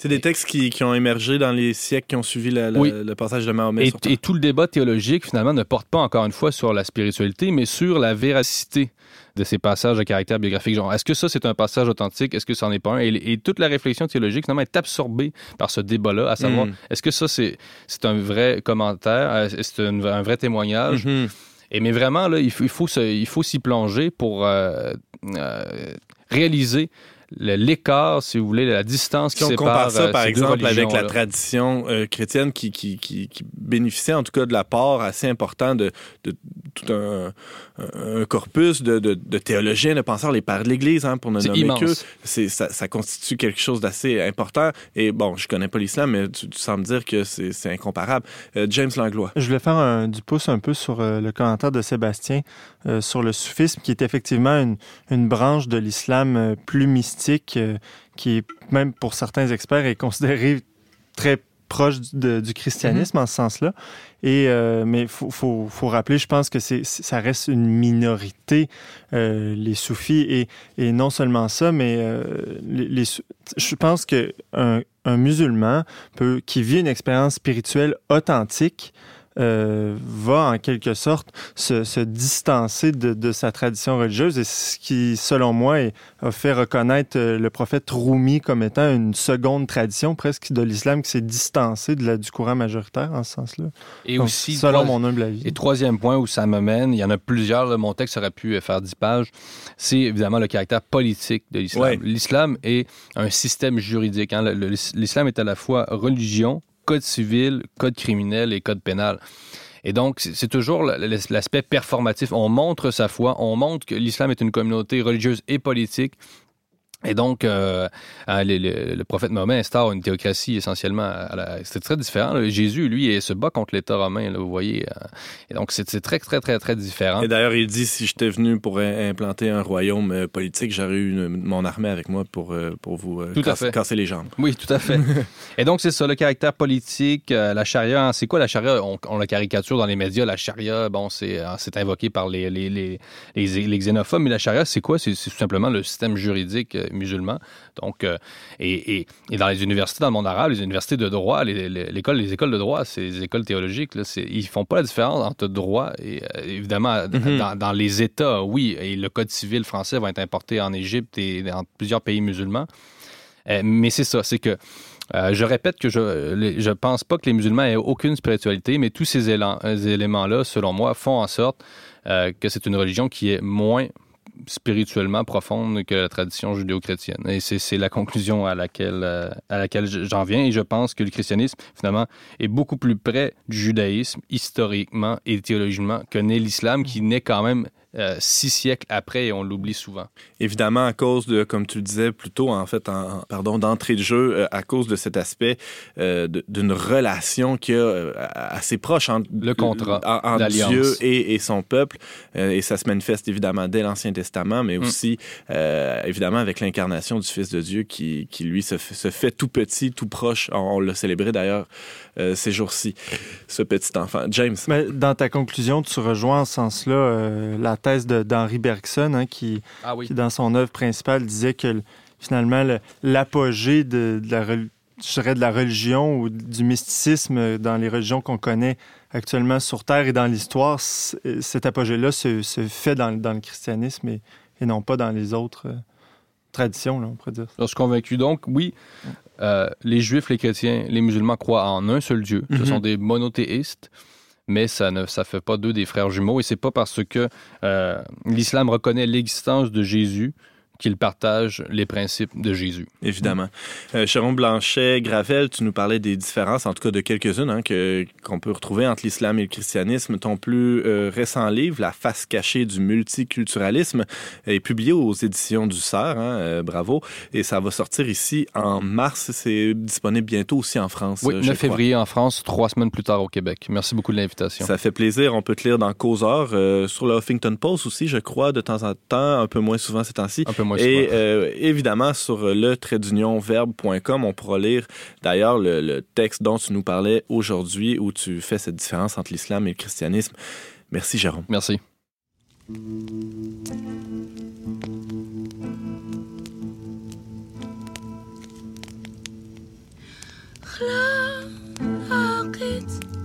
C'est 0.01 0.09
des 0.09 0.21
textes 0.21 0.47
qui, 0.47 0.71
qui, 0.71 0.85
ont 0.85 0.95
émergé 0.95 1.39
dans 1.39 1.51
les 1.51 1.75
siècles 1.75 2.07
qui 2.07 2.15
ont 2.15 2.23
suivi 2.23 2.53
le 2.53 3.15
passage 3.15 3.45
de 3.45 3.51
Mahomet. 3.51 3.89
Et, 3.89 4.13
et, 4.13 4.17
tout 4.17 4.33
le 4.33 4.39
débat 4.39 4.69
théologique, 4.69 5.27
finalement, 5.27 5.53
ne 5.53 5.65
porte 5.65 5.89
pas 5.89 5.99
encore 5.99 6.25
une 6.25 6.31
fois 6.31 6.53
sur 6.53 6.73
la 6.73 6.85
spiritualité, 6.85 7.51
mais 7.51 7.67
sur 7.67 7.99
la 7.99 8.15
véracité 8.15 8.93
de 9.35 9.43
ces 9.43 9.59
passages 9.59 9.99
à 9.99 10.05
caractère 10.05 10.39
biographique. 10.39 10.77
Genre, 10.77 10.93
est-ce 10.93 11.05
que 11.05 11.15
ça, 11.15 11.29
c'est 11.29 11.47
un 11.47 11.55
passage 11.55 11.89
authentique? 11.89 12.33
Est-ce 12.33 12.47
que 12.47 12.55
ça 12.55 12.67
n'en 12.67 12.73
est 12.73 12.79
pas 12.79 12.93
un? 12.93 12.99
Et, 12.99 13.39
toute 13.39 13.59
la 13.59 13.67
réflexion 13.67 14.07
théologique, 14.07 14.45
finalement, 14.45 14.63
est 14.63 14.77
absorbée 14.77 15.33
par 15.59 15.73
ce 15.73 15.81
débat-là, 15.81 16.31
à 16.31 16.37
savoir, 16.37 16.67
hmm. 16.67 16.75
est-ce 16.91 17.03
que 17.03 17.11
ça, 17.11 17.27
c'est 17.27 17.57
un 18.05 18.19
vrai 18.19 18.61
commentaire? 18.65 19.49
C'est 19.63 19.83
un, 19.83 20.01
un, 20.05 20.23
vrai 20.23 20.37
témoignage? 20.37 21.07
Hmm. 21.07 21.27
Et 21.73 21.81
mais 21.81 21.91
vraiment, 21.91 22.29
là, 22.29 22.39
il 22.39 22.53
faut, 22.53 22.87
il 22.99 23.27
faut, 23.27 23.43
s'y 23.43 23.59
plonger 23.59 24.11
pour 24.13 24.47
euh, 24.47 24.93
euh, 25.25 25.95
réaliser 26.31 26.89
l'écart, 27.37 28.23
si 28.23 28.39
vous 28.39 28.47
voulez, 28.47 28.65
la 28.67 28.83
distance 28.83 29.35
qui 29.35 29.39
si 29.39 29.45
on 29.45 29.49
sépare 29.49 29.67
compare 29.67 29.91
ça, 29.91 30.03
euh, 30.05 30.13
par 30.13 30.23
ces 30.23 30.29
exemple, 30.29 30.65
avec 30.65 30.93
la 30.93 31.03
tradition 31.05 31.85
euh, 31.89 32.07
chrétienne 32.07 32.53
qui, 32.53 32.71
qui, 32.71 32.99
qui, 32.99 33.29
qui 33.29 33.45
bénéficiait 33.57 34.15
en 34.15 34.23
tout 34.23 34.33
cas 34.33 34.47
de 34.47 34.53
l'apport 34.53 35.03
assez 35.03 35.29
important 35.29 35.75
de, 35.75 35.91
de 36.25 36.35
tout 36.75 36.93
un, 36.93 37.33
un 37.79 38.25
corpus 38.25 38.83
de, 38.83 38.99
de, 38.99 39.15
de 39.15 39.39
théologiens, 39.39 39.95
de 39.95 40.01
penseurs, 40.01 40.33
les 40.33 40.41
pères 40.43 40.63
de 40.63 40.69
l'Église, 40.69 41.05
hein, 41.05 41.19
pour 41.19 41.31
ne 41.31 41.41
nommer 41.41 41.59
immense. 41.59 41.81
que. 41.81 42.49
Ça, 42.49 42.71
ça 42.71 42.89
constitue 42.89 43.37
quelque 43.37 43.61
chose 43.61 43.81
d'assez 43.81 44.21
important. 44.23 44.71
Et 44.97 45.13
bon, 45.13 45.37
je 45.37 45.49
connais 45.49 45.69
pas 45.69 45.79
l'islam, 45.79 46.11
mais 46.13 46.29
tu, 46.29 46.49
tu 46.49 46.59
sembles 46.59 46.85
dire 46.85 47.05
que 47.05 47.25
c'est, 47.25 47.53
c'est 47.53 47.71
incomparable. 47.71 48.27
Euh, 48.57 48.67
James 48.71 48.91
Langlois. 48.97 49.33
Je 49.37 49.47
voulais 49.47 49.59
faire 49.59 49.75
un, 49.75 50.09
du 50.09 50.23
pouce 50.23 50.49
un 50.49 50.59
peu 50.59 50.75
sur 50.75 51.01
euh, 51.01 51.21
le 51.21 51.33
commentaire 51.33 51.73
de 51.73 51.83
Sébastien 51.83 52.43
euh, 52.87 53.01
sur 53.01 53.23
le 53.23 53.33
soufisme, 53.33 53.81
qui 53.83 53.91
est 53.91 54.03
effectivement 54.03 54.61
une, 54.61 54.77
une 55.11 55.29
branche 55.29 55.69
de 55.69 55.79
l'islam 55.79 56.37
euh, 56.37 56.55
plus 56.67 56.87
mystique, 56.87 57.18
euh, 57.57 57.79
qui 58.17 58.39
est, 58.39 58.45
même 58.71 58.93
pour 58.93 59.15
certains 59.15 59.49
experts, 59.49 59.87
est 59.87 59.97
considérée 59.97 60.61
très 61.17 61.39
proche 61.69 61.97
de- 62.15 62.41
du 62.41 62.55
christianisme 62.55 63.19
en 63.19 63.27
ce 63.27 63.35
sens-là. 63.35 63.75
Et, 64.23 64.47
euh, 64.49 64.85
mais 64.87 65.03
il 65.03 65.09
faut, 65.09 65.31
faut, 65.31 65.69
faut 65.69 65.89
rappeler, 65.89 66.17
je 66.17 66.27
pense 66.27 66.49
que 66.49 66.61
c'est, 66.61 66.83
ça 66.85 67.21
reste 67.21 67.49
une 67.49 67.67
minorité, 67.67 68.69
euh, 69.13 69.55
les 69.55 69.75
soufis. 69.75 70.27
Et, 70.31 70.49
et 70.79 70.93
non 70.93 71.11
seulement 71.11 71.49
ça, 71.49 71.71
mais 71.71 71.97
euh, 71.99 72.25
les, 72.63 72.89
les 72.89 73.05
sou- 73.05 73.23
je 73.57 73.75
pense 73.75 74.07
qu'un 74.07 74.81
un 75.05 75.17
musulman 75.17 75.85
peut, 76.17 76.41
qui 76.47 76.63
vit 76.63 76.81
une 76.81 76.87
expérience 76.87 77.35
spirituelle 77.35 77.95
authentique 78.09 78.95
euh, 79.39 79.97
va 80.05 80.51
en 80.53 80.59
quelque 80.59 80.95
sorte 80.95 81.29
se, 81.55 81.85
se 81.85 82.01
distancer 82.01 82.93
de, 82.93 83.15
de 83.15 83.33
sa 83.33 83.53
tradition 83.53 83.99
religieuse 83.99 84.39
et 84.39 84.45
ce 84.45 84.79
qui, 84.79 85.17
selon 85.17 85.53
moi, 85.53 85.81
est- 85.81 85.93
a 86.21 86.31
fait 86.31 86.53
reconnaître 86.53 87.17
euh, 87.19 87.39
le 87.39 87.51
prophète 87.51 87.89
Rumi 87.91 88.41
comme 88.41 88.63
étant 88.63 88.93
une 88.93 89.15
seconde 89.15 89.67
tradition 89.67 90.15
presque 90.15 90.53
de 90.53 90.63
l'islam 90.63 91.03
qui 91.03 91.11
s'est 91.11 91.21
distancée 91.21 91.95
de 91.97 92.05
la, 92.05 92.17
du 92.17 92.31
courant 92.31 92.55
majoritaire 92.55 93.11
en 93.13 93.23
ce 93.25 93.35
sens-là. 93.35 93.67
Et 94.07 94.17
Donc, 94.17 94.27
aussi, 94.27 94.55
selon 94.57 94.83
trois- 94.83 94.85
mon 94.99 95.05
humble 95.05 95.23
avis. 95.23 95.43
Et 95.45 95.53
troisième 95.53 95.99
point 95.99 96.17
où 96.17 96.27
ça 96.27 96.47
me 96.47 96.61
mène, 96.61 96.93
il 96.93 96.99
y 96.99 97.05
en 97.05 97.11
a 97.11 97.19
plusieurs, 97.19 97.67
là, 97.67 97.77
mon 97.77 97.95
texte 97.95 98.17
aurait 98.17 98.31
pu 98.31 98.61
faire 98.61 98.81
10 98.81 98.95
pages, 98.95 99.31
c'est 99.77 99.99
évidemment 100.01 100.39
le 100.39 100.47
caractère 100.49 100.83
politique 100.83 101.45
de 101.51 101.61
l'islam. 101.61 101.83
Ouais. 101.83 101.99
L'islam 102.03 102.57
est 102.63 102.89
un 103.17 103.31
système 103.31 103.79
juridique. 103.79 104.33
hein. 104.33 104.43
L'islam 104.95 105.29
est 105.29 105.39
à 105.39 105.45
la 105.45 105.55
fois 105.55 105.87
religion, 105.91 106.63
code 106.89 107.03
civil, 107.03 107.63
code 107.79 107.95
criminel 107.95 108.55
et 108.55 108.63
code 108.63 108.81
pénal. 108.81 109.21
Et 109.85 109.93
donc, 109.93 110.21
c'est 110.21 110.49
toujours 110.49 110.83
l'aspect 110.85 111.61
performatif. 111.61 112.33
On 112.33 112.49
montre 112.49 112.91
sa 112.91 113.09
foi, 113.09 113.37
on 113.39 113.57
montre 113.57 113.85
que 113.85 113.95
l'islam 113.95 114.31
est 114.31 114.41
une 114.41 114.51
communauté 114.51 115.03
religieuse 115.03 115.43
et 115.49 115.59
politique. 115.59 116.15
Et 117.05 117.15
donc, 117.15 117.45
euh, 117.45 117.89
hein, 118.27 118.43
le, 118.43 118.59
le- 118.59 118.95
le 118.97 119.05
prophète 119.05 119.31
Mohammed 119.31 119.59
instaure 119.61 119.93
une 119.93 120.03
théocratie 120.03 120.57
essentiellement. 120.57 121.05
à 121.05 121.37
la- 121.37 121.59
C'est 121.63 121.79
très 121.79 121.97
différent. 121.97 122.33
là. 122.35 122.49
Jésus, 122.49 122.89
lui, 122.89 123.15
il 123.15 123.23
se 123.23 123.33
bat 123.33 123.51
contre 123.51 123.73
l'État 123.75 123.97
romain, 123.97 124.29
là, 124.31 124.39
vous 124.39 124.49
voyez. 124.49 124.85
euh. 124.89 125.07
Et 125.51 125.55
donc, 125.55 125.71
c'est 125.71 125.85
très, 126.01 126.19
très, 126.19 126.41
très, 126.41 126.59
très 126.59 126.75
différent. 126.75 127.23
Et 127.23 127.29
d'ailleurs, 127.29 127.55
il 127.55 127.69
dit 127.69 127.87
si 127.87 128.07
j'étais 128.07 128.29
venu 128.29 128.59
pour 128.59 128.81
implanter 128.81 129.49
un 129.49 129.63
royaume 129.63 130.11
euh, 130.11 130.27
politique, 130.27 130.73
j'aurais 130.73 130.95
eu 130.97 131.11
une- 131.13 131.29
mon 131.29 131.65
armée 131.65 131.89
avec 131.89 132.09
moi 132.09 132.25
pour, 132.31 132.53
euh, 132.53 132.75
pour 132.83 132.97
vous 132.97 133.21
euh, 133.23 133.33
à 133.37 133.43
casser, 133.43 133.67
fait. 133.67 133.73
casser 133.73 133.95
les 133.95 134.07
jambes. 134.07 134.27
Oui, 134.37 134.57
tout 134.57 134.73
à 134.73 134.81
fait. 134.81 134.99
Et 135.59 135.65
donc, 135.65 135.81
c'est 135.81 135.93
ça, 135.93 136.07
le 136.09 136.17
caractère 136.17 136.53
politique, 136.53 137.31
euh, 137.31 137.55
la 137.55 137.65
charia. 137.65 138.09
hein, 138.09 138.13
C'est 138.13 138.27
quoi 138.27 138.41
la 138.41 138.49
charia? 138.49 138.83
On, 138.83 138.99
on 139.09 139.19
la 139.19 139.27
caricature 139.29 139.79
dans 139.79 139.87
les 139.87 139.95
médias. 139.97 140.25
La 140.25 140.37
charia, 140.37 140.89
bon, 140.89 141.09
c'est 141.11 141.39
euh, 141.39 141.47
c'est 141.59 141.77
invoqué 141.77 142.11
par 142.11 142.29
les, 142.29 142.51
les, 142.51 142.69
les, 142.69 142.99
les, 143.37 143.47
les 143.67 143.79
xénophobes, 143.79 144.23
mais 144.23 144.31
la 144.31 144.39
charia, 144.39 144.65
c'est 144.65 144.81
quoi? 144.81 144.99
C'est 144.99 145.13
tout 145.13 145.31
simplement 145.31 145.71
le 145.71 145.85
système 145.85 146.17
juridique 146.17 146.77
euh, 146.91 146.97
musulman. 146.97 147.39
Donc, 147.81 148.05
euh, 148.05 148.17
et, 148.59 148.99
et, 148.99 149.07
et 149.31 149.37
dans 149.37 149.49
les 149.49 149.63
universités 149.63 150.01
dans 150.01 150.09
le 150.09 150.13
monde 150.13 150.27
arabe, 150.27 150.51
les 150.51 150.63
universités 150.63 150.97
de 150.97 151.09
droit, 151.09 151.45
les, 151.45 151.69
les, 151.69 152.33
écoles 152.33 152.51
de 152.51 152.59
droit, 152.59 152.85
c'est 152.85 153.03
les 153.03 153.23
écoles 153.23 153.45
théologiques, 153.45 153.95
là, 153.95 154.03
ils 154.17 154.47
font 154.47 154.65
pas 154.65 154.77
la 154.77 154.83
différence 154.83 155.25
entre 155.25 155.47
droit 155.47 155.93
et, 156.03 156.23
euh, 156.23 156.43
évidemment, 156.45 157.07
Mhm. 157.19 157.39
dans, 157.39 157.57
dans 157.57 157.73
les 157.73 158.03
États, 158.03 158.43
oui, 158.43 158.77
et 158.81 158.97
le 158.97 159.09
code 159.09 159.31
civil 159.31 159.65
français 159.65 159.99
va 159.99 160.11
être 160.11 160.19
importé 160.19 160.61
en 160.61 160.73
Égypte 160.73 161.19
et 161.19 161.43
dans 161.43 161.65
plusieurs 161.77 162.01
pays 162.01 162.21
musulmans. 162.21 162.67
Euh, 163.49 163.63
mais 163.65 163.91
c'est 163.91 164.05
ça, 164.05 164.23
c'est 164.23 164.39
que 164.39 164.57
euh, 165.15 165.33
je 165.33 165.45
répète 165.45 165.79
que 165.79 165.89
je 165.89 166.55
je 166.59 166.71
pense 166.71 167.03
pas 167.03 167.17
que 167.17 167.27
les 167.27 167.33
musulmans 167.33 167.65
aient 167.65 167.77
aucune 167.77 168.15
spiritualité, 168.15 168.77
mais 168.79 168.91
tous 168.91 169.07
ces 169.07 169.31
éléments-là, 169.31 170.45
selon 170.45 170.73
moi, 170.73 170.95
font 170.95 171.19
en 171.21 171.27
sorte 171.27 171.65
euh, 172.07 172.33
que 172.39 172.49
c'est 172.49 172.67
une 172.67 172.77
religion 172.77 173.09
qui 173.09 173.31
est 173.31 173.41
moins 173.41 173.87
spirituellement 174.47 175.25
profonde 175.25 175.85
que 175.85 175.95
la 175.95 176.09
tradition 176.09 176.55
judéo-chrétienne. 176.55 177.23
Et 177.29 177.41
c'est 177.41 177.79
la 177.79 177.89
conclusion 177.89 178.47
à 178.47 178.55
laquelle, 178.55 179.01
euh, 179.03 179.31
à 179.49 179.59
laquelle 179.59 179.87
je- 179.87 180.05
j'en 180.05 180.25
viens. 180.25 180.45
Et 180.45 180.53
je 180.53 180.61
pense 180.61 180.95
que 180.95 181.03
le 181.05 181.11
christianisme, 181.11 181.57
finalement, 181.75 182.07
est 182.39 182.49
beaucoup 182.49 182.77
plus 182.77 182.97
près 182.97 183.35
du 183.49 183.59
judaïsme, 183.59 184.21
historiquement 184.31 185.19
et 185.27 185.41
théologiquement, 185.41 186.01
que 186.11 186.19
naît 186.19 186.39
l'islam, 186.39 186.85
qui 186.85 187.01
naît 187.03 187.21
quand 187.21 187.43
même 187.43 187.69
euh, 187.97 188.17
six 188.19 188.51
siècles 188.51 188.87
après, 188.91 189.27
et 189.27 189.33
on 189.33 189.43
l'oublie 189.43 189.75
souvent. 189.75 190.09
Évidemment, 190.41 190.85
à 190.87 190.93
cause 190.93 191.27
de, 191.27 191.43
comme 191.45 191.67
tu 191.67 191.79
le 191.79 191.83
disais 191.83 192.13
plus 192.13 192.31
tôt, 192.31 192.51
en 192.51 192.67
fait, 192.67 192.89
en, 192.89 193.23
pardon, 193.29 193.59
d'entrée 193.59 193.95
de 193.97 194.03
jeu, 194.03 194.37
euh, 194.37 194.47
à 194.51 194.63
cause 194.63 194.87
de 194.89 194.97
cet 194.97 195.17
aspect 195.17 195.57
euh, 195.99 196.29
d'une 196.49 196.73
relation 196.73 197.57
qui 197.57 197.73
a 197.73 197.77
euh, 197.77 198.13
assez 198.35 198.77
proche 198.79 199.09
entre 199.09 199.29
Le 199.41 199.55
contrat 199.55 200.01
en- 200.05 200.17
entre 200.35 200.39
d'alliance. 200.39 200.69
Dieu 200.71 200.85
et, 201.01 201.35
et 201.35 201.39
son 201.39 201.63
peuple, 201.63 201.97
Euh, 202.37 202.51
et 202.51 202.61
ça 202.61 202.77
se 202.77 202.87
manifeste 202.87 203.27
évidemment 203.29 203.69
dès 203.69 203.83
l'Ancien 203.83 204.13
Testament, 204.13 204.63
Mm. 204.63 204.67
mais 204.67 204.77
aussi 204.77 205.19
euh, 205.51 206.03
évidemment 206.05 206.39
avec 206.39 206.61
l'incarnation 206.61 207.19
du 207.19 207.27
Fils 207.27 207.49
de 207.51 207.61
Dieu 207.61 207.83
qui, 207.85 208.27
qui 208.31 208.45
lui 208.45 208.63
se 208.63 208.77
fait, 208.77 208.95
se 208.95 209.11
fait 209.11 209.31
tout 209.31 209.49
petit, 209.49 209.93
tout 209.93 210.07
proche. 210.07 210.51
On, 210.53 210.59
on 210.77 210.81
l'a 210.81 210.95
célébré 210.95 211.33
d'ailleurs 211.33 211.67
euh, 212.19 212.35
ces 212.35 212.53
jours-ci, 212.53 212.95
ce 213.47 213.63
petit 213.63 213.97
enfant. 213.97 214.27
James. 214.31 214.57
Mais 214.69 214.85
dans 214.93 215.15
ta 215.15 215.29
conclusion, 215.31 215.81
tu 215.83 215.99
rejoins 216.01 216.41
en 216.43 216.45
ce 216.45 216.55
sens-là 216.55 216.95
euh, 216.95 217.57
la 217.59 217.77
thèse 217.79 218.07
d'Henri 218.07 218.59
Bergson, 218.59 219.15
hein, 219.15 219.25
qui, 219.27 219.63
Ah 219.83 219.97
oui. 219.97 220.07
qui, 220.07 220.15
dans 220.15 220.29
son 220.31 220.55
œuvre 220.55 220.71
principale, 220.71 221.25
disait 221.25 221.55
que 221.55 221.69
le- 221.69 221.83
finalement, 222.19 222.65
le- 222.65 222.81
l'apogée 223.03 223.85
de, 223.85 224.21
de 224.23 224.31
la, 224.31 224.45
rel- 224.45 224.69
je 225.03 225.13
dirais 225.15 225.35
de 225.35 225.41
la 225.41 225.51
religion 225.53 226.19
ou 226.21 226.29
du 226.29 226.65
mysticisme 226.65 227.57
dans 227.59 227.77
les 227.77 227.89
religions 227.89 228.21
qu'on 228.21 228.37
connaît 228.39 228.77
actuellement 229.13 229.61
sur 229.61 229.85
Terre 229.85 230.07
et 230.07 230.13
dans 230.13 230.27
l'histoire, 230.27 230.81
cet 230.81 231.65
apogée-là 231.65 232.13
se, 232.13 232.43
se 232.43 232.67
fait 232.67 232.95
dans, 232.95 233.13
dans 233.13 233.33
le 233.33 233.41
christianisme 233.41 234.09
et, 234.09 234.21
et 234.61 234.67
non 234.67 234.83
pas 234.83 234.97
dans 234.97 235.11
les 235.11 235.33
autres 235.33 235.69
euh, 235.69 235.75
traditions, 236.53 237.01
là, 237.01 237.07
on 237.07 237.15
pourrait 237.15 237.33
dire. 237.33 237.47
Je 237.59 237.65
suis 237.67 237.75
convaincu. 237.75 238.17
Donc, 238.17 238.43
oui, 238.49 238.75
euh, 239.41 239.71
les 239.85 240.01
juifs, 240.01 240.29
les 240.31 240.37
chrétiens, 240.39 240.85
les 240.89 241.01
musulmans 241.01 241.37
croient 241.37 241.71
en 241.71 241.89
un 241.89 242.01
seul 242.01 242.23
Dieu. 242.23 242.43
Ce 242.51 242.57
Mhm. 242.57 242.67
sont 242.67 242.81
des 242.81 242.97
monothéistes, 242.97 243.91
mais 244.49 244.67
ça 244.67 244.91
ne 244.91 245.07
ça 245.07 245.25
fait 245.25 245.41
pas 245.41 245.57
d'eux 245.57 245.73
des 245.73 245.85
frères 245.85 246.11
jumeaux. 246.11 246.41
Et 246.41 246.43
c'est 246.43 246.57
pas 246.57 246.71
parce 246.71 247.05
que 247.05 247.29
euh, 247.65 248.03
l'islam 248.25 248.69
reconnaît 248.71 249.07
l'existence 249.07 249.71
de 249.71 249.83
Jésus 249.83 250.35
qu'il 250.79 250.97
partage 250.97 251.65
les 251.71 251.87
principes 251.87 252.41
de 252.41 252.55
Jésus. 252.55 252.87
Évidemment. 253.03 253.49
Euh, 253.95 254.07
Sharon 254.07 254.33
Blanchet, 254.33 255.01
Gravel, 255.01 255.51
tu 255.51 255.65
nous 255.65 255.73
parlais 255.73 255.99
des 255.99 256.17
différences, 256.17 256.67
en 256.67 256.75
tout 256.75 256.83
cas 256.83 256.91
de 256.91 257.01
quelques-unes, 257.01 257.51
hein, 257.51 257.63
que, 257.63 258.07
qu'on 258.23 258.41
peut 258.41 258.53
retrouver 258.53 258.87
entre 258.87 259.03
l'islam 259.05 259.39
et 259.39 259.43
le 259.43 259.49
christianisme. 259.49 260.19
Ton 260.19 260.37
plus 260.37 260.83
euh, 260.85 261.11
récent 261.15 261.49
livre, 261.51 261.81
La 261.81 261.93
face 261.93 262.27
cachée 262.27 262.65
du 262.65 262.81
multiculturalisme, 262.81 264.05
est 264.47 264.61
publié 264.61 264.93
aux 264.93 265.13
éditions 265.13 265.67
du 265.67 265.77
Sœur. 265.77 266.19
Hein, 266.19 266.39
euh, 266.39 266.63
bravo. 266.63 267.01
Et 267.33 267.43
ça 267.43 267.61
va 267.61 267.71
sortir 267.71 268.09
ici 268.09 268.47
en 268.55 268.81
mars. 268.81 269.31
C'est 269.33 269.75
disponible 269.75 270.27
bientôt 270.27 270.59
aussi 270.59 270.79
en 270.79 270.89
France. 270.89 271.21
Oui, 271.23 271.35
euh, 271.35 271.39
9 271.39 271.45
je 271.45 271.53
crois. 271.53 271.57
février 271.57 271.95
en 271.95 272.07
France, 272.07 272.43
trois 272.45 272.69
semaines 272.69 272.91
plus 272.91 273.03
tard 273.03 273.23
au 273.23 273.29
Québec. 273.29 273.67
Merci 273.69 273.95
beaucoup 273.95 274.13
de 274.13 274.17
l'invitation. 274.17 274.67
Ça 274.67 274.79
fait 274.79 274.93
plaisir. 274.93 275.35
On 275.35 275.43
peut 275.43 275.55
te 275.55 275.67
lire 275.67 275.79
dans 275.79 275.93
Causeur, 275.93 276.51
euh, 276.53 276.89
sur 276.89 277.07
le 277.07 277.19
Huffington 277.19 277.57
Post 277.57 277.87
aussi, 277.87 278.09
je 278.09 278.19
crois, 278.19 278.53
de 278.53 278.61
temps 278.61 278.83
en 278.83 278.95
temps, 278.95 279.41
un 279.41 279.47
peu 279.47 279.61
moins 279.61 279.79
souvent 279.79 280.05
ces 280.05 280.13
temps-ci. 280.13 280.45
Un 280.47 280.53
peu 280.53 280.63
moins 280.68 280.78
Et 280.78 281.06
souvent. 281.06 281.18
euh, 281.18 281.52
évidemment, 281.56 282.14
sur 282.14 282.38
le 282.54 282.76
verbe.com, 283.40 284.26
on 284.26 284.34
pourra 284.34 284.60
lire 284.60 284.86
d'ailleurs 285.22 285.58
le, 285.58 285.82
le 285.82 286.02
texte 286.02 286.44
dont 286.44 286.58
tu 286.58 286.74
nous 286.74 286.84
parlais 286.84 287.24
aujourd'hui, 287.30 287.98
où 288.00 288.12
tu 288.12 288.42
fais 288.42 288.58
cette 288.58 288.76
différence 288.76 289.18
entre 289.18 289.32
l'islam 289.32 289.68
et 289.68 289.72
le 289.72 289.76
christianisme. 289.76 290.34
Merci, 290.92 291.18
Jérôme. 291.18 291.46
Merci. 291.50 291.80
خلاقت 301.84 303.17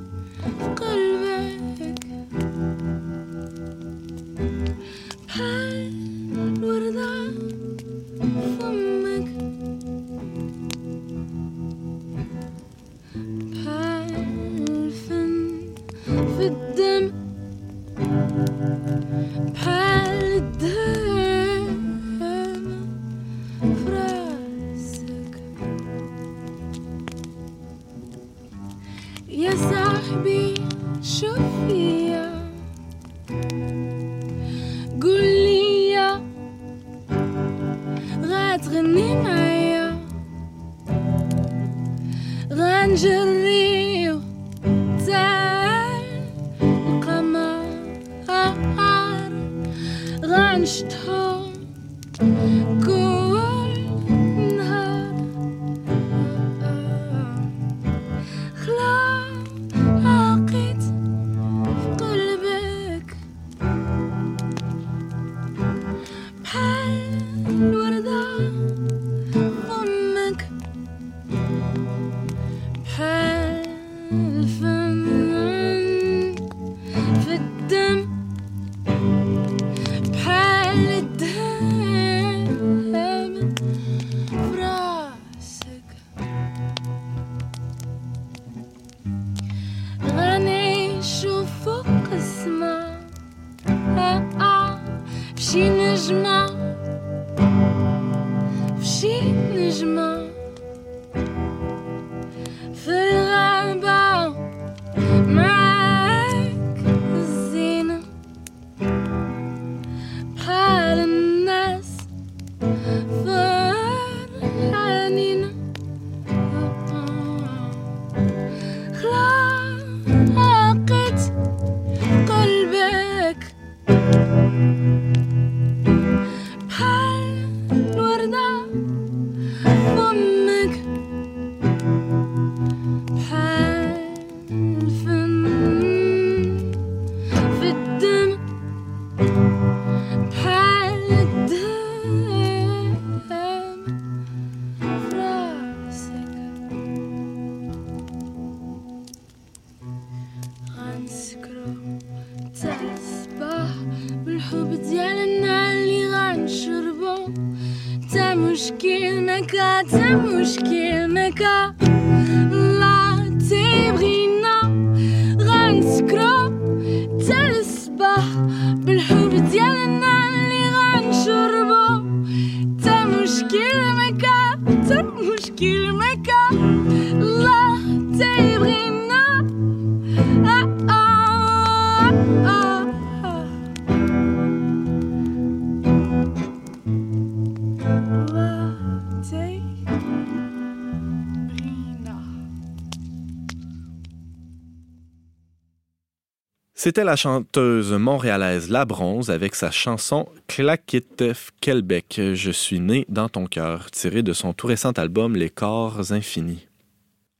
C'était 196.84 197.05
la 197.05 197.15
chanteuse 197.15 197.93
montréalaise 197.93 198.69
La 198.69 198.84
Bronze 198.84 199.31
avec 199.31 199.55
sa 199.55 199.71
chanson 199.71 200.27
Claquette 200.49 201.23
Kelbeck, 201.61 202.19
Je 202.34 202.51
suis 202.51 202.81
né 202.81 203.05
dans 203.07 203.29
ton 203.29 203.45
cœur, 203.45 203.89
tirée 203.89 204.21
de 204.21 204.34
son 204.34 204.51
tout 204.51 204.67
récent 204.67 204.91
album 204.91 205.34
Les 205.38 205.49
corps 205.49 206.11
infinis. 206.11 206.67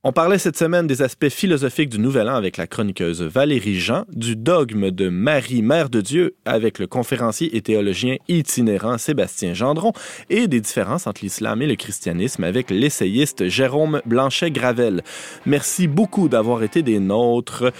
On 0.02 0.12
parlait 0.12 0.38
cette 0.38 0.56
semaine 0.56 0.86
des 0.86 1.02
aspects 1.02 1.28
philosophiques 1.28 1.90
du 1.90 1.98
Nouvel 1.98 2.30
An 2.30 2.36
avec 2.36 2.56
la 2.56 2.66
chroniqueuse 2.66 3.20
Valérie 3.20 3.78
Jean, 3.78 4.06
du 4.10 4.34
dogme 4.34 4.90
de 4.90 5.10
Marie, 5.10 5.60
Mère 5.60 5.90
de 5.90 6.00
Dieu, 6.00 6.36
avec 6.46 6.78
le 6.78 6.86
conférencier 6.86 7.54
et 7.54 7.60
théologien 7.60 8.16
itinérant 8.28 8.96
Sébastien 8.96 9.52
Gendron, 9.52 9.92
et 10.30 10.48
des 10.48 10.62
différences 10.62 11.06
entre 11.06 11.20
l'islam 11.22 11.60
et 11.60 11.66
le 11.66 11.76
christianisme 11.76 12.44
avec 12.44 12.70
l'essayiste 12.70 13.46
Jérôme 13.48 14.00
Blanchet-Gravel. 14.06 15.02
Merci 15.44 15.86
beaucoup 15.86 16.30
d'avoir 16.30 16.62
été 16.62 16.82
des 16.82 16.98
nôtres. 16.98 17.70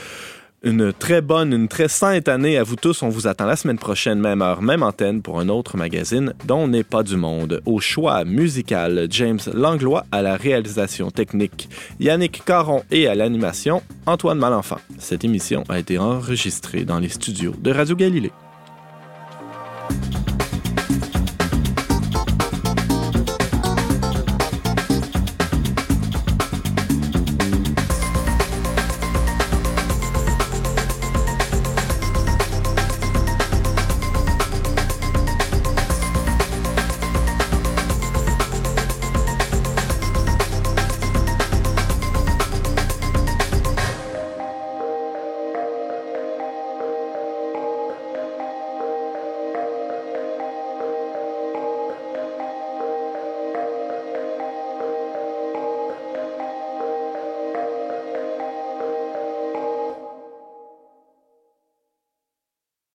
Une 0.65 0.95
très 0.95 1.21
bonne, 1.21 1.53
une 1.53 1.69
très 1.69 1.89
sainte 1.89 2.27
année 2.27 2.57
à 2.57 2.63
vous 2.63 2.77
tous. 2.77 3.03
On 3.03 3.11
vous 3.11 3.27
attend 3.27 3.45
la 3.45 3.55
semaine 3.55 3.77
prochaine, 3.77 4.19
même 4.19 4.41
heure, 4.41 4.63
même 4.63 4.83
antenne, 4.83 5.21
pour 5.21 5.39
un 5.39 5.51
autre 5.51 5.77
magazine 5.77 6.33
dont 6.47 6.61
on 6.61 6.69
n'est 6.69 6.85
pas 6.85 7.03
du 7.03 7.17
monde. 7.19 7.61
Au 7.67 7.81
choix 7.81 8.25
musical, 8.25 9.07
James 9.11 9.41
Langlois 9.53 10.07
à 10.11 10.23
la 10.23 10.37
réalisation 10.37 11.11
technique, 11.11 11.69
Yannick 12.01 12.43
Caron 12.47 12.83
et 12.91 13.07
à 13.09 13.15
l'animation, 13.15 13.83
Antoine 14.07 14.39
Malenfant. 14.39 14.81
Cette 14.99 15.23
émission 15.23 15.65
a 15.69 15.79
été 15.79 15.99
enregistrée 15.99 16.87
dans 16.87 16.99
les 16.99 17.11
studios 17.11 17.55
de 17.61 17.71
Radio 17.71 17.95
Galilée. 17.95 18.33